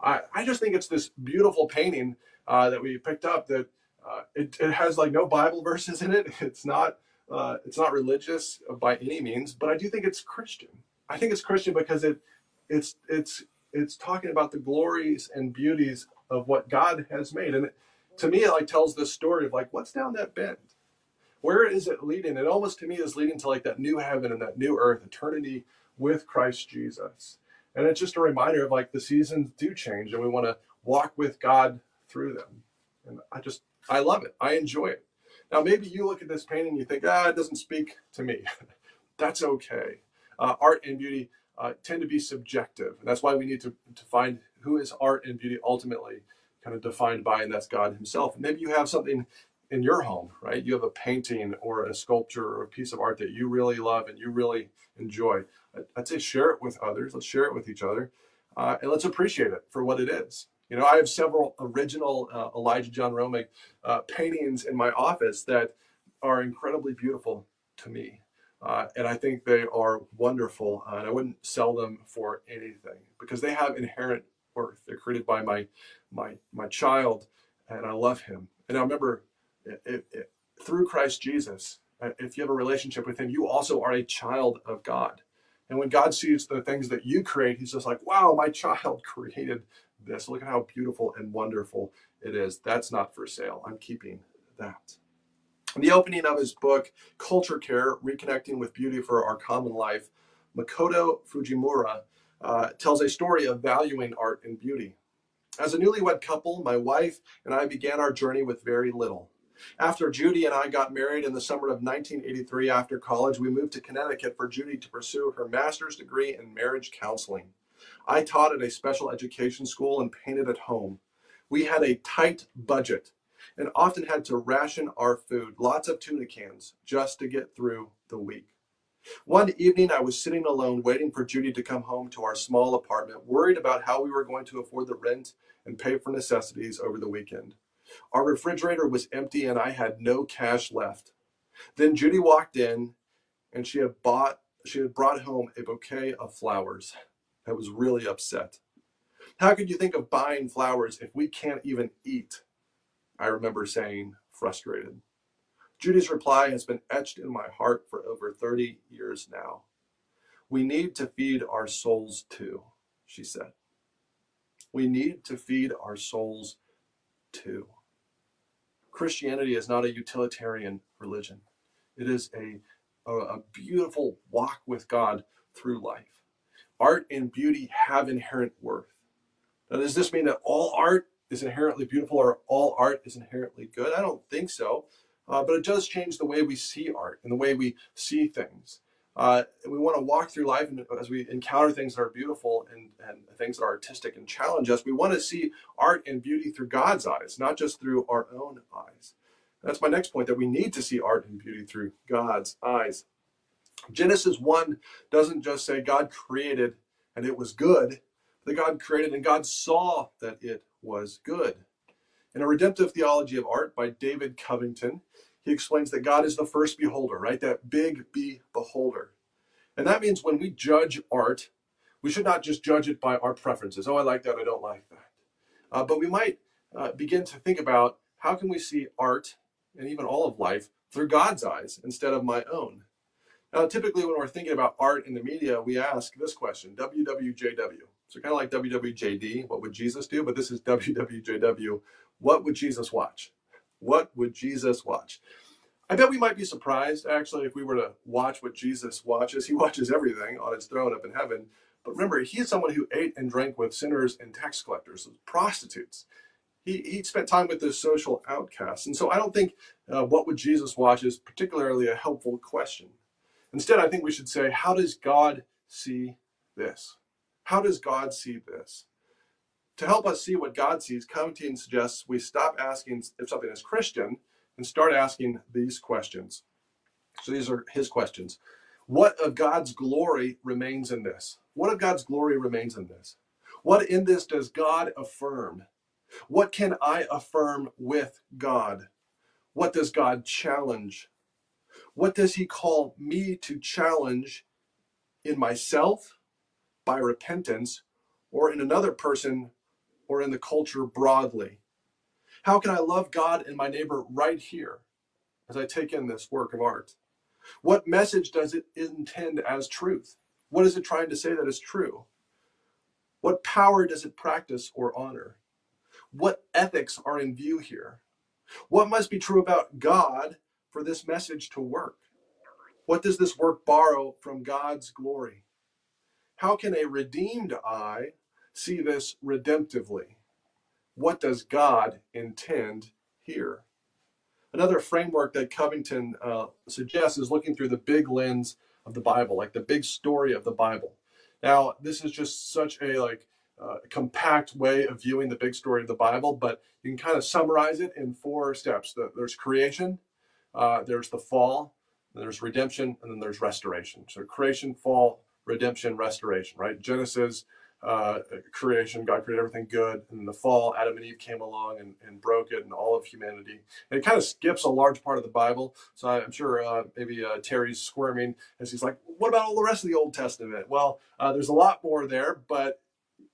I, 0.03 0.21
I 0.33 0.45
just 0.45 0.59
think 0.59 0.75
it's 0.75 0.87
this 0.87 1.09
beautiful 1.09 1.67
painting 1.67 2.15
uh, 2.47 2.69
that 2.69 2.81
we 2.81 2.97
picked 2.97 3.25
up 3.25 3.47
that 3.47 3.67
uh, 4.07 4.21
it, 4.35 4.57
it 4.59 4.71
has 4.71 4.97
like 4.97 5.11
no 5.11 5.25
Bible 5.25 5.61
verses 5.63 6.01
in 6.01 6.13
it. 6.13 6.31
It's 6.41 6.65
not 6.65 6.97
uh, 7.31 7.57
it's 7.65 7.77
not 7.77 7.93
religious 7.93 8.61
by 8.79 8.97
any 8.97 9.21
means, 9.21 9.53
but 9.53 9.69
I 9.69 9.77
do 9.77 9.89
think 9.89 10.05
it's 10.05 10.21
Christian. 10.21 10.69
I 11.09 11.17
think 11.17 11.31
it's 11.31 11.41
Christian 11.41 11.73
because 11.73 12.03
it 12.03 12.19
it's 12.69 12.95
it's 13.09 13.43
it's 13.71 13.95
talking 13.95 14.29
about 14.29 14.51
the 14.51 14.59
glories 14.59 15.31
and 15.33 15.53
beauties 15.53 16.07
of 16.29 16.47
what 16.47 16.69
God 16.69 17.05
has 17.09 17.33
made, 17.33 17.55
and 17.55 17.65
it, 17.65 17.75
to 18.17 18.27
me, 18.27 18.43
it 18.43 18.51
like 18.51 18.67
tells 18.67 18.95
this 18.95 19.11
story 19.11 19.45
of 19.45 19.53
like 19.53 19.71
what's 19.71 19.91
down 19.91 20.13
that 20.13 20.35
bend. 20.35 20.57
Where 21.41 21.67
is 21.67 21.87
it 21.87 22.03
leading? 22.03 22.37
It 22.37 22.47
almost 22.47 22.79
to 22.79 22.87
me 22.87 22.95
is 22.95 23.15
leading 23.15 23.39
to 23.39 23.47
like 23.49 23.63
that 23.63 23.79
new 23.79 23.97
heaven 23.97 24.31
and 24.31 24.41
that 24.41 24.57
new 24.57 24.77
earth, 24.79 25.03
eternity 25.05 25.65
with 25.97 26.27
Christ 26.27 26.69
Jesus. 26.69 27.37
And 27.75 27.87
it's 27.87 27.99
just 27.99 28.17
a 28.17 28.21
reminder 28.21 28.65
of 28.65 28.71
like 28.71 28.91
the 28.91 29.01
seasons 29.01 29.51
do 29.57 29.73
change, 29.73 30.13
and 30.13 30.21
we 30.21 30.29
want 30.29 30.45
to 30.45 30.57
walk 30.83 31.13
with 31.17 31.39
God 31.39 31.79
through 32.07 32.33
them. 32.33 32.63
And 33.07 33.19
I 33.31 33.39
just 33.39 33.63
I 33.89 33.99
love 33.99 34.23
it. 34.23 34.35
I 34.39 34.53
enjoy 34.53 34.87
it. 34.87 35.05
Now, 35.51 35.61
maybe 35.61 35.87
you 35.87 36.05
look 36.05 36.21
at 36.21 36.27
this 36.27 36.45
painting 36.45 36.69
and 36.69 36.79
you 36.79 36.85
think, 36.85 37.03
ah, 37.05 37.29
it 37.29 37.35
doesn't 37.35 37.57
speak 37.57 37.95
to 38.13 38.23
me. 38.23 38.43
that's 39.17 39.43
okay. 39.43 40.01
Uh, 40.39 40.55
art 40.59 40.83
and 40.85 40.97
beauty 40.97 41.29
uh, 41.57 41.73
tend 41.83 42.01
to 42.01 42.07
be 42.07 42.19
subjective. 42.19 42.95
And 42.99 43.07
that's 43.07 43.21
why 43.21 43.35
we 43.35 43.45
need 43.45 43.61
to, 43.61 43.73
to 43.95 44.05
find 44.05 44.39
who 44.61 44.77
is 44.77 44.93
art 44.99 45.25
and 45.25 45.37
beauty 45.37 45.59
ultimately 45.63 46.21
kind 46.63 46.75
of 46.75 46.81
defined 46.81 47.23
by, 47.23 47.43
and 47.43 47.53
that's 47.53 47.67
God 47.67 47.93
Himself. 47.95 48.37
maybe 48.39 48.61
you 48.61 48.69
have 48.69 48.87
something 48.87 49.25
in 49.71 49.83
your 49.83 50.01
home, 50.01 50.29
right? 50.41 50.63
You 50.63 50.73
have 50.73 50.83
a 50.83 50.89
painting 50.89 51.53
or 51.61 51.85
a 51.85 51.93
sculpture 51.93 52.45
or 52.45 52.63
a 52.63 52.67
piece 52.67 52.93
of 52.93 52.99
art 52.99 53.17
that 53.19 53.31
you 53.31 53.47
really 53.47 53.77
love 53.77 54.07
and 54.07 54.17
you 54.17 54.29
really 54.29 54.69
enjoy. 54.97 55.41
I'd 55.95 56.07
say 56.07 56.19
share 56.19 56.51
it 56.51 56.61
with 56.61 56.77
others. 56.81 57.13
Let's 57.13 57.25
share 57.25 57.45
it 57.45 57.53
with 57.53 57.69
each 57.69 57.83
other. 57.83 58.11
Uh, 58.55 58.77
and 58.81 58.91
let's 58.91 59.05
appreciate 59.05 59.51
it 59.51 59.63
for 59.69 59.83
what 59.83 59.99
it 59.99 60.09
is. 60.09 60.47
You 60.69 60.77
know, 60.77 60.85
I 60.85 60.95
have 60.97 61.09
several 61.09 61.55
original 61.59 62.29
uh, 62.31 62.49
Elijah 62.55 62.91
John 62.91 63.11
Romig 63.11 63.45
uh, 63.83 63.99
paintings 64.01 64.65
in 64.65 64.75
my 64.75 64.91
office 64.91 65.43
that 65.43 65.75
are 66.21 66.41
incredibly 66.41 66.93
beautiful 66.93 67.47
to 67.77 67.89
me. 67.89 68.21
Uh, 68.61 68.87
and 68.95 69.05
I 69.07 69.15
think 69.15 69.43
they 69.43 69.65
are 69.73 70.01
wonderful. 70.17 70.83
Uh, 70.89 70.97
and 70.97 71.07
I 71.07 71.11
wouldn't 71.11 71.45
sell 71.45 71.73
them 71.73 71.99
for 72.05 72.41
anything 72.47 73.01
because 73.19 73.41
they 73.41 73.53
have 73.53 73.75
inherent 73.77 74.23
worth. 74.55 74.81
They're 74.87 74.97
created 74.97 75.25
by 75.25 75.41
my 75.41 75.67
my 76.11 76.35
my 76.53 76.67
child, 76.67 77.27
and 77.67 77.85
I 77.85 77.91
love 77.91 78.21
him. 78.21 78.47
And 78.69 78.77
I 78.77 78.81
remember 78.81 79.23
it, 79.65 80.05
it, 80.11 80.31
through 80.61 80.87
Christ 80.87 81.21
Jesus, 81.21 81.79
uh, 82.01 82.09
if 82.19 82.37
you 82.37 82.43
have 82.43 82.49
a 82.49 82.53
relationship 82.53 83.05
with 83.05 83.19
Him, 83.19 83.29
you 83.29 83.47
also 83.47 83.81
are 83.81 83.93
a 83.93 84.03
child 84.03 84.59
of 84.65 84.83
God. 84.83 85.21
And 85.69 85.79
when 85.79 85.89
God 85.89 86.13
sees 86.13 86.45
the 86.45 86.61
things 86.61 86.89
that 86.89 87.05
you 87.05 87.23
create, 87.23 87.59
He's 87.59 87.71
just 87.71 87.85
like, 87.85 88.05
"Wow, 88.05 88.35
my 88.37 88.49
child 88.49 89.03
created 89.05 89.63
this. 90.05 90.29
Look 90.29 90.41
at 90.41 90.47
how 90.47 90.67
beautiful 90.73 91.13
and 91.17 91.31
wonderful 91.31 91.93
it 92.21 92.35
is. 92.35 92.59
That's 92.59 92.91
not 92.91 93.15
for 93.15 93.27
sale. 93.27 93.61
I'm 93.65 93.77
keeping 93.77 94.19
that. 94.57 94.97
In 95.75 95.81
the 95.81 95.91
opening 95.91 96.25
of 96.25 96.37
his 96.37 96.53
book, 96.53 96.91
Culture 97.17 97.57
Care 97.57 97.95
Reconnecting 97.97 98.57
with 98.57 98.73
Beauty 98.73 99.01
for 99.01 99.25
Our 99.25 99.35
Common 99.35 99.73
Life, 99.73 100.09
Makoto 100.55 101.19
Fujimura 101.27 102.01
uh, 102.41 102.69
tells 102.77 103.01
a 103.01 103.09
story 103.09 103.45
of 103.45 103.61
valuing 103.61 104.13
art 104.19 104.41
and 104.43 104.59
beauty. 104.59 104.97
As 105.59 105.73
a 105.73 105.77
newlywed 105.77 106.21
couple, 106.21 106.61
my 106.63 106.77
wife 106.77 107.19
and 107.45 107.53
I 107.53 107.65
began 107.65 107.99
our 107.99 108.11
journey 108.11 108.43
with 108.43 108.63
very 108.63 108.91
little. 108.91 109.29
After 109.79 110.09
Judy 110.09 110.45
and 110.45 110.53
I 110.53 110.67
got 110.67 110.93
married 110.93 111.25
in 111.25 111.33
the 111.33 111.41
summer 111.41 111.67
of 111.67 111.83
1983 111.83 112.69
after 112.69 112.99
college, 112.99 113.39
we 113.39 113.49
moved 113.49 113.73
to 113.73 113.81
Connecticut 113.81 114.35
for 114.35 114.47
Judy 114.47 114.77
to 114.77 114.89
pursue 114.89 115.31
her 115.37 115.47
master's 115.47 115.95
degree 115.95 116.35
in 116.35 116.53
marriage 116.53 116.91
counseling. 116.91 117.49
I 118.07 118.23
taught 118.23 118.53
at 118.53 118.61
a 118.61 118.71
special 118.71 119.09
education 119.11 119.65
school 119.65 120.01
and 120.01 120.11
painted 120.11 120.49
at 120.49 120.57
home. 120.57 120.99
We 121.49 121.65
had 121.65 121.83
a 121.83 121.95
tight 121.95 122.47
budget 122.55 123.11
and 123.57 123.69
often 123.75 124.05
had 124.05 124.25
to 124.25 124.37
ration 124.37 124.89
our 124.97 125.17
food, 125.17 125.55
lots 125.59 125.87
of 125.87 125.99
tuna 125.99 126.25
cans, 126.25 126.73
just 126.85 127.19
to 127.19 127.27
get 127.27 127.55
through 127.55 127.89
the 128.07 128.17
week. 128.17 128.47
One 129.25 129.53
evening, 129.57 129.91
I 129.91 129.99
was 129.99 130.21
sitting 130.21 130.45
alone 130.45 130.81
waiting 130.81 131.11
for 131.11 131.25
Judy 131.25 131.51
to 131.51 131.61
come 131.61 131.83
home 131.83 132.09
to 132.11 132.23
our 132.23 132.35
small 132.35 132.75
apartment, 132.75 133.25
worried 133.25 133.57
about 133.57 133.83
how 133.83 134.01
we 134.01 134.09
were 134.09 134.23
going 134.23 134.45
to 134.45 134.61
afford 134.61 134.87
the 134.87 134.95
rent 134.95 135.33
and 135.65 135.77
pay 135.77 135.97
for 135.97 136.11
necessities 136.11 136.79
over 136.79 136.97
the 136.97 137.09
weekend. 137.09 137.55
Our 138.11 138.25
refrigerator 138.25 138.87
was 138.87 139.07
empty 139.11 139.45
and 139.45 139.59
I 139.59 139.71
had 139.71 140.01
no 140.01 140.23
cash 140.23 140.71
left. 140.71 141.11
Then 141.75 141.95
Judy 141.95 142.19
walked 142.19 142.55
in 142.57 142.93
and 143.53 143.65
she 143.67 143.79
had 143.79 144.01
bought 144.03 144.39
she 144.65 144.79
had 144.79 144.93
brought 144.93 145.21
home 145.21 145.49
a 145.57 145.61
bouquet 145.61 146.13
of 146.13 146.33
flowers. 146.33 146.93
I 147.45 147.51
was 147.51 147.69
really 147.69 148.07
upset. 148.07 148.59
How 149.37 149.55
could 149.55 149.69
you 149.69 149.75
think 149.75 149.93
of 149.93 150.09
buying 150.09 150.47
flowers 150.47 150.99
if 150.99 151.09
we 151.13 151.27
can't 151.27 151.61
even 151.65 151.89
eat? 152.05 152.43
I 153.19 153.27
remember 153.27 153.65
saying, 153.65 154.15
frustrated. 154.31 155.01
Judy's 155.79 156.09
reply 156.09 156.49
has 156.49 156.63
been 156.63 156.79
etched 156.89 157.17
in 157.17 157.31
my 157.31 157.47
heart 157.57 157.85
for 157.89 158.07
over 158.07 158.31
30 158.31 158.79
years 158.89 159.27
now. 159.31 159.63
We 160.49 160.63
need 160.63 160.95
to 160.95 161.07
feed 161.07 161.43
our 161.49 161.67
souls 161.67 162.25
too, 162.29 162.63
she 163.05 163.23
said. 163.23 163.51
We 164.71 164.87
need 164.87 165.25
to 165.25 165.37
feed 165.37 165.73
our 165.83 165.95
souls 165.95 166.57
too. 167.33 167.67
Christianity 168.93 169.55
is 169.55 169.67
not 169.67 169.85
a 169.85 169.93
utilitarian 169.93 170.79
religion. 170.99 171.41
It 171.97 172.07
is 172.07 172.29
a, 172.35 172.59
a, 173.09 173.11
a 173.11 173.39
beautiful 173.51 174.19
walk 174.29 174.61
with 174.67 174.87
God 174.87 175.23
through 175.55 175.83
life. 175.83 176.21
Art 176.79 177.07
and 177.09 177.31
beauty 177.31 177.69
have 177.87 178.07
inherent 178.07 178.53
worth. 178.61 178.85
Now, 179.71 179.77
does 179.77 179.95
this 179.95 180.13
mean 180.13 180.25
that 180.25 180.39
all 180.43 180.73
art 180.77 181.07
is 181.31 181.41
inherently 181.41 181.85
beautiful 181.85 182.19
or 182.19 182.39
all 182.47 182.75
art 182.77 183.01
is 183.03 183.15
inherently 183.15 183.69
good? 183.75 183.93
I 183.93 184.01
don't 184.01 184.21
think 184.29 184.51
so. 184.51 184.85
Uh, 185.27 185.43
but 185.43 185.55
it 185.55 185.65
does 185.65 185.87
change 185.87 186.17
the 186.17 186.25
way 186.25 186.43
we 186.43 186.55
see 186.55 186.91
art 186.95 187.19
and 187.23 187.31
the 187.31 187.37
way 187.37 187.55
we 187.55 187.75
see 187.95 188.27
things. 188.27 188.81
Uh, 189.15 189.43
we 189.69 189.77
want 189.77 189.95
to 189.95 190.01
walk 190.01 190.31
through 190.31 190.47
life 190.47 190.69
and 190.69 190.83
as 190.99 191.09
we 191.09 191.27
encounter 191.29 191.71
things 191.71 191.95
that 191.95 192.01
are 192.01 192.09
beautiful 192.09 192.65
and, 192.71 192.89
and 193.07 193.19
things 193.37 193.57
that 193.57 193.63
are 193.63 193.69
artistic 193.69 194.15
and 194.15 194.27
challenge 194.27 194.69
us, 194.69 194.85
we 194.85 194.91
want 194.91 195.13
to 195.13 195.19
see 195.19 195.51
art 195.77 196.03
and 196.07 196.23
beauty 196.23 196.49
through 196.49 196.67
God's 196.67 197.05
eyes, 197.05 197.37
not 197.39 197.57
just 197.57 197.79
through 197.79 198.05
our 198.09 198.27
own 198.33 198.61
eyes. 198.75 199.13
That's 199.61 199.81
my 199.81 199.87
next 199.87 200.11
point 200.11 200.27
that 200.27 200.37
we 200.37 200.47
need 200.47 200.73
to 200.73 200.81
see 200.81 200.99
art 200.99 201.27
and 201.27 201.37
beauty 201.37 201.63
through 201.63 201.93
God's 202.09 202.57
eyes. 202.65 203.05
Genesis 203.91 204.39
1 204.39 204.77
doesn't 205.11 205.43
just 205.43 205.65
say 205.65 205.81
God 205.81 206.09
created 206.09 206.73
and 207.15 207.25
it 207.25 207.37
was 207.37 207.53
good, 207.53 208.01
that 208.45 208.55
God 208.55 208.81
created 208.81 209.13
and 209.13 209.23
God 209.23 209.45
saw 209.45 210.07
that 210.21 210.39
it 210.41 210.63
was 210.81 211.19
good. 211.23 211.55
In 212.33 212.41
a 212.41 212.47
redemptive 212.47 212.91
theology 212.91 213.37
of 213.37 213.45
art 213.45 213.75
by 213.75 213.91
David 213.91 214.37
Covington, 214.37 215.01
he 215.43 215.51
explains 215.51 215.91
that 215.91 216.01
God 216.01 216.25
is 216.25 216.35
the 216.35 216.45
first 216.45 216.77
beholder, 216.77 217.17
right? 217.17 217.39
That 217.39 217.69
big 217.69 218.05
B 218.11 218.41
beholder. 218.53 219.11
And 219.75 219.87
that 219.87 220.01
means 220.01 220.23
when 220.23 220.39
we 220.39 220.49
judge 220.49 221.01
art, 221.11 221.49
we 222.01 222.11
should 222.11 222.25
not 222.25 222.43
just 222.43 222.63
judge 222.63 222.87
it 222.87 223.01
by 223.01 223.17
our 223.17 223.33
preferences. 223.33 223.87
Oh, 223.87 223.97
I 223.97 224.03
like 224.03 224.23
that, 224.23 224.35
I 224.35 224.43
don't 224.43 224.61
like 224.61 224.87
that. 224.89 225.09
Uh, 225.71 225.83
but 225.83 225.99
we 225.99 226.07
might 226.07 226.39
uh, 226.75 226.91
begin 226.91 227.23
to 227.25 227.39
think 227.39 227.59
about 227.59 227.97
how 228.17 228.35
can 228.35 228.49
we 228.49 228.59
see 228.59 228.87
art 228.97 229.35
and 229.77 229.89
even 229.89 230.05
all 230.05 230.25
of 230.27 230.39
life 230.39 230.69
through 230.91 231.07
God's 231.07 231.43
eyes 231.43 231.79
instead 231.83 232.13
of 232.13 232.23
my 232.23 232.43
own. 232.51 232.83
Now, 233.51 233.67
typically 233.67 234.05
when 234.05 234.17
we're 234.17 234.27
thinking 234.27 234.53
about 234.53 234.75
art 234.79 235.05
in 235.07 235.13
the 235.13 235.23
media, 235.23 235.61
we 235.61 235.77
ask 235.77 236.13
this 236.15 236.33
question, 236.33 236.75
WWJW. 236.75 237.87
So 238.07 238.19
kind 238.19 238.33
of 238.33 238.37
like 238.37 238.51
WWJD, 238.51 239.49
what 239.49 239.61
would 239.61 239.73
Jesus 239.73 240.07
do? 240.07 240.23
But 240.23 240.35
this 240.35 240.51
is 240.51 240.61
WWJW, 240.61 241.81
what 242.19 242.43
would 242.43 242.55
Jesus 242.55 242.91
watch? 242.93 243.31
What 243.83 244.11
would 244.15 244.33
Jesus 244.33 244.85
watch? 244.85 245.19
I 245.89 245.95
bet 245.95 246.09
we 246.09 246.17
might 246.17 246.37
be 246.37 246.45
surprised, 246.45 247.05
actually, 247.05 247.45
if 247.45 247.53
we 247.53 247.63
were 247.63 247.75
to 247.75 247.91
watch 248.05 248.41
what 248.41 248.55
Jesus 248.55 249.03
watches. 249.03 249.45
He 249.45 249.53
watches 249.63 249.91
everything 249.91 250.39
on 250.39 250.53
his 250.53 250.65
throne 250.65 250.93
up 250.93 251.05
in 251.05 251.11
heaven. 251.11 251.47
But 251.83 251.91
remember, 251.91 252.21
he 252.21 252.39
is 252.39 252.47
someone 252.47 252.73
who 252.73 252.87
ate 252.93 253.13
and 253.17 253.29
drank 253.29 253.57
with 253.57 253.73
sinners 253.73 254.17
and 254.19 254.33
tax 254.33 254.61
collectors, 254.61 255.09
prostitutes. 255.25 256.05
He, 256.63 256.77
he 256.77 257.03
spent 257.03 257.27
time 257.27 257.47
with 257.47 257.59
the 257.59 257.73
social 257.73 258.23
outcasts. 258.27 258.85
And 258.85 258.95
so 258.95 259.11
I 259.11 259.17
don't 259.17 259.33
think 259.33 259.53
uh, 259.91 260.05
what 260.05 260.25
would 260.27 260.37
Jesus 260.37 260.77
watch 260.77 261.03
is 261.03 261.17
particularly 261.17 261.87
a 261.89 261.95
helpful 261.95 262.37
question. 262.37 262.87
Instead, 263.51 263.79
I 263.79 263.89
think 263.89 264.03
we 264.03 264.13
should 264.13 264.29
say, 264.29 264.49
how 264.49 264.73
does 264.73 264.95
God 264.95 265.43
see 265.67 266.15
this? 266.55 266.95
How 267.43 267.61
does 267.61 267.79
God 267.79 268.13
see 268.13 268.39
this? 268.47 268.85
To 269.77 269.87
help 269.87 270.05
us 270.05 270.23
see 270.23 270.35
what 270.35 270.55
God 270.55 270.83
sees, 270.83 271.05
Covington 271.05 271.57
suggests 271.57 272.05
we 272.07 272.19
stop 272.19 272.55
asking 272.59 273.03
if 273.17 273.29
something 273.29 273.49
is 273.51 273.61
Christian 273.61 274.17
and 274.57 274.65
start 274.65 274.93
asking 274.93 275.39
these 275.51 275.79
questions. 275.79 276.43
So 277.23 277.31
these 277.31 277.49
are 277.49 277.65
his 277.73 277.89
questions. 277.89 278.39
What 278.85 279.19
of 279.19 279.35
God's 279.35 279.73
glory 279.73 280.37
remains 280.43 280.91
in 280.91 281.03
this? 281.03 281.39
What 281.53 281.71
of 281.71 281.79
God's 281.79 282.03
glory 282.03 282.37
remains 282.37 282.77
in 282.77 282.87
this? 282.87 283.17
What 283.63 283.89
in 283.89 284.03
this 284.03 284.25
does 284.25 284.49
God 284.49 284.91
affirm? 284.97 285.63
What 286.27 286.51
can 286.51 286.75
I 286.81 287.05
affirm 287.09 287.69
with 287.77 288.19
God? 288.37 288.89
What 289.53 289.73
does 289.73 289.89
God 289.89 290.25
challenge? 290.25 291.09
What 291.95 292.13
does 292.13 292.35
he 292.35 292.45
call 292.45 292.95
me 292.99 293.35
to 293.37 293.59
challenge 293.59 294.45
in 295.23 295.39
myself 295.39 296.17
by 296.85 296.97
repentance 296.97 297.83
or 298.31 298.51
in 298.51 298.59
another 298.61 298.91
person 298.91 299.51
or 300.07 300.21
in 300.21 300.31
the 300.31 300.39
culture 300.39 300.85
broadly? 300.85 301.59
How 302.43 302.59
can 302.59 302.71
I 302.71 302.79
love 302.79 303.11
God 303.11 303.45
and 303.45 303.55
my 303.55 303.67
neighbor 303.69 304.03
right 304.11 304.39
here 304.39 304.79
as 305.49 305.57
I 305.57 305.65
take 305.65 305.93
in 305.93 306.07
this 306.07 306.29
work 306.31 306.53
of 306.53 306.61
art? 306.61 306.93
What 307.61 307.87
message 307.87 308.31
does 308.31 308.53
it 308.53 308.65
intend 308.75 309.39
as 309.41 309.67
truth? 309.67 310.17
What 310.49 310.65
is 310.65 310.77
it 310.77 310.83
trying 310.83 311.09
to 311.09 311.15
say 311.15 311.33
that 311.33 311.47
is 311.47 311.59
true? 311.59 312.05
What 313.21 313.43
power 313.43 313.87
does 313.87 314.05
it 314.05 314.17
practice 314.17 314.71
or 314.75 314.97
honor? 314.97 315.37
What 316.11 316.43
ethics 316.53 316.99
are 317.05 317.19
in 317.19 317.35
view 317.35 317.59
here? 317.59 317.99
What 318.69 318.89
must 318.89 319.09
be 319.09 319.19
true 319.19 319.41
about 319.41 319.79
God 319.79 320.37
for 320.69 320.83
this 320.83 321.07
message 321.07 321.49
to 321.51 321.61
work? 321.61 321.97
What 322.85 323.01
does 323.01 323.17
this 323.17 323.37
work 323.37 323.65
borrow 323.65 324.15
from 324.21 324.43
God's 324.43 324.89
glory? 324.91 325.43
How 326.37 326.55
can 326.55 326.75
a 326.75 326.85
redeemed 326.85 327.53
eye 327.65 328.13
see 328.53 328.81
this 328.81 329.15
redemptively? 329.23 330.15
What 330.95 331.19
does 331.19 331.43
God 331.43 331.99
intend 332.13 332.91
here? 333.21 333.63
Another 334.53 334.79
framework 334.79 335.33
that 335.33 335.49
Covington 335.49 336.15
uh, 336.23 336.45
suggests 336.67 337.17
is 337.17 337.31
looking 337.31 337.55
through 337.55 337.69
the 337.69 337.77
big 337.77 338.09
lens 338.09 338.57
of 338.85 338.93
the 338.93 339.01
Bible, 339.01 339.35
like 339.35 339.53
the 339.53 339.59
big 339.59 339.83
story 339.83 340.33
of 340.33 340.43
the 340.43 340.51
Bible. 340.51 340.93
Now, 341.41 341.73
this 341.81 342.05
is 342.05 342.11
just 342.11 342.53
such 342.53 342.79
a 342.81 343.01
like 343.01 343.25
uh, 343.61 343.77
compact 343.89 344.55
way 344.55 344.85
of 344.85 345.01
viewing 345.01 345.29
the 345.29 345.35
big 345.35 345.55
story 345.55 345.81
of 345.81 345.87
the 345.87 345.95
Bible, 345.95 346.33
but 346.33 346.61
you 346.83 346.91
can 346.91 346.97
kind 346.97 347.17
of 347.17 347.23
summarize 347.23 347.79
it 347.79 347.93
in 347.97 348.13
four 348.13 348.53
steps. 348.53 348.95
There's 349.15 349.35
creation, 349.35 349.99
uh, 350.53 350.83
there's 350.83 351.09
the 351.09 351.17
fall, 351.17 351.73
there's 352.13 352.41
redemption, 352.41 352.97
and 353.01 353.11
then 353.11 353.19
there's 353.19 353.41
restoration. 353.41 354.05
So 354.09 354.23
creation, 354.23 354.75
fall, 354.75 355.23
redemption, 355.45 355.97
restoration. 355.97 356.59
Right? 356.59 356.79
Genesis 356.79 357.45
uh, 357.83 358.19
creation, 358.51 359.03
God 359.03 359.25
created 359.25 359.39
everything 359.39 359.67
good. 359.69 360.03
And 360.09 360.21
in 360.21 360.25
the 360.25 360.33
fall, 360.33 360.73
Adam 360.75 360.95
and 360.95 361.05
Eve 361.05 361.19
came 361.19 361.41
along 361.41 361.79
and, 361.79 361.95
and 362.07 362.21
broke 362.21 362.51
it 362.51 362.63
and 362.63 362.71
all 362.71 362.95
of 362.95 363.05
humanity. 363.05 363.59
And 363.91 363.99
it 363.99 364.05
kind 364.05 364.17
of 364.17 364.23
skips 364.23 364.63
a 364.63 364.69
large 364.69 365.03
part 365.03 365.17
of 365.17 365.23
the 365.23 365.29
Bible. 365.29 365.75
So 365.93 366.07
I'm 366.07 366.31
sure 366.31 366.63
uh, 366.63 366.83
maybe 366.95 367.23
uh, 367.23 367.39
Terry's 367.43 367.81
squirming 367.81 368.35
as 368.59 368.71
he's 368.71 368.83
like, 368.83 368.97
what 369.17 369.29
about 369.29 369.45
all 369.45 369.55
the 369.55 369.63
rest 369.63 369.83
of 369.83 369.89
the 369.89 369.97
Old 369.97 370.13
Testament? 370.13 370.69
Well, 370.69 370.99
uh, 371.19 371.33
there's 371.33 371.49
a 371.49 371.53
lot 371.53 371.83
more 371.83 372.07
there, 372.07 372.41
but 372.47 372.81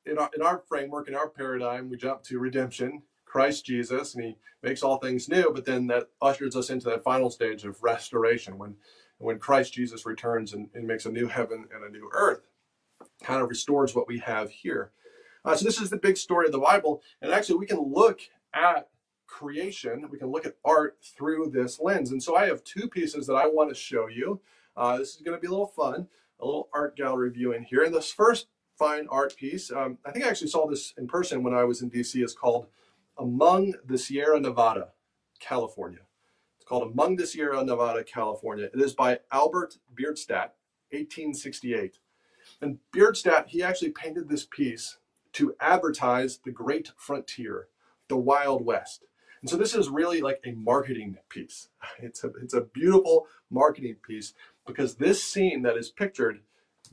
in 0.05 0.17
our, 0.17 0.29
in 0.35 0.41
our 0.41 0.63
framework, 0.67 1.07
in 1.07 1.15
our 1.15 1.29
paradigm, 1.29 1.89
we 1.89 1.97
jump 1.97 2.23
to 2.23 2.39
redemption, 2.39 3.03
Christ 3.25 3.65
Jesus, 3.65 4.15
and 4.15 4.23
he 4.23 4.38
makes 4.63 4.81
all 4.81 4.97
things 4.97 5.29
new. 5.29 5.51
But 5.53 5.65
then 5.65 5.85
that 5.88 6.07
ushers 6.21 6.55
us 6.55 6.71
into 6.71 6.89
that 6.89 7.03
final 7.03 7.29
stage 7.29 7.65
of 7.65 7.83
restoration 7.83 8.57
when, 8.57 8.75
when 9.19 9.38
Christ 9.38 9.73
Jesus 9.73 10.07
returns 10.07 10.53
and, 10.53 10.69
and 10.73 10.88
makes 10.88 11.05
a 11.05 11.12
new 11.12 11.27
heaven 11.27 11.67
and 11.73 11.83
a 11.83 11.91
new 11.91 12.09
earth 12.13 12.48
kind 13.23 13.41
of 13.41 13.49
restores 13.49 13.95
what 13.95 14.08
we 14.08 14.19
have 14.19 14.49
here. 14.49 14.91
Uh, 15.45 15.55
so 15.55 15.65
this 15.65 15.79
is 15.79 15.89
the 15.89 15.97
big 15.97 16.17
story 16.17 16.45
of 16.45 16.51
the 16.51 16.60
Bible, 16.60 17.01
and 17.21 17.32
actually 17.32 17.58
we 17.58 17.65
can 17.65 17.79
look 17.79 18.21
at 18.53 18.89
creation, 19.29 20.10
we 20.12 20.17
can 20.17 20.32
look 20.32 20.45
at 20.45 20.55
art 20.65 20.97
through 21.01 21.51
this 21.53 21.79
lens. 21.79 22.12
And 22.12 22.21
so 22.21 22.36
I 22.36 22.47
have 22.47 22.63
two 22.63 22.88
pieces 22.88 23.27
that 23.27 23.36
I 23.36 23.47
want 23.47 23.69
to 23.69 23.75
show 23.75 24.08
you. 24.08 24.41
Uh, 24.75 24.97
this 24.97 25.15
is 25.15 25.21
going 25.21 25.38
to 25.38 25.41
be 25.41 25.47
a 25.47 25.51
little 25.51 25.67
fun, 25.67 26.08
a 26.39 26.45
little 26.45 26.69
art 26.73 26.97
gallery 26.97 27.29
view 27.29 27.53
in 27.53 27.63
here. 27.63 27.84
And 27.84 27.93
this 27.93 28.12
first 28.12 28.47
fine 28.77 29.08
art 29.10 29.36
piece, 29.36 29.71
um, 29.71 29.97
I 30.05 30.12
think 30.12 30.25
I 30.25 30.29
actually 30.29 30.49
saw 30.49 30.67
this 30.67 30.93
in 30.97 31.08
person 31.08 31.43
when 31.43 31.53
I 31.53 31.63
was 31.63 31.82
in 31.82 31.91
DC. 31.91 32.21
It's 32.21 32.34
called 32.34 32.67
Among 33.17 33.75
the 33.86 33.97
Sierra 33.97 34.39
Nevada, 34.39 34.89
California. 35.39 36.01
It's 36.58 36.65
called 36.65 36.91
Among 36.91 37.15
the 37.15 37.27
Sierra 37.27 37.63
Nevada, 37.63 38.03
California. 38.03 38.69
It 38.73 38.82
is 38.82 38.93
by 38.93 39.19
Albert 39.32 39.77
Bierstadt, 39.93 40.55
1868. 40.91 41.99
And 42.62 42.80
Bierstadt, 42.91 43.50
he 43.50 43.63
actually 43.63 43.91
painted 43.91 44.28
this 44.28 44.45
piece 44.45 44.98
to 45.34 45.56
advertise 45.60 46.39
the 46.43 46.52
great 46.52 46.91
frontier, 46.98 47.67
the 48.08 48.17
Wild 48.17 48.65
West. 48.65 49.06
And 49.41 49.50
so 49.50 49.56
this 49.56 49.74
is 49.74 49.89
really 49.89 50.22
like 50.22 50.41
a 50.45 50.52
marketing 50.52 51.17
piece. 51.30 51.69
It's 52.02 52.24
a, 52.24 52.32
it's 52.41 52.54
a 52.54 52.62
beautiful 52.62 53.28
marketing 53.50 53.98
piece 54.06 54.34
because 54.65 54.95
this 54.95 55.24
scene 55.24 55.63
that 55.63 55.78
is 55.78 55.89
pictured 55.89 56.41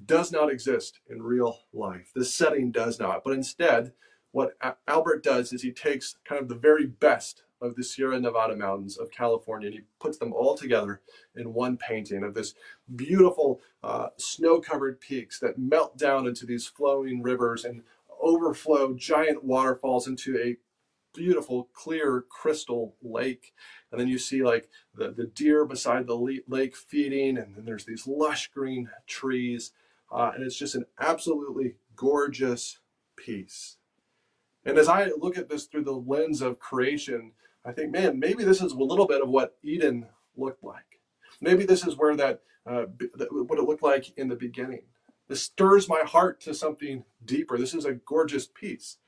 does 0.05 0.31
not 0.33 0.51
exist 0.51 1.01
in 1.09 1.23
real 1.23 1.61
life. 1.73 2.11
This 2.15 2.35
setting 2.35 2.71
does 2.71 2.99
not. 2.99 3.23
But 3.25 3.35
instead, 3.35 3.93
what 4.33 4.57
Albert 4.87 5.23
does 5.23 5.53
is 5.53 5.63
he 5.63 5.73
takes 5.73 6.19
kind 6.25 6.41
of 6.43 6.49
the 6.49 6.55
very 6.55 6.87
best 6.87 7.45
of 7.61 7.75
the 7.77 7.85
Sierra 7.85 8.21
Nevada 8.21 8.57
mountains 8.57 8.97
of 8.97 9.11
California, 9.11 9.69
and 9.69 9.75
he 9.77 9.85
puts 10.01 10.19
them 10.19 10.33
all 10.33 10.57
together 10.57 11.01
in 11.35 11.55
one 11.55 11.77
painting 11.77 12.23
of 12.23 12.35
this 12.35 12.55
beautiful 12.95 13.61
uh, 13.83 14.09
snow-covered 14.19 15.01
peaks 15.01 15.39
that 15.41 15.59
melt 15.59 15.97
down 15.97 16.27
into 16.27 16.47
these 16.47 16.67
flowing 16.67 17.23
rivers 17.23 17.65
and 17.65 17.83
overflow 18.21 18.95
giant 18.95 19.45
waterfalls 19.45 20.07
into 20.07 20.39
a 20.39 20.57
beautiful 21.15 21.69
clear 21.73 22.25
crystal 22.29 22.95
lake. 23.03 23.55
And 23.91 24.01
then 24.01 24.09
you 24.09 24.19
see 24.19 24.43
like 24.43 24.69
the, 24.95 25.11
the 25.11 25.27
deer 25.27 25.65
beside 25.65 26.07
the 26.07 26.41
lake 26.47 26.77
feeding 26.77 27.39
and 27.39 27.57
then 27.57 27.65
there's 27.65 27.87
these 27.87 28.07
lush 28.07 28.49
green 28.49 28.91
trees. 29.07 29.73
Uh, 30.13 30.33
and 30.35 30.45
it's 30.45 30.59
just 30.59 30.75
an 30.75 30.85
absolutely 31.01 31.77
gorgeous 31.97 32.79
piece. 33.17 33.79
And 34.65 34.79
as 34.79 34.89
i 34.89 35.07
look 35.17 35.39
at 35.39 35.49
this 35.49 35.65
through 35.65 35.85
the 35.85 35.93
lens 35.93 36.43
of 36.43 36.59
creation 36.59 37.33
I 37.67 37.73
think, 37.73 37.91
man, 37.91 38.21
maybe 38.21 38.45
this 38.45 38.63
is 38.63 38.73
a 38.73 38.79
little 38.79 39.07
bit 39.07 39.21
of 39.21 39.29
what 39.29 39.57
Eden 39.63 40.07
looked 40.37 40.63
like. 40.63 41.01
Maybe 41.41 41.65
this 41.65 41.85
is 41.85 41.97
where 41.97 42.15
that, 42.17 42.41
uh, 42.65 42.85
what 43.31 43.59
it 43.59 43.65
looked 43.65 43.83
like 43.83 44.17
in 44.17 44.29
the 44.29 44.37
beginning. 44.37 44.83
This 45.29 45.43
stirs 45.43 45.89
my 45.89 46.03
heart 46.07 46.41
to 46.43 46.55
something 46.55 47.05
deeper. 47.25 47.59
This 47.59 47.75
is 47.75 47.85
a 47.85 47.95
gorgeous 47.95 48.47
piece. 48.47 48.99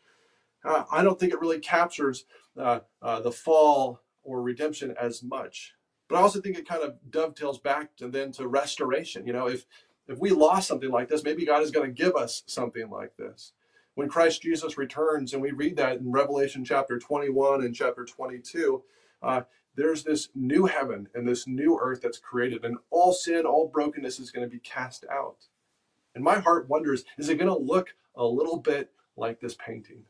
Uh, 0.64 0.84
I 0.90 1.04
don't 1.04 1.20
think 1.20 1.32
it 1.32 1.40
really 1.40 1.60
captures 1.60 2.24
uh, 2.58 2.80
uh, 3.00 3.20
the 3.20 3.30
fall 3.30 4.02
or 4.24 4.42
redemption 4.42 4.92
as 5.00 5.22
much, 5.22 5.74
but 6.08 6.16
I 6.16 6.20
also 6.20 6.40
think 6.40 6.58
it 6.58 6.68
kind 6.68 6.82
of 6.82 6.96
dovetails 7.08 7.60
back 7.60 7.96
to 7.98 8.08
then 8.08 8.32
to 8.32 8.48
restoration. 8.48 9.24
You 9.24 9.32
know, 9.32 9.46
if 9.46 9.66
if 10.08 10.18
we 10.18 10.30
lost 10.30 10.66
something 10.66 10.90
like 10.90 11.08
this, 11.08 11.22
maybe 11.22 11.46
God 11.46 11.62
is 11.62 11.70
going 11.70 11.86
to 11.86 12.02
give 12.02 12.16
us 12.16 12.42
something 12.46 12.90
like 12.90 13.16
this 13.16 13.52
when 13.98 14.08
Christ 14.08 14.42
Jesus 14.42 14.78
returns, 14.78 15.32
and 15.32 15.42
we 15.42 15.50
read 15.50 15.76
that 15.78 15.96
in 15.96 16.12
Revelation 16.12 16.64
chapter 16.64 17.00
21 17.00 17.64
and 17.64 17.74
chapter 17.74 18.04
22, 18.04 18.80
uh, 19.24 19.40
there's 19.74 20.04
this 20.04 20.28
new 20.36 20.66
heaven 20.66 21.08
and 21.16 21.26
this 21.26 21.48
new 21.48 21.76
earth 21.82 22.00
that's 22.00 22.20
created, 22.20 22.64
and 22.64 22.78
all 22.90 23.12
sin, 23.12 23.44
all 23.44 23.66
brokenness 23.66 24.20
is 24.20 24.30
going 24.30 24.48
to 24.48 24.54
be 24.54 24.60
cast 24.60 25.04
out. 25.10 25.46
And 26.14 26.22
my 26.22 26.38
heart 26.38 26.68
wonders 26.68 27.04
is 27.18 27.28
it 27.28 27.38
going 27.38 27.50
to 27.50 27.58
look 27.58 27.96
a 28.14 28.24
little 28.24 28.58
bit 28.58 28.92
like 29.16 29.40
this 29.40 29.56
painting? 29.56 30.04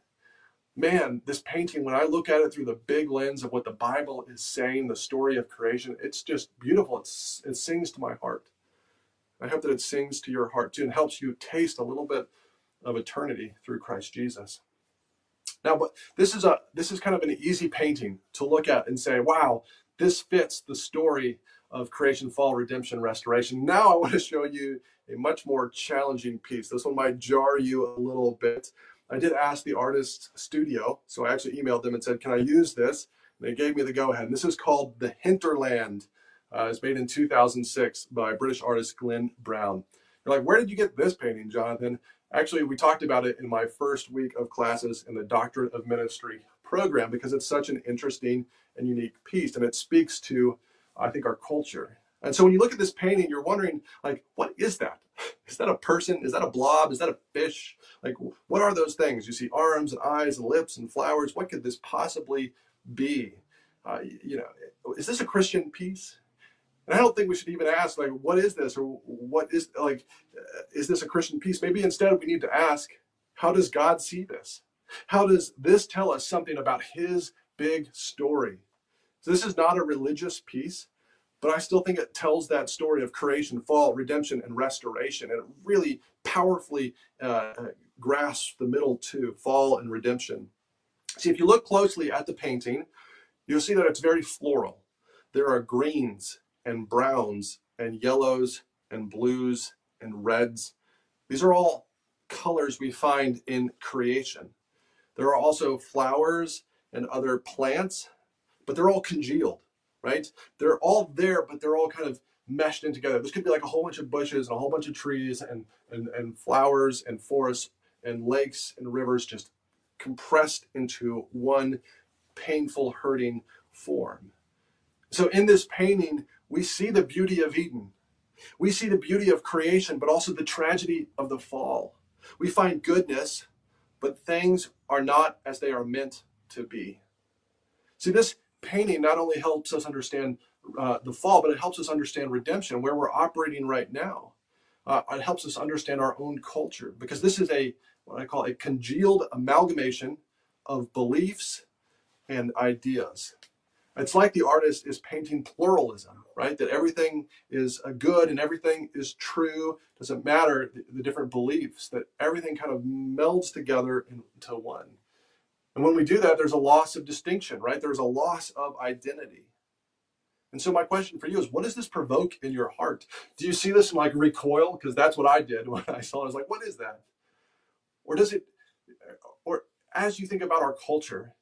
Man, 0.76 1.22
this 1.24 1.40
painting, 1.40 1.82
when 1.82 1.94
I 1.94 2.04
look 2.04 2.28
at 2.28 2.42
it 2.42 2.52
through 2.52 2.66
the 2.66 2.80
big 2.86 3.10
lens 3.10 3.42
of 3.42 3.52
what 3.52 3.64
the 3.64 3.70
Bible 3.70 4.26
is 4.30 4.44
saying, 4.44 4.88
the 4.88 4.96
story 4.96 5.38
of 5.38 5.48
creation, 5.48 5.96
it's 6.02 6.22
just 6.22 6.50
beautiful. 6.60 6.98
It's, 6.98 7.40
it 7.46 7.56
sings 7.56 7.90
to 7.92 8.00
my 8.00 8.16
heart. 8.16 8.50
I 9.40 9.48
hope 9.48 9.62
that 9.62 9.70
it 9.70 9.80
sings 9.80 10.20
to 10.20 10.30
your 10.30 10.50
heart 10.50 10.74
too 10.74 10.82
and 10.82 10.92
helps 10.92 11.22
you 11.22 11.34
taste 11.40 11.78
a 11.78 11.84
little 11.84 12.06
bit 12.06 12.28
of 12.84 12.96
eternity 12.96 13.54
through 13.64 13.80
Christ 13.80 14.12
Jesus. 14.12 14.60
Now, 15.64 15.76
but 15.76 15.90
this 16.16 16.34
is 16.34 16.44
a 16.44 16.60
this 16.74 16.92
is 16.92 17.00
kind 17.00 17.16
of 17.16 17.22
an 17.22 17.36
easy 17.40 17.68
painting 17.68 18.18
to 18.34 18.46
look 18.46 18.68
at 18.68 18.86
and 18.86 18.98
say, 18.98 19.20
wow, 19.20 19.64
this 19.98 20.20
fits 20.20 20.60
the 20.60 20.74
story 20.74 21.38
of 21.70 21.90
creation, 21.90 22.30
fall, 22.30 22.54
redemption, 22.54 23.00
restoration. 23.00 23.64
Now 23.64 23.92
I 23.92 23.96
want 23.96 24.12
to 24.12 24.18
show 24.18 24.44
you 24.44 24.80
a 25.12 25.18
much 25.18 25.46
more 25.46 25.68
challenging 25.68 26.38
piece. 26.38 26.68
This 26.68 26.84
one 26.84 26.94
might 26.94 27.18
jar 27.18 27.58
you 27.58 27.86
a 27.86 27.98
little 27.98 28.38
bit. 28.40 28.72
I 29.10 29.18
did 29.18 29.32
ask 29.32 29.64
the 29.64 29.74
artist 29.74 30.30
studio, 30.38 31.00
so 31.06 31.24
I 31.24 31.32
actually 31.32 31.56
emailed 31.56 31.82
them 31.82 31.94
and 31.94 32.04
said, 32.04 32.20
"Can 32.20 32.32
I 32.32 32.36
use 32.36 32.74
this?" 32.74 33.08
And 33.38 33.48
they 33.48 33.54
gave 33.54 33.76
me 33.76 33.82
the 33.82 33.92
go-ahead. 33.92 34.26
And 34.26 34.32
this 34.32 34.44
is 34.44 34.56
called 34.56 34.98
the 35.00 35.14
Hinterland. 35.18 36.06
Uh, 36.50 36.68
it's 36.70 36.82
made 36.82 36.96
in 36.96 37.06
2006 37.06 38.06
by 38.06 38.32
British 38.34 38.62
artist 38.62 38.96
Glenn 38.96 39.30
Brown. 39.38 39.84
You're 40.24 40.36
like, 40.36 40.46
where 40.46 40.58
did 40.58 40.70
you 40.70 40.76
get 40.76 40.96
this 40.96 41.14
painting, 41.14 41.50
Jonathan? 41.50 41.98
Actually, 42.32 42.62
we 42.62 42.76
talked 42.76 43.02
about 43.02 43.26
it 43.26 43.38
in 43.40 43.48
my 43.48 43.64
first 43.64 44.10
week 44.10 44.34
of 44.38 44.50
classes 44.50 45.04
in 45.08 45.14
the 45.14 45.24
Doctorate 45.24 45.72
of 45.72 45.86
Ministry 45.86 46.40
program 46.62 47.10
because 47.10 47.32
it's 47.32 47.46
such 47.46 47.70
an 47.70 47.82
interesting 47.88 48.44
and 48.76 48.86
unique 48.86 49.14
piece 49.24 49.56
and 49.56 49.64
it 49.64 49.74
speaks 49.74 50.20
to, 50.20 50.58
I 50.96 51.08
think, 51.08 51.24
our 51.24 51.36
culture. 51.36 51.98
And 52.22 52.34
so 52.34 52.44
when 52.44 52.52
you 52.52 52.58
look 52.58 52.72
at 52.72 52.78
this 52.78 52.92
painting, 52.92 53.28
you're 53.30 53.42
wondering, 53.42 53.80
like, 54.04 54.24
what 54.34 54.52
is 54.58 54.76
that? 54.78 55.00
Is 55.48 55.56
that 55.56 55.68
a 55.68 55.74
person? 55.74 56.24
Is 56.24 56.32
that 56.32 56.44
a 56.44 56.50
blob? 56.50 56.92
Is 56.92 56.98
that 56.98 57.08
a 57.08 57.16
fish? 57.32 57.76
Like, 58.04 58.14
what 58.46 58.62
are 58.62 58.74
those 58.74 58.94
things? 58.94 59.26
You 59.26 59.32
see 59.32 59.48
arms 59.52 59.92
and 59.92 60.00
eyes 60.04 60.38
and 60.38 60.46
lips 60.46 60.76
and 60.76 60.92
flowers. 60.92 61.34
What 61.34 61.48
could 61.48 61.64
this 61.64 61.78
possibly 61.82 62.52
be? 62.94 63.34
Uh, 63.84 64.00
you 64.22 64.36
know, 64.36 64.94
is 64.96 65.06
this 65.06 65.20
a 65.20 65.24
Christian 65.24 65.70
piece? 65.70 66.18
And 66.88 66.98
I 66.98 67.02
don't 67.02 67.14
think 67.14 67.28
we 67.28 67.36
should 67.36 67.50
even 67.50 67.66
ask, 67.66 67.98
like, 67.98 68.10
what 68.10 68.38
is 68.38 68.54
this? 68.54 68.78
Or 68.78 68.98
what 69.04 69.52
is, 69.52 69.68
like, 69.78 70.06
is 70.72 70.88
this 70.88 71.02
a 71.02 71.06
Christian 71.06 71.38
piece? 71.38 71.60
Maybe 71.60 71.82
instead 71.82 72.18
we 72.18 72.24
need 72.24 72.40
to 72.40 72.54
ask, 72.54 72.90
how 73.34 73.52
does 73.52 73.68
God 73.68 74.00
see 74.00 74.24
this? 74.24 74.62
How 75.08 75.26
does 75.26 75.52
this 75.58 75.86
tell 75.86 76.10
us 76.10 76.26
something 76.26 76.56
about 76.56 76.82
his 76.82 77.32
big 77.58 77.88
story? 77.92 78.60
So 79.20 79.30
this 79.30 79.44
is 79.44 79.56
not 79.56 79.76
a 79.76 79.84
religious 79.84 80.40
piece, 80.40 80.86
but 81.42 81.54
I 81.54 81.58
still 81.58 81.80
think 81.80 81.98
it 81.98 82.14
tells 82.14 82.48
that 82.48 82.70
story 82.70 83.02
of 83.02 83.12
creation, 83.12 83.60
fall, 83.60 83.92
redemption, 83.92 84.40
and 84.42 84.56
restoration. 84.56 85.30
And 85.30 85.40
it 85.40 85.44
really 85.62 86.00
powerfully 86.24 86.94
uh, 87.20 87.52
grasps 88.00 88.56
the 88.58 88.66
middle 88.66 88.96
two 88.96 89.34
fall 89.34 89.78
and 89.78 89.90
redemption. 89.90 90.48
See, 91.18 91.28
if 91.28 91.38
you 91.38 91.44
look 91.44 91.66
closely 91.66 92.10
at 92.10 92.26
the 92.26 92.32
painting, 92.32 92.86
you'll 93.46 93.60
see 93.60 93.74
that 93.74 93.86
it's 93.86 94.00
very 94.00 94.22
floral. 94.22 94.84
There 95.34 95.48
are 95.48 95.60
greens 95.60 96.38
and 96.68 96.88
browns 96.88 97.60
and 97.78 98.02
yellows 98.02 98.62
and 98.90 99.10
blues 99.10 99.72
and 100.00 100.24
reds. 100.24 100.74
These 101.28 101.42
are 101.42 101.54
all 101.54 101.88
colors 102.28 102.78
we 102.78 102.90
find 102.90 103.40
in 103.46 103.70
creation. 103.80 104.50
There 105.16 105.28
are 105.28 105.36
also 105.36 105.78
flowers 105.78 106.64
and 106.92 107.06
other 107.06 107.38
plants, 107.38 108.10
but 108.66 108.76
they're 108.76 108.90
all 108.90 109.00
congealed, 109.00 109.60
right? 110.02 110.30
They're 110.58 110.78
all 110.78 111.10
there, 111.14 111.42
but 111.42 111.60
they're 111.60 111.76
all 111.76 111.88
kind 111.88 112.08
of 112.08 112.20
meshed 112.46 112.84
in 112.84 112.92
together. 112.92 113.18
This 113.18 113.32
could 113.32 113.44
be 113.44 113.50
like 113.50 113.64
a 113.64 113.68
whole 113.68 113.82
bunch 113.82 113.98
of 113.98 114.10
bushes 114.10 114.48
and 114.48 114.56
a 114.56 114.58
whole 114.58 114.70
bunch 114.70 114.88
of 114.88 114.94
trees 114.94 115.40
and, 115.40 115.64
and, 115.90 116.08
and 116.08 116.38
flowers 116.38 117.02
and 117.06 117.20
forests 117.20 117.70
and 118.04 118.26
lakes 118.26 118.74
and 118.78 118.92
rivers 118.92 119.24
just 119.24 119.50
compressed 119.98 120.66
into 120.74 121.26
one 121.32 121.80
painful, 122.34 122.92
hurting 122.92 123.42
form. 123.72 124.30
So 125.10 125.28
in 125.28 125.46
this 125.46 125.66
painting, 125.70 126.26
we 126.48 126.62
see 126.62 126.90
the 126.90 127.04
beauty 127.04 127.42
of 127.42 127.56
Eden. 127.56 127.92
We 128.58 128.70
see 128.70 128.88
the 128.88 128.96
beauty 128.96 129.30
of 129.30 129.42
creation, 129.42 129.98
but 129.98 130.08
also 130.08 130.32
the 130.32 130.44
tragedy 130.44 131.08
of 131.18 131.28
the 131.28 131.38
fall. 131.38 131.96
We 132.38 132.48
find 132.48 132.82
goodness, 132.82 133.46
but 134.00 134.18
things 134.18 134.70
are 134.88 135.02
not 135.02 135.38
as 135.44 135.60
they 135.60 135.72
are 135.72 135.84
meant 135.84 136.22
to 136.50 136.66
be. 136.66 137.02
See, 137.98 138.10
this 138.10 138.36
painting 138.62 139.00
not 139.00 139.18
only 139.18 139.40
helps 139.40 139.72
us 139.72 139.86
understand 139.86 140.38
uh, 140.78 140.98
the 141.04 141.12
fall, 141.12 141.42
but 141.42 141.50
it 141.50 141.58
helps 141.58 141.78
us 141.78 141.88
understand 141.88 142.30
redemption, 142.30 142.82
where 142.82 142.94
we're 142.94 143.10
operating 143.10 143.66
right 143.66 143.92
now. 143.92 144.34
Uh, 144.86 145.02
it 145.12 145.20
helps 145.22 145.44
us 145.44 145.56
understand 145.56 146.00
our 146.00 146.16
own 146.18 146.40
culture 146.40 146.94
because 146.98 147.20
this 147.20 147.38
is 147.38 147.50
a 147.50 147.74
what 148.04 148.20
I 148.20 148.24
call 148.24 148.44
a 148.46 148.54
congealed 148.54 149.24
amalgamation 149.32 150.16
of 150.64 150.92
beliefs 150.94 151.66
and 152.28 152.52
ideas. 152.56 153.34
It's 153.98 154.14
like 154.14 154.32
the 154.32 154.46
artist 154.46 154.86
is 154.86 154.98
painting 155.00 155.42
pluralism, 155.42 156.24
right? 156.36 156.56
That 156.56 156.68
everything 156.68 157.26
is 157.50 157.80
a 157.84 157.92
good 157.92 158.30
and 158.30 158.38
everything 158.38 158.88
is 158.94 159.14
true. 159.14 159.78
Doesn't 159.98 160.24
matter 160.24 160.70
the, 160.72 160.84
the 160.92 161.02
different 161.02 161.30
beliefs, 161.30 161.88
that 161.88 162.04
everything 162.20 162.56
kind 162.56 162.72
of 162.72 162.82
melds 162.82 163.52
together 163.52 164.06
into 164.10 164.54
one. 164.54 164.86
And 165.74 165.84
when 165.84 165.94
we 165.94 166.04
do 166.04 166.18
that, 166.18 166.38
there's 166.38 166.52
a 166.52 166.58
loss 166.58 166.96
of 166.96 167.04
distinction, 167.04 167.60
right? 167.60 167.80
There's 167.80 167.98
a 167.98 168.04
loss 168.04 168.50
of 168.50 168.74
identity. 168.80 169.46
And 170.52 170.62
so 170.62 170.72
my 170.72 170.84
question 170.84 171.18
for 171.18 171.28
you 171.28 171.38
is, 171.38 171.52
what 171.52 171.64
does 171.64 171.74
this 171.74 171.88
provoke 171.88 172.34
in 172.42 172.52
your 172.52 172.70
heart? 172.70 173.06
Do 173.36 173.46
you 173.46 173.52
see 173.52 173.70
this 173.70 173.90
and 173.90 173.98
like 173.98 174.14
recoil? 174.14 174.72
Because 174.72 174.94
that's 174.94 175.16
what 175.16 175.28
I 175.28 175.42
did 175.42 175.68
when 175.68 175.84
I 175.88 176.00
saw 176.00 176.20
it. 176.20 176.22
I 176.22 176.26
was 176.26 176.34
like, 176.34 176.48
what 176.48 176.66
is 176.66 176.76
that? 176.76 177.00
Or 178.04 178.16
does 178.16 178.32
it, 178.32 178.44
or 179.44 179.64
as 179.92 180.18
you 180.18 180.26
think 180.26 180.42
about 180.42 180.62
our 180.62 180.74
culture, 180.86 181.34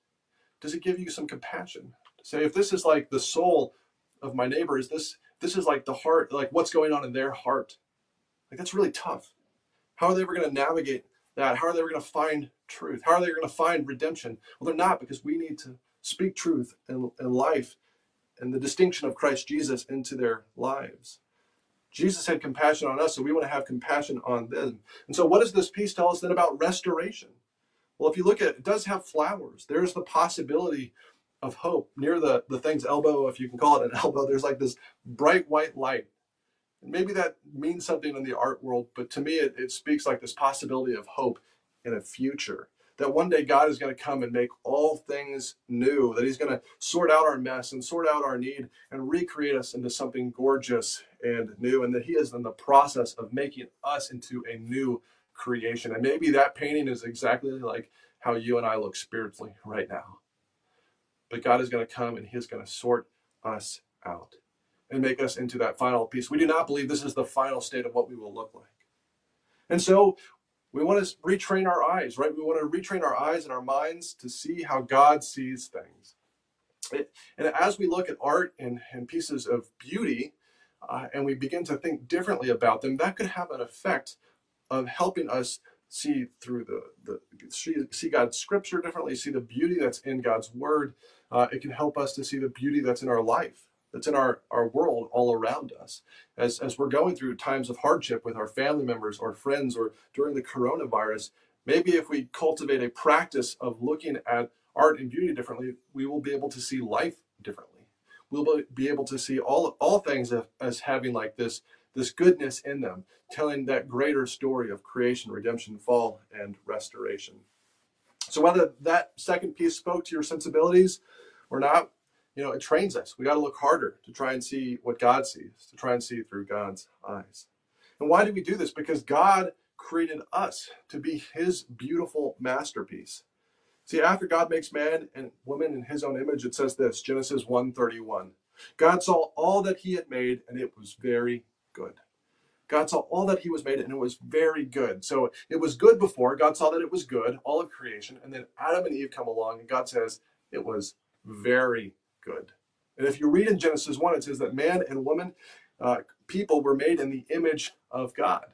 does 0.60 0.74
it 0.74 0.82
give 0.82 0.98
you 0.98 1.10
some 1.10 1.28
compassion? 1.28 1.92
Say, 2.26 2.42
if 2.42 2.52
this 2.52 2.72
is 2.72 2.84
like 2.84 3.08
the 3.08 3.20
soul 3.20 3.76
of 4.20 4.34
my 4.34 4.48
neighbor, 4.48 4.76
is 4.76 4.88
this 4.88 5.16
this 5.38 5.56
is 5.56 5.64
like 5.64 5.84
the 5.84 5.94
heart, 5.94 6.32
like 6.32 6.50
what's 6.50 6.72
going 6.72 6.92
on 6.92 7.04
in 7.04 7.12
their 7.12 7.30
heart? 7.30 7.78
Like 8.50 8.58
that's 8.58 8.74
really 8.74 8.90
tough. 8.90 9.32
How 9.94 10.08
are 10.08 10.14
they 10.14 10.22
ever 10.22 10.34
going 10.34 10.48
to 10.48 10.52
navigate 10.52 11.04
that? 11.36 11.58
How 11.58 11.68
are 11.68 11.72
they 11.72 11.78
ever 11.78 11.88
going 11.90 12.02
to 12.02 12.08
find 12.08 12.50
truth? 12.66 13.02
How 13.04 13.12
are 13.12 13.20
they 13.20 13.28
going 13.28 13.42
to 13.42 13.48
find 13.48 13.86
redemption? 13.86 14.38
Well, 14.58 14.66
they're 14.66 14.74
not 14.74 14.98
because 14.98 15.22
we 15.22 15.38
need 15.38 15.56
to 15.58 15.78
speak 16.02 16.34
truth 16.34 16.74
and, 16.88 17.12
and 17.20 17.32
life 17.32 17.76
and 18.40 18.52
the 18.52 18.58
distinction 18.58 19.06
of 19.06 19.14
Christ 19.14 19.46
Jesus 19.46 19.84
into 19.84 20.16
their 20.16 20.46
lives. 20.56 21.20
Jesus 21.92 22.26
had 22.26 22.40
compassion 22.40 22.88
on 22.88 23.00
us, 23.00 23.14
so 23.14 23.22
we 23.22 23.30
want 23.32 23.44
to 23.44 23.52
have 23.52 23.66
compassion 23.66 24.20
on 24.26 24.48
them. 24.48 24.80
And 25.06 25.14
so, 25.14 25.26
what 25.26 25.42
does 25.42 25.52
this 25.52 25.70
piece 25.70 25.94
tell 25.94 26.08
us 26.08 26.18
then 26.18 26.32
about 26.32 26.58
restoration? 26.58 27.28
Well, 27.98 28.10
if 28.10 28.16
you 28.16 28.24
look 28.24 28.42
at 28.42 28.48
it, 28.48 28.56
it 28.56 28.64
does 28.64 28.84
have 28.86 29.06
flowers. 29.06 29.64
There's 29.68 29.92
the 29.92 30.02
possibility 30.02 30.92
of 31.46 31.54
hope 31.54 31.90
near 31.96 32.20
the, 32.20 32.44
the 32.48 32.58
thing's 32.58 32.84
elbow, 32.84 33.28
if 33.28 33.40
you 33.40 33.48
can 33.48 33.58
call 33.58 33.80
it 33.80 33.90
an 33.90 33.98
elbow. 34.02 34.26
There's 34.26 34.44
like 34.44 34.58
this 34.58 34.76
bright 35.04 35.48
white 35.48 35.76
light. 35.76 36.06
And 36.82 36.92
maybe 36.92 37.12
that 37.14 37.36
means 37.52 37.86
something 37.86 38.16
in 38.16 38.22
the 38.22 38.36
art 38.36 38.62
world, 38.62 38.88
but 38.94 39.10
to 39.10 39.20
me, 39.20 39.34
it, 39.36 39.54
it 39.58 39.72
speaks 39.72 40.06
like 40.06 40.20
this 40.20 40.34
possibility 40.34 40.94
of 40.94 41.06
hope 41.06 41.38
in 41.84 41.94
a 41.94 42.00
future 42.00 42.68
that 42.98 43.12
one 43.12 43.28
day 43.28 43.44
God 43.44 43.68
is 43.68 43.78
going 43.78 43.94
to 43.94 44.02
come 44.02 44.22
and 44.22 44.32
make 44.32 44.48
all 44.64 45.04
things 45.08 45.56
new, 45.68 46.14
that 46.14 46.24
He's 46.24 46.38
going 46.38 46.50
to 46.50 46.62
sort 46.78 47.10
out 47.10 47.26
our 47.26 47.38
mess 47.38 47.72
and 47.72 47.84
sort 47.84 48.08
out 48.08 48.24
our 48.24 48.38
need 48.38 48.68
and 48.90 49.08
recreate 49.08 49.56
us 49.56 49.74
into 49.74 49.90
something 49.90 50.30
gorgeous 50.30 51.02
and 51.22 51.50
new, 51.58 51.84
and 51.84 51.94
that 51.94 52.04
He 52.04 52.12
is 52.12 52.32
in 52.32 52.42
the 52.42 52.52
process 52.52 53.12
of 53.14 53.32
making 53.32 53.66
us 53.84 54.10
into 54.10 54.42
a 54.50 54.58
new 54.58 55.02
creation. 55.34 55.92
And 55.92 56.02
maybe 56.02 56.30
that 56.30 56.54
painting 56.54 56.88
is 56.88 57.04
exactly 57.04 57.50
like 57.52 57.90
how 58.20 58.34
you 58.34 58.58
and 58.58 58.66
I 58.66 58.76
look 58.76 58.96
spiritually 58.96 59.54
right 59.64 59.88
now. 59.88 60.18
But 61.30 61.42
God 61.42 61.60
is 61.60 61.68
going 61.68 61.86
to 61.86 61.92
come 61.92 62.16
and 62.16 62.26
He's 62.26 62.46
going 62.46 62.64
to 62.64 62.70
sort 62.70 63.08
us 63.44 63.80
out 64.04 64.34
and 64.90 65.02
make 65.02 65.20
us 65.20 65.36
into 65.36 65.58
that 65.58 65.78
final 65.78 66.06
piece. 66.06 66.30
We 66.30 66.38
do 66.38 66.46
not 66.46 66.66
believe 66.66 66.88
this 66.88 67.04
is 67.04 67.14
the 67.14 67.24
final 67.24 67.60
state 67.60 67.86
of 67.86 67.94
what 67.94 68.08
we 68.08 68.16
will 68.16 68.32
look 68.32 68.52
like. 68.54 68.64
And 69.68 69.82
so 69.82 70.16
we 70.72 70.84
want 70.84 71.04
to 71.04 71.16
retrain 71.18 71.66
our 71.66 71.82
eyes, 71.82 72.18
right? 72.18 72.34
We 72.34 72.42
want 72.42 72.60
to 72.60 72.78
retrain 72.78 73.02
our 73.02 73.18
eyes 73.18 73.44
and 73.44 73.52
our 73.52 73.62
minds 73.62 74.14
to 74.14 74.28
see 74.28 74.62
how 74.62 74.82
God 74.82 75.24
sees 75.24 75.66
things. 75.66 76.14
It, 76.92 77.10
and 77.36 77.48
as 77.48 77.78
we 77.78 77.86
look 77.86 78.08
at 78.08 78.16
art 78.20 78.54
and, 78.58 78.80
and 78.92 79.08
pieces 79.08 79.46
of 79.46 79.70
beauty, 79.78 80.34
uh, 80.88 81.06
and 81.12 81.24
we 81.24 81.34
begin 81.34 81.64
to 81.64 81.76
think 81.76 82.06
differently 82.06 82.50
about 82.50 82.80
them, 82.80 82.96
that 82.98 83.16
could 83.16 83.26
have 83.26 83.50
an 83.50 83.60
effect 83.60 84.16
of 84.70 84.86
helping 84.86 85.28
us 85.28 85.58
see 85.88 86.26
through 86.40 86.64
the, 86.64 86.82
the 87.04 87.20
see, 87.48 87.74
see 87.90 88.08
God's 88.08 88.36
scripture 88.36 88.80
differently, 88.80 89.14
see 89.14 89.30
the 89.30 89.40
beauty 89.40 89.76
that's 89.80 90.00
in 90.00 90.20
God's 90.20 90.52
word. 90.54 90.94
Uh, 91.30 91.46
it 91.52 91.60
can 91.60 91.72
help 91.72 91.98
us 91.98 92.12
to 92.14 92.24
see 92.24 92.38
the 92.38 92.48
beauty 92.48 92.80
that's 92.80 93.02
in 93.02 93.08
our 93.08 93.22
life 93.22 93.66
that's 93.96 94.06
in 94.06 94.14
our, 94.14 94.42
our 94.50 94.68
world 94.68 95.08
all 95.10 95.32
around 95.32 95.72
us. 95.80 96.02
As, 96.36 96.58
as 96.58 96.78
we're 96.78 96.88
going 96.88 97.16
through 97.16 97.36
times 97.36 97.70
of 97.70 97.78
hardship 97.78 98.26
with 98.26 98.36
our 98.36 98.46
family 98.46 98.84
members 98.84 99.18
or 99.18 99.32
friends 99.32 99.74
or 99.74 99.92
during 100.12 100.34
the 100.34 100.42
coronavirus, 100.42 101.30
maybe 101.64 101.92
if 101.92 102.10
we 102.10 102.28
cultivate 102.32 102.82
a 102.82 102.90
practice 102.90 103.56
of 103.58 103.82
looking 103.82 104.18
at 104.30 104.50
art 104.74 105.00
and 105.00 105.10
beauty 105.10 105.32
differently, 105.32 105.74
we 105.94 106.04
will 106.04 106.20
be 106.20 106.34
able 106.34 106.50
to 106.50 106.60
see 106.60 106.80
life 106.80 107.16
differently. 107.42 107.86
We'll 108.30 108.62
be 108.74 108.88
able 108.88 109.04
to 109.04 109.18
see 109.18 109.38
all, 109.38 109.76
all 109.80 110.00
things 110.00 110.32
as 110.60 110.80
having 110.80 111.14
like 111.14 111.36
this, 111.36 111.62
this 111.94 112.10
goodness 112.10 112.60
in 112.60 112.82
them, 112.82 113.04
telling 113.30 113.64
that 113.64 113.88
greater 113.88 114.26
story 114.26 114.70
of 114.70 114.82
creation, 114.82 115.32
redemption, 115.32 115.78
fall, 115.78 116.20
and 116.38 116.56
restoration. 116.66 117.36
So 118.36 118.42
whether 118.42 118.74
that 118.82 119.12
second 119.16 119.56
piece 119.56 119.76
spoke 119.76 120.04
to 120.04 120.14
your 120.14 120.22
sensibilities 120.22 121.00
or 121.48 121.58
not, 121.58 121.90
you 122.34 122.44
know, 122.44 122.52
it 122.52 122.60
trains 122.60 122.94
us. 122.94 123.14
We 123.16 123.24
got 123.24 123.32
to 123.32 123.40
look 123.40 123.56
harder 123.56 123.96
to 124.04 124.12
try 124.12 124.34
and 124.34 124.44
see 124.44 124.76
what 124.82 124.98
God 124.98 125.26
sees, 125.26 125.68
to 125.70 125.76
try 125.76 125.94
and 125.94 126.04
see 126.04 126.20
through 126.20 126.44
God's 126.44 126.86
eyes. 127.08 127.46
And 127.98 128.10
why 128.10 128.26
do 128.26 128.34
we 128.34 128.42
do 128.42 128.54
this? 128.54 128.72
Because 128.72 129.02
God 129.02 129.52
created 129.78 130.20
us 130.34 130.68
to 130.90 131.00
be 131.00 131.24
his 131.32 131.62
beautiful 131.62 132.36
masterpiece. 132.38 133.22
See, 133.86 134.02
after 134.02 134.26
God 134.26 134.50
makes 134.50 134.70
man 134.70 135.08
and 135.14 135.30
woman 135.46 135.72
in 135.72 135.84
his 135.84 136.04
own 136.04 136.20
image, 136.20 136.44
it 136.44 136.54
says 136.54 136.76
this, 136.76 137.00
Genesis 137.00 137.44
1:31. 137.44 138.32
God 138.76 139.02
saw 139.02 139.30
all 139.34 139.62
that 139.62 139.78
he 139.78 139.94
had 139.94 140.10
made 140.10 140.42
and 140.46 140.60
it 140.60 140.76
was 140.76 140.92
very 141.00 141.46
good. 141.72 141.94
God 142.68 142.90
saw 142.90 143.00
all 143.10 143.26
that 143.26 143.40
he 143.40 143.50
was 143.50 143.64
made 143.64 143.80
and 143.80 143.92
it 143.92 143.96
was 143.96 144.18
very 144.26 144.64
good. 144.64 145.04
So 145.04 145.30
it 145.48 145.60
was 145.60 145.76
good 145.76 145.98
before. 145.98 146.36
God 146.36 146.56
saw 146.56 146.70
that 146.70 146.80
it 146.80 146.90
was 146.90 147.04
good, 147.04 147.38
all 147.44 147.60
of 147.60 147.70
creation, 147.70 148.18
and 148.24 148.32
then 148.32 148.46
Adam 148.58 148.86
and 148.86 148.96
Eve 148.96 149.10
come 149.10 149.28
along 149.28 149.60
and 149.60 149.68
God 149.68 149.88
says 149.88 150.20
it 150.50 150.64
was 150.64 150.94
very 151.24 151.94
good. 152.24 152.52
And 152.98 153.06
if 153.06 153.20
you 153.20 153.28
read 153.28 153.48
in 153.48 153.58
Genesis 153.58 153.98
1, 153.98 154.14
it 154.14 154.24
says 154.24 154.38
that 154.38 154.54
man 154.54 154.82
and 154.88 155.04
woman, 155.04 155.34
uh, 155.80 155.98
people 156.26 156.62
were 156.62 156.74
made 156.74 157.00
in 157.00 157.10
the 157.10 157.24
image 157.30 157.72
of 157.90 158.14
God. 158.14 158.46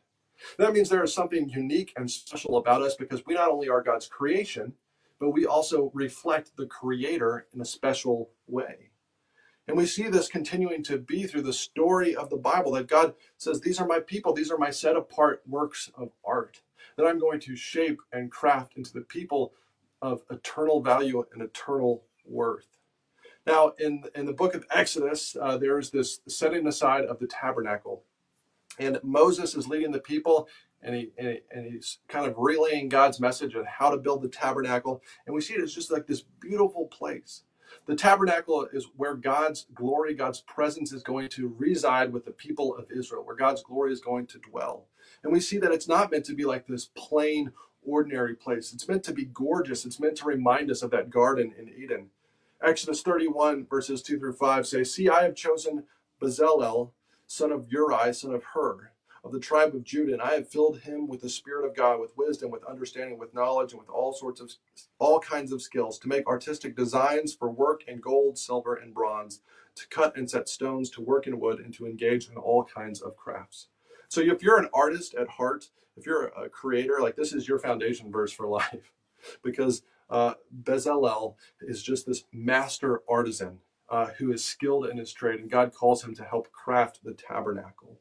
That 0.58 0.72
means 0.72 0.88
there 0.88 1.04
is 1.04 1.14
something 1.14 1.48
unique 1.48 1.92
and 1.96 2.10
special 2.10 2.56
about 2.56 2.82
us 2.82 2.96
because 2.96 3.24
we 3.24 3.34
not 3.34 3.50
only 3.50 3.68
are 3.68 3.82
God's 3.82 4.08
creation, 4.08 4.74
but 5.20 5.30
we 5.30 5.46
also 5.46 5.90
reflect 5.94 6.56
the 6.56 6.66
Creator 6.66 7.46
in 7.54 7.60
a 7.60 7.64
special 7.64 8.30
way. 8.48 8.90
And 9.72 9.78
we 9.78 9.86
see 9.86 10.06
this 10.08 10.28
continuing 10.28 10.82
to 10.82 10.98
be 10.98 11.26
through 11.26 11.44
the 11.44 11.52
story 11.54 12.14
of 12.14 12.28
the 12.28 12.36
Bible 12.36 12.72
that 12.72 12.88
God 12.88 13.14
says, 13.38 13.62
These 13.62 13.80
are 13.80 13.86
my 13.86 14.00
people, 14.00 14.34
these 14.34 14.50
are 14.50 14.58
my 14.58 14.68
set 14.68 14.96
apart 14.96 15.40
works 15.46 15.90
of 15.94 16.10
art 16.26 16.60
that 16.98 17.06
I'm 17.06 17.18
going 17.18 17.40
to 17.40 17.56
shape 17.56 17.98
and 18.12 18.30
craft 18.30 18.74
into 18.76 18.92
the 18.92 19.00
people 19.00 19.54
of 20.02 20.24
eternal 20.30 20.82
value 20.82 21.24
and 21.32 21.40
eternal 21.40 22.04
worth. 22.26 22.66
Now, 23.46 23.72
in 23.78 24.04
in 24.14 24.26
the 24.26 24.34
book 24.34 24.54
of 24.54 24.66
Exodus, 24.70 25.38
uh, 25.40 25.56
there's 25.56 25.88
this 25.88 26.20
setting 26.28 26.66
aside 26.66 27.06
of 27.06 27.18
the 27.18 27.26
tabernacle, 27.26 28.04
and 28.78 29.00
Moses 29.02 29.54
is 29.54 29.68
leading 29.68 29.92
the 29.92 30.00
people, 30.00 30.48
and 30.82 30.94
he, 30.94 31.12
and, 31.16 31.28
he, 31.28 31.40
and 31.50 31.72
he's 31.72 31.96
kind 32.08 32.26
of 32.26 32.34
relaying 32.36 32.90
God's 32.90 33.20
message 33.20 33.56
on 33.56 33.64
how 33.64 33.88
to 33.88 33.96
build 33.96 34.20
the 34.20 34.28
tabernacle, 34.28 35.00
and 35.24 35.34
we 35.34 35.40
see 35.40 35.54
it 35.54 35.62
as 35.62 35.72
just 35.74 35.90
like 35.90 36.06
this 36.06 36.24
beautiful 36.42 36.88
place. 36.88 37.44
The 37.86 37.96
tabernacle 37.96 38.68
is 38.72 38.88
where 38.96 39.14
God's 39.14 39.66
glory, 39.74 40.14
God's 40.14 40.40
presence 40.40 40.92
is 40.92 41.02
going 41.02 41.28
to 41.30 41.54
reside 41.58 42.12
with 42.12 42.24
the 42.24 42.30
people 42.30 42.76
of 42.76 42.90
Israel, 42.90 43.24
where 43.24 43.36
God's 43.36 43.62
glory 43.62 43.92
is 43.92 44.00
going 44.00 44.26
to 44.28 44.38
dwell. 44.38 44.86
And 45.22 45.32
we 45.32 45.40
see 45.40 45.58
that 45.58 45.72
it's 45.72 45.88
not 45.88 46.10
meant 46.10 46.24
to 46.26 46.34
be 46.34 46.44
like 46.44 46.66
this 46.66 46.86
plain, 46.96 47.52
ordinary 47.84 48.34
place. 48.34 48.72
It's 48.72 48.88
meant 48.88 49.04
to 49.04 49.12
be 49.12 49.24
gorgeous. 49.24 49.84
It's 49.84 50.00
meant 50.00 50.16
to 50.18 50.26
remind 50.26 50.70
us 50.70 50.82
of 50.82 50.90
that 50.92 51.10
garden 51.10 51.52
in 51.58 51.68
Eden. 51.68 52.10
Exodus 52.62 53.02
31, 53.02 53.66
verses 53.66 54.02
2 54.02 54.18
through 54.18 54.34
5 54.34 54.66
say, 54.66 54.84
See, 54.84 55.08
I 55.08 55.24
have 55.24 55.34
chosen 55.34 55.84
Bezalel, 56.20 56.90
son 57.26 57.50
of 57.50 57.66
Uri, 57.70 58.14
son 58.14 58.32
of 58.32 58.44
Hur, 58.54 58.92
of 59.24 59.32
the 59.32 59.38
tribe 59.38 59.74
of 59.74 59.84
Judah, 59.84 60.12
and 60.12 60.22
I 60.22 60.34
have 60.34 60.48
filled 60.48 60.80
him 60.80 61.06
with 61.06 61.20
the 61.20 61.28
Spirit 61.28 61.64
of 61.64 61.76
God, 61.76 62.00
with 62.00 62.16
wisdom, 62.16 62.50
with 62.50 62.64
understanding, 62.64 63.18
with 63.18 63.34
knowledge, 63.34 63.72
and 63.72 63.80
with 63.80 63.88
all 63.88 64.12
sorts 64.12 64.40
of 64.40 64.50
all 64.98 65.20
kinds 65.20 65.52
of 65.52 65.62
skills, 65.62 65.98
to 66.00 66.08
make 66.08 66.26
artistic 66.26 66.76
designs 66.76 67.32
for 67.32 67.50
work 67.50 67.84
in 67.86 68.00
gold, 68.00 68.36
silver, 68.36 68.74
and 68.74 68.92
bronze, 68.92 69.40
to 69.76 69.86
cut 69.88 70.16
and 70.16 70.28
set 70.28 70.48
stones, 70.48 70.90
to 70.90 71.00
work 71.00 71.26
in 71.26 71.38
wood, 71.38 71.60
and 71.60 71.72
to 71.74 71.86
engage 71.86 72.28
in 72.28 72.36
all 72.36 72.64
kinds 72.64 73.00
of 73.00 73.16
crafts. 73.16 73.68
So 74.08 74.20
if 74.20 74.42
you're 74.42 74.58
an 74.58 74.68
artist 74.74 75.14
at 75.14 75.28
heart, 75.28 75.70
if 75.96 76.04
you're 76.04 76.26
a 76.26 76.48
creator, 76.48 76.98
like 77.00 77.16
this 77.16 77.32
is 77.32 77.46
your 77.46 77.58
foundation 77.58 78.10
verse 78.10 78.32
for 78.32 78.46
life, 78.48 78.92
because 79.44 79.82
uh, 80.10 80.34
Bezalel 80.62 81.36
is 81.60 81.82
just 81.82 82.06
this 82.06 82.24
master 82.32 83.02
artisan 83.08 83.60
uh, 83.88 84.08
who 84.18 84.32
is 84.32 84.44
skilled 84.44 84.86
in 84.86 84.96
his 84.96 85.12
trade, 85.12 85.38
and 85.38 85.50
God 85.50 85.72
calls 85.72 86.02
him 86.02 86.14
to 86.16 86.24
help 86.24 86.50
craft 86.50 87.04
the 87.04 87.14
tabernacle 87.14 88.00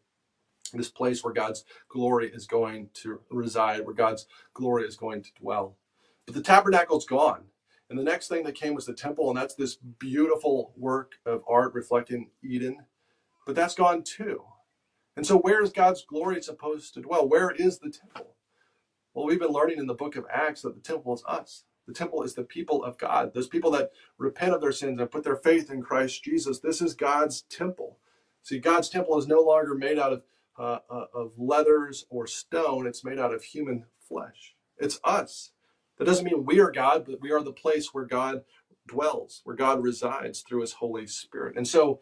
this 0.79 0.89
place 0.89 1.23
where 1.23 1.33
God's 1.33 1.65
glory 1.89 2.31
is 2.33 2.47
going 2.47 2.89
to 2.95 3.21
reside, 3.29 3.85
where 3.85 3.95
God's 3.95 4.27
glory 4.53 4.85
is 4.85 4.95
going 4.95 5.23
to 5.23 5.31
dwell. 5.39 5.77
But 6.25 6.35
the 6.35 6.41
tabernacle's 6.41 7.05
gone. 7.05 7.45
And 7.89 7.99
the 7.99 8.03
next 8.03 8.29
thing 8.29 8.43
that 8.43 8.55
came 8.55 8.73
was 8.73 8.85
the 8.85 8.93
temple, 8.93 9.29
and 9.29 9.37
that's 9.37 9.55
this 9.55 9.75
beautiful 9.75 10.73
work 10.77 11.15
of 11.25 11.43
art 11.47 11.73
reflecting 11.73 12.29
Eden. 12.41 12.85
But 13.45 13.55
that's 13.55 13.75
gone 13.75 14.03
too. 14.03 14.43
And 15.17 15.27
so, 15.27 15.37
where 15.37 15.61
is 15.61 15.71
God's 15.71 16.05
glory 16.05 16.41
supposed 16.41 16.93
to 16.93 17.01
dwell? 17.01 17.27
Where 17.27 17.51
is 17.51 17.79
the 17.79 17.89
temple? 17.89 18.35
Well, 19.13 19.25
we've 19.25 19.39
been 19.39 19.51
learning 19.51 19.77
in 19.77 19.87
the 19.87 19.93
book 19.93 20.15
of 20.15 20.25
Acts 20.31 20.61
that 20.61 20.73
the 20.73 20.81
temple 20.81 21.13
is 21.13 21.23
us. 21.27 21.65
The 21.85 21.93
temple 21.93 22.23
is 22.23 22.33
the 22.33 22.43
people 22.43 22.83
of 22.83 22.97
God, 22.97 23.33
those 23.33 23.49
people 23.49 23.71
that 23.71 23.91
repent 24.17 24.53
of 24.53 24.61
their 24.61 24.71
sins 24.71 24.99
and 24.99 25.11
put 25.11 25.23
their 25.23 25.35
faith 25.35 25.69
in 25.69 25.81
Christ 25.81 26.23
Jesus. 26.23 26.59
This 26.59 26.81
is 26.81 26.93
God's 26.93 27.41
temple. 27.49 27.97
See, 28.43 28.59
God's 28.59 28.87
temple 28.87 29.17
is 29.17 29.27
no 29.27 29.41
longer 29.41 29.75
made 29.75 29.99
out 29.99 30.13
of 30.13 30.23
uh, 30.57 30.79
uh, 30.89 31.05
of 31.13 31.31
leathers 31.37 32.05
or 32.09 32.27
stone. 32.27 32.87
It's 32.87 33.03
made 33.03 33.19
out 33.19 33.33
of 33.33 33.43
human 33.43 33.85
flesh. 34.07 34.55
It's 34.77 34.99
us. 35.03 35.51
That 35.97 36.05
doesn't 36.05 36.25
mean 36.25 36.45
we 36.45 36.59
are 36.59 36.71
God, 36.71 37.05
but 37.05 37.21
we 37.21 37.31
are 37.31 37.43
the 37.43 37.51
place 37.51 37.93
where 37.93 38.05
God 38.05 38.43
dwells, 38.87 39.41
where 39.43 39.55
God 39.55 39.83
resides 39.83 40.41
through 40.41 40.61
his 40.61 40.73
Holy 40.73 41.07
Spirit. 41.07 41.55
And 41.55 41.67
so 41.67 41.99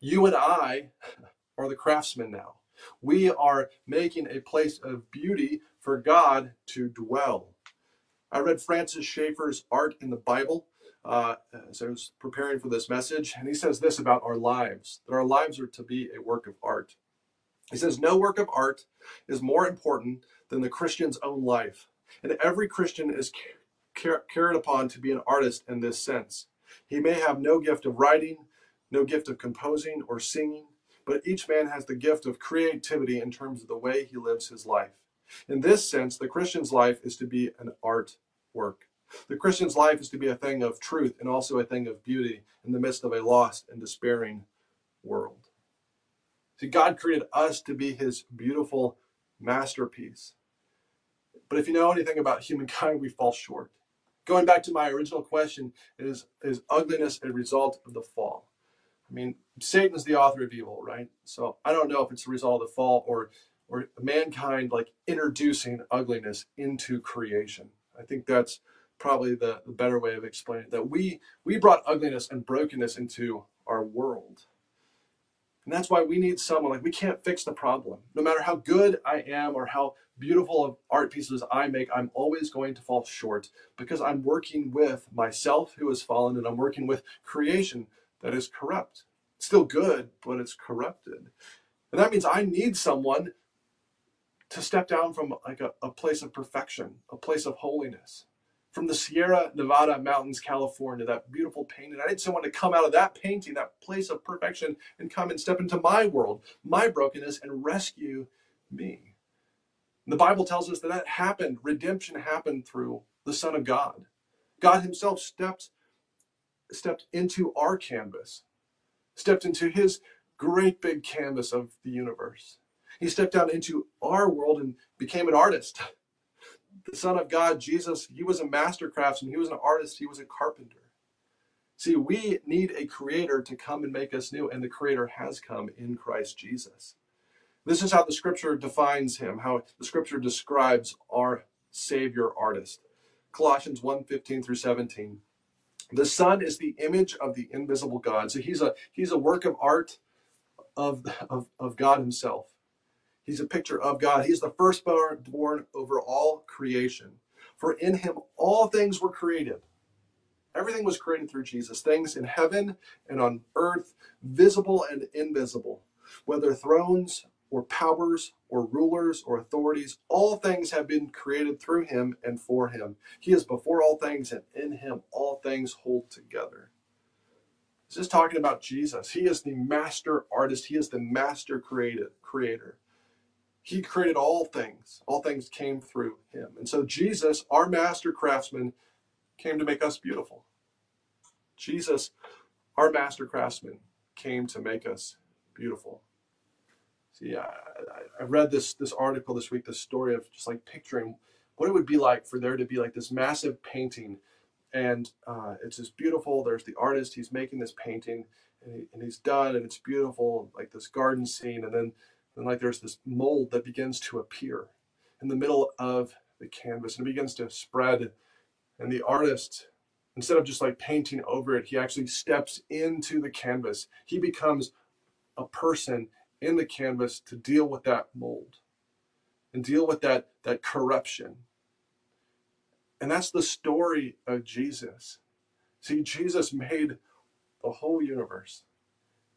you 0.00 0.26
and 0.26 0.34
I 0.34 0.90
are 1.58 1.68
the 1.68 1.76
craftsmen 1.76 2.30
now. 2.30 2.54
We 3.00 3.30
are 3.30 3.70
making 3.86 4.28
a 4.28 4.40
place 4.40 4.78
of 4.82 5.10
beauty 5.10 5.60
for 5.80 5.98
God 5.98 6.52
to 6.66 6.88
dwell. 6.88 7.54
I 8.32 8.40
read 8.40 8.60
Francis 8.60 9.04
Schaeffer's 9.04 9.64
Art 9.70 9.94
in 10.00 10.10
the 10.10 10.16
Bible 10.16 10.66
uh, 11.04 11.36
as 11.70 11.82
I 11.82 11.86
was 11.86 12.12
preparing 12.18 12.58
for 12.58 12.68
this 12.68 12.88
message, 12.88 13.34
and 13.38 13.46
he 13.46 13.54
says 13.54 13.80
this 13.80 13.98
about 13.98 14.22
our 14.24 14.36
lives 14.36 15.02
that 15.06 15.14
our 15.14 15.24
lives 15.24 15.60
are 15.60 15.66
to 15.66 15.82
be 15.82 16.08
a 16.16 16.22
work 16.22 16.46
of 16.46 16.54
art. 16.62 16.96
He 17.70 17.76
says, 17.76 17.98
No 17.98 18.16
work 18.16 18.38
of 18.38 18.48
art 18.54 18.84
is 19.28 19.42
more 19.42 19.66
important 19.66 20.24
than 20.48 20.60
the 20.60 20.68
Christian's 20.68 21.18
own 21.22 21.44
life. 21.44 21.88
And 22.22 22.32
every 22.42 22.68
Christian 22.68 23.10
is 23.10 23.32
carried 23.94 24.56
upon 24.56 24.88
to 24.88 25.00
be 25.00 25.12
an 25.12 25.22
artist 25.26 25.64
in 25.68 25.80
this 25.80 26.02
sense. 26.02 26.46
He 26.86 27.00
may 27.00 27.14
have 27.14 27.40
no 27.40 27.60
gift 27.60 27.86
of 27.86 27.98
writing, 27.98 28.46
no 28.90 29.04
gift 29.04 29.28
of 29.28 29.38
composing 29.38 30.02
or 30.08 30.20
singing, 30.20 30.66
but 31.06 31.26
each 31.26 31.48
man 31.48 31.66
has 31.66 31.86
the 31.86 31.94
gift 31.94 32.26
of 32.26 32.38
creativity 32.38 33.20
in 33.20 33.30
terms 33.30 33.62
of 33.62 33.68
the 33.68 33.76
way 33.76 34.04
he 34.04 34.16
lives 34.16 34.48
his 34.48 34.66
life. 34.66 34.92
In 35.48 35.60
this 35.60 35.88
sense, 35.88 36.18
the 36.18 36.28
Christian's 36.28 36.72
life 36.72 37.00
is 37.02 37.16
to 37.16 37.26
be 37.26 37.50
an 37.58 37.72
art 37.82 38.16
work. 38.52 38.88
The 39.28 39.36
Christian's 39.36 39.76
life 39.76 40.00
is 40.00 40.08
to 40.10 40.18
be 40.18 40.28
a 40.28 40.34
thing 40.34 40.62
of 40.62 40.80
truth 40.80 41.16
and 41.20 41.28
also 41.28 41.58
a 41.58 41.64
thing 41.64 41.86
of 41.86 42.04
beauty 42.04 42.42
in 42.64 42.72
the 42.72 42.80
midst 42.80 43.04
of 43.04 43.12
a 43.12 43.22
lost 43.22 43.68
and 43.70 43.80
despairing 43.80 44.44
world. 45.02 45.43
See, 46.58 46.68
God 46.68 46.98
created 46.98 47.26
us 47.32 47.60
to 47.62 47.74
be 47.74 47.94
his 47.94 48.24
beautiful 48.34 48.96
masterpiece. 49.40 50.34
But 51.48 51.58
if 51.58 51.66
you 51.68 51.74
know 51.74 51.92
anything 51.92 52.18
about 52.18 52.42
humankind, 52.42 53.00
we 53.00 53.08
fall 53.08 53.32
short. 53.32 53.70
Going 54.24 54.46
back 54.46 54.62
to 54.64 54.72
my 54.72 54.88
original 54.88 55.22
question, 55.22 55.72
is, 55.98 56.26
is 56.42 56.62
ugliness 56.70 57.20
a 57.22 57.30
result 57.30 57.80
of 57.86 57.92
the 57.92 58.02
fall? 58.02 58.48
I 59.10 59.14
mean, 59.14 59.34
Satan 59.60 59.96
is 59.96 60.04
the 60.04 60.16
author 60.16 60.44
of 60.44 60.52
evil, 60.52 60.82
right? 60.82 61.08
So 61.24 61.56
I 61.64 61.72
don't 61.72 61.90
know 61.90 62.02
if 62.02 62.10
it's 62.12 62.26
a 62.26 62.30
result 62.30 62.62
of 62.62 62.68
the 62.68 62.74
fall 62.74 63.04
or 63.06 63.30
or 63.68 63.88
mankind 64.00 64.70
like 64.72 64.92
introducing 65.06 65.80
ugliness 65.90 66.46
into 66.56 67.00
creation. 67.00 67.70
I 67.98 68.02
think 68.02 68.26
that's 68.26 68.60
probably 68.98 69.34
the, 69.34 69.62
the 69.66 69.72
better 69.72 69.98
way 69.98 70.14
of 70.14 70.24
explaining 70.24 70.66
it. 70.66 70.70
That 70.70 70.90
we 70.90 71.20
we 71.44 71.58
brought 71.58 71.82
ugliness 71.86 72.28
and 72.30 72.44
brokenness 72.44 72.96
into 72.98 73.44
our 73.66 73.84
world. 73.84 74.46
And 75.64 75.72
that's 75.72 75.88
why 75.88 76.02
we 76.02 76.18
need 76.18 76.38
someone 76.38 76.72
like 76.72 76.82
we 76.82 76.90
can't 76.90 77.24
fix 77.24 77.44
the 77.44 77.52
problem. 77.52 78.00
No 78.14 78.22
matter 78.22 78.42
how 78.42 78.56
good 78.56 79.00
I 79.04 79.24
am 79.26 79.54
or 79.54 79.66
how 79.66 79.94
beautiful 80.18 80.64
of 80.64 80.76
art 80.90 81.10
pieces 81.12 81.42
I 81.50 81.68
make, 81.68 81.88
I'm 81.94 82.10
always 82.14 82.50
going 82.50 82.74
to 82.74 82.82
fall 82.82 83.04
short 83.04 83.48
because 83.78 84.00
I'm 84.00 84.22
working 84.22 84.72
with 84.72 85.06
myself 85.12 85.74
who 85.78 85.88
has 85.88 86.02
fallen 86.02 86.36
and 86.36 86.46
I'm 86.46 86.56
working 86.56 86.86
with 86.86 87.02
creation 87.24 87.86
that 88.22 88.34
is 88.34 88.48
corrupt. 88.48 89.04
It's 89.36 89.46
still 89.46 89.64
good, 89.64 90.10
but 90.24 90.38
it's 90.38 90.54
corrupted. 90.54 91.30
And 91.92 92.00
that 92.00 92.10
means 92.10 92.24
I 92.24 92.42
need 92.42 92.76
someone 92.76 93.32
to 94.50 94.62
step 94.62 94.86
down 94.86 95.14
from 95.14 95.34
like 95.46 95.60
a, 95.60 95.72
a 95.82 95.90
place 95.90 96.22
of 96.22 96.32
perfection, 96.32 96.96
a 97.10 97.16
place 97.16 97.46
of 97.46 97.56
holiness 97.56 98.26
from 98.74 98.88
the 98.88 98.94
Sierra 98.94 99.52
Nevada 99.54 99.98
mountains, 99.98 100.40
California, 100.40 101.06
that 101.06 101.30
beautiful 101.30 101.64
painting. 101.64 102.00
I 102.04 102.08
need 102.08 102.20
someone 102.20 102.42
to 102.42 102.50
come 102.50 102.74
out 102.74 102.84
of 102.84 102.92
that 102.92 103.14
painting, 103.14 103.54
that 103.54 103.80
place 103.80 104.10
of 104.10 104.24
perfection, 104.24 104.76
and 104.98 105.10
come 105.10 105.30
and 105.30 105.40
step 105.40 105.60
into 105.60 105.80
my 105.80 106.06
world, 106.06 106.42
my 106.64 106.88
brokenness, 106.88 107.40
and 107.40 107.64
rescue 107.64 108.26
me. 108.70 109.14
And 110.04 110.12
the 110.12 110.16
Bible 110.16 110.44
tells 110.44 110.68
us 110.68 110.80
that 110.80 110.88
that 110.88 111.06
happened. 111.06 111.58
Redemption 111.62 112.16
happened 112.16 112.66
through 112.66 113.02
the 113.24 113.32
Son 113.32 113.54
of 113.54 113.62
God. 113.64 114.06
God 114.60 114.82
Himself 114.82 115.20
stepped, 115.20 115.70
stepped 116.72 117.06
into 117.12 117.54
our 117.54 117.76
canvas, 117.76 118.42
stepped 119.14 119.44
into 119.44 119.68
His 119.68 120.00
great 120.36 120.82
big 120.82 121.04
canvas 121.04 121.52
of 121.52 121.76
the 121.84 121.90
universe. 121.92 122.58
He 122.98 123.08
stepped 123.08 123.36
out 123.36 123.52
into 123.52 123.86
our 124.02 124.28
world 124.28 124.60
and 124.60 124.74
became 124.98 125.28
an 125.28 125.34
artist 125.34 125.80
the 126.90 126.96
Son 126.96 127.18
of 127.18 127.28
God, 127.28 127.60
Jesus, 127.60 128.08
he 128.12 128.22
was 128.22 128.40
a 128.40 128.46
master 128.46 128.90
craftsman, 128.90 129.30
he 129.30 129.36
was 129.36 129.48
an 129.48 129.58
artist, 129.62 129.98
he 129.98 130.06
was 130.06 130.18
a 130.18 130.24
carpenter. 130.24 130.78
See, 131.76 131.96
we 131.96 132.38
need 132.46 132.72
a 132.76 132.86
creator 132.86 133.42
to 133.42 133.56
come 133.56 133.84
and 133.84 133.92
make 133.92 134.14
us 134.14 134.32
new, 134.32 134.48
and 134.48 134.62
the 134.62 134.68
creator 134.68 135.06
has 135.06 135.40
come 135.40 135.68
in 135.76 135.96
Christ 135.96 136.38
Jesus. 136.38 136.94
This 137.66 137.82
is 137.82 137.92
how 137.92 138.04
the 138.04 138.12
scripture 138.12 138.56
defines 138.56 139.16
him, 139.16 139.38
how 139.38 139.62
the 139.78 139.84
scripture 139.84 140.18
describes 140.18 140.94
our 141.10 141.44
Savior 141.70 142.30
artist. 142.38 142.80
Colossians 143.32 143.82
1 143.82 144.04
15 144.04 144.42
through 144.42 144.54
17. 144.54 145.18
The 145.92 146.06
Son 146.06 146.42
is 146.42 146.58
the 146.58 146.74
image 146.78 147.16
of 147.16 147.34
the 147.34 147.48
invisible 147.52 147.98
God. 147.98 148.30
So 148.30 148.40
he's 148.40 148.62
a 148.62 148.74
he's 148.92 149.12
a 149.12 149.18
work 149.18 149.44
of 149.44 149.56
art 149.60 149.98
of, 150.76 151.04
of, 151.30 151.46
of 151.58 151.76
God 151.76 152.00
Himself. 152.00 152.53
He's 153.24 153.40
a 153.40 153.46
picture 153.46 153.80
of 153.80 154.00
God. 154.00 154.26
He's 154.26 154.40
the 154.40 154.50
firstborn 154.56 155.24
born 155.28 155.66
over 155.74 156.00
all 156.00 156.44
creation. 156.46 157.12
For 157.56 157.72
in 157.72 157.98
him 157.98 158.18
all 158.36 158.68
things 158.68 159.00
were 159.00 159.10
created. 159.10 159.60
Everything 160.54 160.84
was 160.84 160.98
created 160.98 161.30
through 161.30 161.44
Jesus, 161.44 161.80
things 161.80 162.16
in 162.16 162.24
heaven 162.24 162.76
and 163.08 163.20
on 163.20 163.40
earth, 163.56 163.94
visible 164.22 164.84
and 164.88 165.08
invisible, 165.12 165.82
whether 166.26 166.54
thrones 166.54 167.26
or 167.50 167.62
powers 167.64 168.32
or 168.48 168.66
rulers 168.66 169.22
or 169.26 169.38
authorities, 169.38 169.98
all 170.08 170.36
things 170.36 170.70
have 170.70 170.86
been 170.86 171.08
created 171.08 171.60
through 171.60 171.86
him 171.86 172.16
and 172.22 172.40
for 172.40 172.68
him. 172.68 172.96
He 173.20 173.32
is 173.32 173.44
before 173.44 173.82
all 173.82 173.96
things, 173.96 174.32
and 174.32 174.42
in 174.54 174.72
him 174.72 175.02
all 175.12 175.40
things 175.42 175.76
hold 175.82 176.10
together. 176.10 176.70
This 177.88 177.98
is 177.98 178.08
talking 178.08 178.38
about 178.38 178.60
Jesus. 178.60 179.10
He 179.10 179.20
is 179.20 179.42
the 179.42 179.54
master 179.54 180.24
artist, 180.36 180.66
he 180.66 180.76
is 180.76 180.88
the 180.88 180.98
master 180.98 181.60
created 181.60 182.08
creator. 182.22 182.78
He 183.64 183.82
created 183.82 184.16
all 184.16 184.46
things. 184.46 185.02
All 185.08 185.22
things 185.22 185.50
came 185.50 185.80
through 185.82 186.18
him. 186.32 186.50
And 186.58 186.68
so 186.68 186.84
Jesus, 186.84 187.46
our 187.50 187.68
master 187.68 188.12
craftsman, 188.12 188.74
came 189.38 189.58
to 189.58 189.66
make 189.66 189.84
us 189.84 189.98
beautiful. 189.98 190.46
Jesus 191.56 192.10
our 192.76 192.90
master 192.90 193.26
craftsman 193.26 193.80
came 194.16 194.46
to 194.48 194.60
make 194.60 194.86
us 194.86 195.16
beautiful. 195.54 196.02
See, 197.12 197.36
I, 197.36 197.46
I 198.20 198.24
read 198.24 198.50
this 198.50 198.74
this 198.74 198.92
article 198.92 199.34
this 199.34 199.50
week, 199.50 199.66
this 199.66 199.80
story 199.80 200.14
of 200.14 200.30
just 200.32 200.48
like 200.48 200.64
picturing 200.64 201.16
what 201.56 201.68
it 201.68 201.72
would 201.72 201.86
be 201.86 201.98
like 201.98 202.26
for 202.26 202.40
there 202.40 202.56
to 202.56 202.64
be 202.64 202.78
like 202.78 202.94
this 202.94 203.12
massive 203.12 203.62
painting, 203.62 204.18
and 204.72 205.10
uh, 205.26 205.54
it's 205.64 205.76
just 205.76 205.96
beautiful. 205.96 206.42
There's 206.42 206.64
the 206.64 206.74
artist; 206.80 207.14
he's 207.14 207.32
making 207.32 207.60
this 207.60 207.74
painting, 207.82 208.26
and, 208.64 208.74
he, 208.74 208.82
and 208.92 209.02
he's 209.02 209.18
done, 209.18 209.54
and 209.54 209.64
it's 209.64 209.78
beautiful, 209.78 210.50
like 210.56 210.72
this 210.72 210.88
garden 210.88 211.26
scene, 211.26 211.64
and 211.64 211.74
then 211.74 211.92
then 212.36 212.44
like 212.44 212.60
there's 212.60 212.80
this 212.80 212.98
mold 213.04 213.50
that 213.50 213.64
begins 213.64 214.00
to 214.00 214.18
appear 214.18 214.66
in 215.22 215.28
the 215.28 215.36
middle 215.36 215.70
of 215.78 216.14
the 216.40 216.48
canvas, 216.48 216.98
and 216.98 217.06
it 217.06 217.10
begins 217.10 217.34
to 217.34 217.48
spread, 217.48 218.10
and 218.78 218.90
the 218.90 219.02
artist 219.02 219.68
instead 220.16 220.36
of 220.36 220.44
just 220.44 220.62
like 220.62 220.78
painting 220.78 221.22
over 221.26 221.56
it, 221.56 221.66
he 221.66 221.78
actually 221.78 222.06
steps 222.06 222.60
into 222.70 223.20
the 223.20 223.30
canvas. 223.30 223.88
He 224.06 224.18
becomes 224.18 224.72
a 225.36 225.44
person 225.44 226.08
in 226.40 226.56
the 226.56 226.66
canvas 226.66 227.20
to 227.20 227.36
deal 227.36 227.66
with 227.66 227.84
that 227.84 228.08
mold 228.14 228.56
and 229.52 229.64
deal 229.64 229.86
with 229.86 230.00
that, 230.02 230.28
that 230.44 230.62
corruption. 230.62 231.36
And 233.00 233.10
that's 233.10 233.30
the 233.30 233.42
story 233.42 234.16
of 234.26 234.44
Jesus. 234.44 235.18
See, 235.80 236.02
Jesus 236.02 236.52
made 236.52 236.96
the 237.62 237.70
whole 237.70 238.02
universe. 238.02 238.62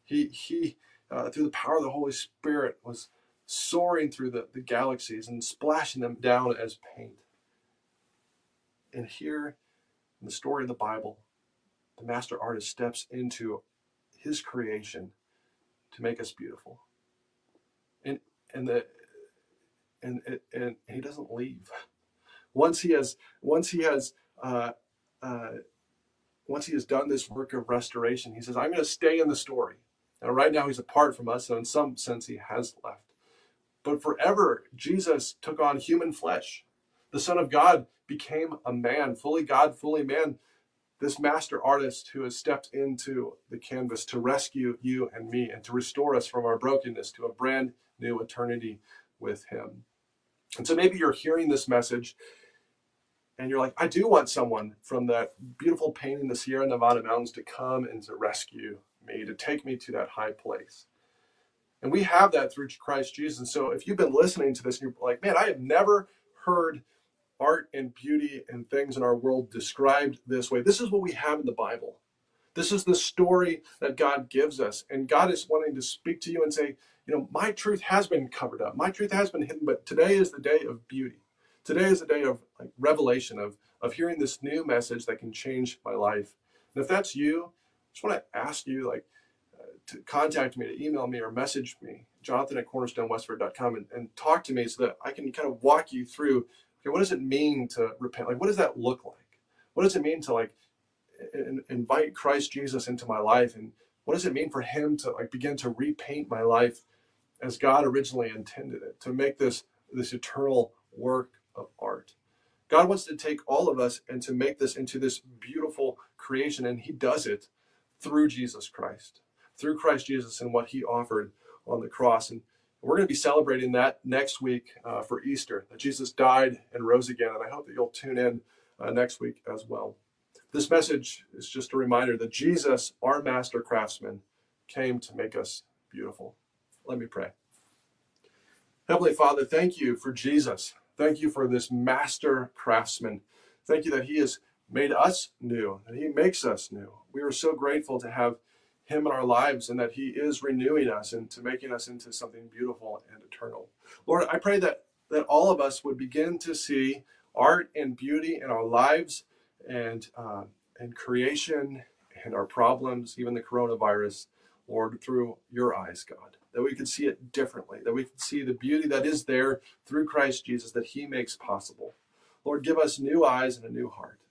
He, 0.03 0.27
he 0.27 0.77
uh, 1.11 1.29
through 1.29 1.43
the 1.43 1.49
power 1.49 1.77
of 1.77 1.83
the 1.83 1.91
Holy 1.91 2.11
Spirit, 2.11 2.77
was 2.83 3.09
soaring 3.45 4.11
through 4.11 4.31
the, 4.31 4.47
the 4.53 4.61
galaxies 4.61 5.27
and 5.27 5.43
splashing 5.43 6.01
them 6.01 6.17
down 6.19 6.55
as 6.57 6.79
paint. 6.95 7.13
And 8.93 9.07
here 9.07 9.55
in 10.21 10.25
the 10.25 10.31
story 10.31 10.63
of 10.63 10.67
the 10.67 10.73
Bible, 10.73 11.19
the 11.97 12.05
master 12.05 12.39
artist 12.41 12.69
steps 12.69 13.07
into 13.09 13.61
his 14.17 14.41
creation 14.41 15.11
to 15.93 16.01
make 16.01 16.19
us 16.19 16.31
beautiful. 16.31 16.79
And 18.03 18.19
and 18.53 18.67
the 18.67 18.85
and 20.03 20.21
and, 20.53 20.75
he 20.87 21.01
doesn't 21.01 21.33
leave. 21.33 21.69
Once 22.53 22.81
he 22.81 22.91
has 22.91 23.17
once 23.41 23.69
he 23.69 23.83
has 23.83 24.13
uh, 24.41 24.71
uh, 25.21 25.49
once 26.47 26.65
he 26.65 26.73
has 26.73 26.85
done 26.85 27.07
this 27.07 27.29
work 27.29 27.53
of 27.53 27.69
restoration, 27.69 28.33
he 28.33 28.41
says, 28.41 28.57
"I'm 28.57 28.71
going 28.71 28.77
to 28.77 28.85
stay 28.85 29.19
in 29.19 29.27
the 29.27 29.35
story." 29.35 29.75
Now, 30.21 30.29
right 30.29 30.51
now, 30.51 30.67
he's 30.67 30.79
apart 30.79 31.15
from 31.15 31.29
us, 31.29 31.47
so 31.47 31.57
in 31.57 31.65
some 31.65 31.95
sense, 31.97 32.27
he 32.27 32.39
has 32.49 32.75
left. 32.83 33.13
But 33.83 34.01
forever, 34.01 34.63
Jesus 34.75 35.35
took 35.41 35.59
on 35.59 35.77
human 35.77 36.11
flesh. 36.11 36.65
The 37.11 37.19
Son 37.19 37.37
of 37.37 37.49
God 37.49 37.87
became 38.07 38.55
a 38.65 38.73
man, 38.73 39.15
fully 39.15 39.43
God, 39.43 39.75
fully 39.75 40.03
man. 40.03 40.39
This 40.99 41.19
master 41.19 41.63
artist 41.63 42.09
who 42.13 42.23
has 42.23 42.35
stepped 42.35 42.69
into 42.73 43.33
the 43.51 43.59
canvas 43.59 44.03
to 44.05 44.19
rescue 44.19 44.77
you 44.81 45.09
and 45.13 45.29
me 45.29 45.49
and 45.53 45.63
to 45.65 45.71
restore 45.71 46.15
us 46.15 46.25
from 46.25 46.45
our 46.45 46.57
brokenness 46.57 47.11
to 47.13 47.25
a 47.25 47.33
brand 47.33 47.73
new 47.99 48.19
eternity 48.19 48.79
with 49.19 49.45
Him. 49.51 49.83
And 50.57 50.65
so 50.65 50.75
maybe 50.75 50.97
you're 50.97 51.11
hearing 51.11 51.49
this 51.49 51.67
message 51.67 52.15
and 53.37 53.49
you're 53.49 53.59
like, 53.59 53.73
I 53.77 53.87
do 53.87 54.07
want 54.07 54.29
someone 54.29 54.75
from 54.81 55.05
that 55.07 55.33
beautiful 55.59 55.91
painting, 55.91 56.27
the 56.27 56.35
Sierra 56.35 56.65
Nevada 56.65 57.03
mountains, 57.03 57.31
to 57.33 57.43
come 57.43 57.83
and 57.83 58.01
to 58.03 58.15
rescue 58.15 58.79
me, 59.07 59.25
to 59.25 59.33
take 59.33 59.65
me 59.65 59.75
to 59.77 59.91
that 59.93 60.09
high 60.09 60.31
place. 60.31 60.85
And 61.81 61.91
we 61.91 62.03
have 62.03 62.31
that 62.31 62.53
through 62.53 62.69
Christ 62.79 63.15
Jesus. 63.15 63.39
And 63.39 63.47
so 63.47 63.71
if 63.71 63.87
you've 63.87 63.97
been 63.97 64.13
listening 64.13 64.53
to 64.53 64.63
this 64.63 64.81
and 64.81 64.91
you're 64.91 65.07
like, 65.07 65.21
man, 65.21 65.35
I 65.37 65.47
have 65.47 65.59
never 65.59 66.09
heard 66.45 66.83
art 67.39 67.69
and 67.73 67.93
beauty 67.93 68.43
and 68.49 68.69
things 68.69 68.97
in 68.97 69.03
our 69.03 69.15
world 69.15 69.51
described 69.51 70.19
this 70.25 70.49
way. 70.49 70.61
This 70.61 70.81
is 70.81 70.89
what 70.89 71.01
we 71.01 71.11
have 71.11 71.39
in 71.39 71.45
the 71.45 71.51
Bible. 71.51 71.97
This 72.55 72.71
is 72.71 72.83
the 72.83 72.95
story 72.95 73.61
that 73.79 73.97
God 73.97 74.29
gives 74.29 74.59
us. 74.59 74.85
And 74.89 75.07
God 75.07 75.31
is 75.31 75.47
wanting 75.47 75.75
to 75.75 75.81
speak 75.81 76.19
to 76.21 76.31
you 76.31 76.41
and 76.41 76.51
say, 76.51 76.75
you 77.05 77.13
know, 77.13 77.29
my 77.31 77.51
truth 77.51 77.81
has 77.81 78.07
been 78.07 78.27
covered 78.27 78.61
up. 78.61 78.75
My 78.75 78.89
truth 78.89 79.11
has 79.11 79.29
been 79.29 79.43
hidden, 79.43 79.61
but 79.63 79.85
today 79.85 80.15
is 80.15 80.31
the 80.31 80.41
day 80.41 80.61
of 80.67 80.87
beauty. 80.87 81.21
Today 81.63 81.85
is 81.85 81.99
the 81.99 82.07
day 82.07 82.23
of 82.23 82.41
like 82.59 82.69
revelation 82.79 83.37
of 83.39 83.57
of 83.81 83.93
hearing 83.93 84.19
this 84.19 84.41
new 84.41 84.65
message 84.65 85.05
that 85.05 85.19
can 85.19 85.31
change 85.31 85.79
my 85.85 85.93
life. 85.93 86.35
And 86.73 86.83
if 86.83 86.87
that's 86.87 87.15
you, 87.15 87.51
just 87.97 88.03
want 88.03 88.21
to 88.31 88.37
ask 88.37 88.67
you 88.67 88.87
like 88.87 89.05
uh, 89.59 89.65
to 89.87 89.97
contact 90.01 90.55
me, 90.55 90.67
to 90.67 90.85
email 90.85 91.07
me 91.07 91.19
or 91.19 91.31
message 91.31 91.77
me, 91.81 92.05
Jonathan 92.21 92.59
at 92.59 92.67
cornerstonewestford.com 92.67 93.75
and, 93.75 93.85
and 93.91 94.15
talk 94.15 94.43
to 94.43 94.53
me 94.53 94.67
so 94.67 94.85
that 94.85 94.97
I 95.03 95.11
can 95.11 95.31
kind 95.31 95.49
of 95.49 95.63
walk 95.63 95.91
you 95.91 96.05
through 96.05 96.45
okay, 96.79 96.91
what 96.91 96.99
does 96.99 97.11
it 97.11 97.21
mean 97.21 97.67
to 97.69 97.93
repent? 97.99 98.27
Like, 98.27 98.39
what 98.39 98.47
does 98.47 98.57
that 98.57 98.77
look 98.77 99.03
like? 99.03 99.39
What 99.73 99.81
does 99.81 99.95
it 99.95 100.03
mean 100.03 100.21
to 100.21 100.33
like 100.33 100.53
in, 101.33 101.61
invite 101.69 102.13
Christ 102.13 102.51
Jesus 102.51 102.87
into 102.87 103.07
my 103.07 103.17
life? 103.17 103.55
And 103.55 103.71
what 104.05 104.13
does 104.13 104.27
it 104.27 104.33
mean 104.33 104.51
for 104.51 104.61
him 104.61 104.95
to 104.97 105.11
like 105.11 105.31
begin 105.31 105.57
to 105.57 105.71
repaint 105.71 106.29
my 106.29 106.41
life 106.41 106.81
as 107.41 107.57
God 107.57 107.83
originally 107.83 108.29
intended 108.29 108.83
it, 108.83 108.99
to 109.01 109.11
make 109.11 109.39
this 109.39 109.63
this 109.91 110.13
eternal 110.13 110.73
work 110.95 111.31
of 111.55 111.69
art? 111.79 112.13
God 112.69 112.89
wants 112.89 113.05
to 113.05 113.15
take 113.15 113.39
all 113.47 113.69
of 113.69 113.79
us 113.79 114.01
and 114.07 114.21
to 114.21 114.33
make 114.33 114.59
this 114.59 114.75
into 114.75 114.99
this 114.99 115.17
beautiful 115.19 115.97
creation, 116.15 116.67
and 116.67 116.81
He 116.81 116.91
does 116.91 117.25
it 117.25 117.47
through 117.99 118.27
Jesus 118.27 118.69
Christ, 118.69 119.21
through 119.57 119.77
Christ 119.77 120.05
Jesus 120.07 120.41
and 120.41 120.53
what 120.53 120.69
He 120.69 120.83
offered 120.83 121.31
on 121.65 121.81
the 121.81 121.87
cross. 121.87 122.29
And 122.29 122.41
we're 122.81 122.97
going 122.97 123.07
to 123.07 123.11
be 123.11 123.15
celebrating 123.15 123.71
that 123.73 123.99
next 124.05 124.41
week 124.41 124.69
uh, 124.85 125.01
for 125.01 125.23
Easter, 125.23 125.65
that 125.69 125.79
Jesus 125.79 126.11
died 126.11 126.59
and 126.73 126.87
rose 126.87 127.09
again. 127.09 127.29
And 127.29 127.43
I 127.45 127.53
hope 127.53 127.67
that 127.67 127.73
you'll 127.73 127.87
tune 127.87 128.17
in 128.17 128.41
uh, 128.79 128.91
next 128.91 129.19
week 129.19 129.41
as 129.51 129.65
well. 129.67 129.95
This 130.53 130.69
message 130.69 131.25
is 131.33 131.49
just 131.49 131.73
a 131.73 131.77
reminder 131.77 132.15
that 132.17 132.31
Jesus, 132.31 132.93
our 133.03 133.21
master 133.21 133.61
craftsman, 133.61 134.21
came 134.67 134.99
to 134.99 135.15
make 135.15 135.35
us 135.35 135.63
beautiful. 135.91 136.35
Let 136.85 136.99
me 136.99 137.05
pray. 137.05 137.31
Heavenly 138.87 139.13
Father, 139.13 139.43
thank 139.43 139.79
you 139.79 139.97
for 139.97 140.13
Jesus. 140.13 140.73
Thank 140.95 141.21
you 141.21 141.29
for 141.29 141.47
this 141.47 141.69
master 141.69 142.51
craftsman. 142.55 143.21
Thank 143.65 143.83
you 143.83 143.91
that 143.91 144.05
he 144.05 144.19
has 144.19 144.39
made 144.69 144.91
us 144.91 145.29
new, 145.41 145.81
that 145.87 145.95
he 145.95 146.07
makes 146.07 146.45
us 146.45 146.71
new. 146.71 146.91
We 147.13 147.21
are 147.21 147.31
so 147.31 147.53
grateful 147.53 147.99
to 147.99 148.11
have 148.11 148.35
him 148.85 149.05
in 149.05 149.11
our 149.11 149.25
lives 149.25 149.69
and 149.69 149.79
that 149.79 149.93
he 149.93 150.07
is 150.07 150.43
renewing 150.43 150.89
us 150.89 151.13
and 151.13 151.29
to 151.31 151.41
making 151.41 151.73
us 151.73 151.87
into 151.87 152.11
something 152.13 152.47
beautiful 152.47 153.03
and 153.11 153.21
eternal. 153.23 153.67
Lord, 154.05 154.27
I 154.31 154.39
pray 154.39 154.59
that 154.59 154.83
that 155.09 155.25
all 155.25 155.49
of 155.49 155.61
us 155.61 155.83
would 155.83 155.97
begin 155.97 156.37
to 156.39 156.53
see 156.53 157.03
art 157.33 157.69
and 157.75 157.95
beauty 157.95 158.39
in 158.41 158.49
our 158.49 158.65
lives 158.65 159.23
and 159.69 160.07
uh, 160.17 160.43
and 160.79 160.95
creation 160.95 161.83
and 162.23 162.33
our 162.33 162.45
problems, 162.45 163.15
even 163.17 163.33
the 163.33 163.41
coronavirus, 163.41 164.27
Lord, 164.67 164.99
through 165.01 165.37
your 165.51 165.75
eyes, 165.75 166.03
God. 166.03 166.37
That 166.53 166.63
we 166.63 166.75
could 166.75 166.87
see 166.87 167.05
it 167.05 167.31
differently, 167.31 167.79
that 167.83 167.93
we 167.93 168.05
could 168.05 168.19
see 168.19 168.41
the 168.41 168.53
beauty 168.53 168.87
that 168.87 169.05
is 169.05 169.25
there 169.25 169.61
through 169.85 170.05
Christ 170.05 170.45
Jesus 170.45 170.71
that 170.71 170.87
he 170.87 171.05
makes 171.05 171.35
possible. 171.35 171.93
Lord, 172.43 172.63
give 172.63 172.77
us 172.77 172.99
new 172.99 173.25
eyes 173.25 173.57
and 173.57 173.65
a 173.65 173.71
new 173.71 173.89
heart. 173.89 174.19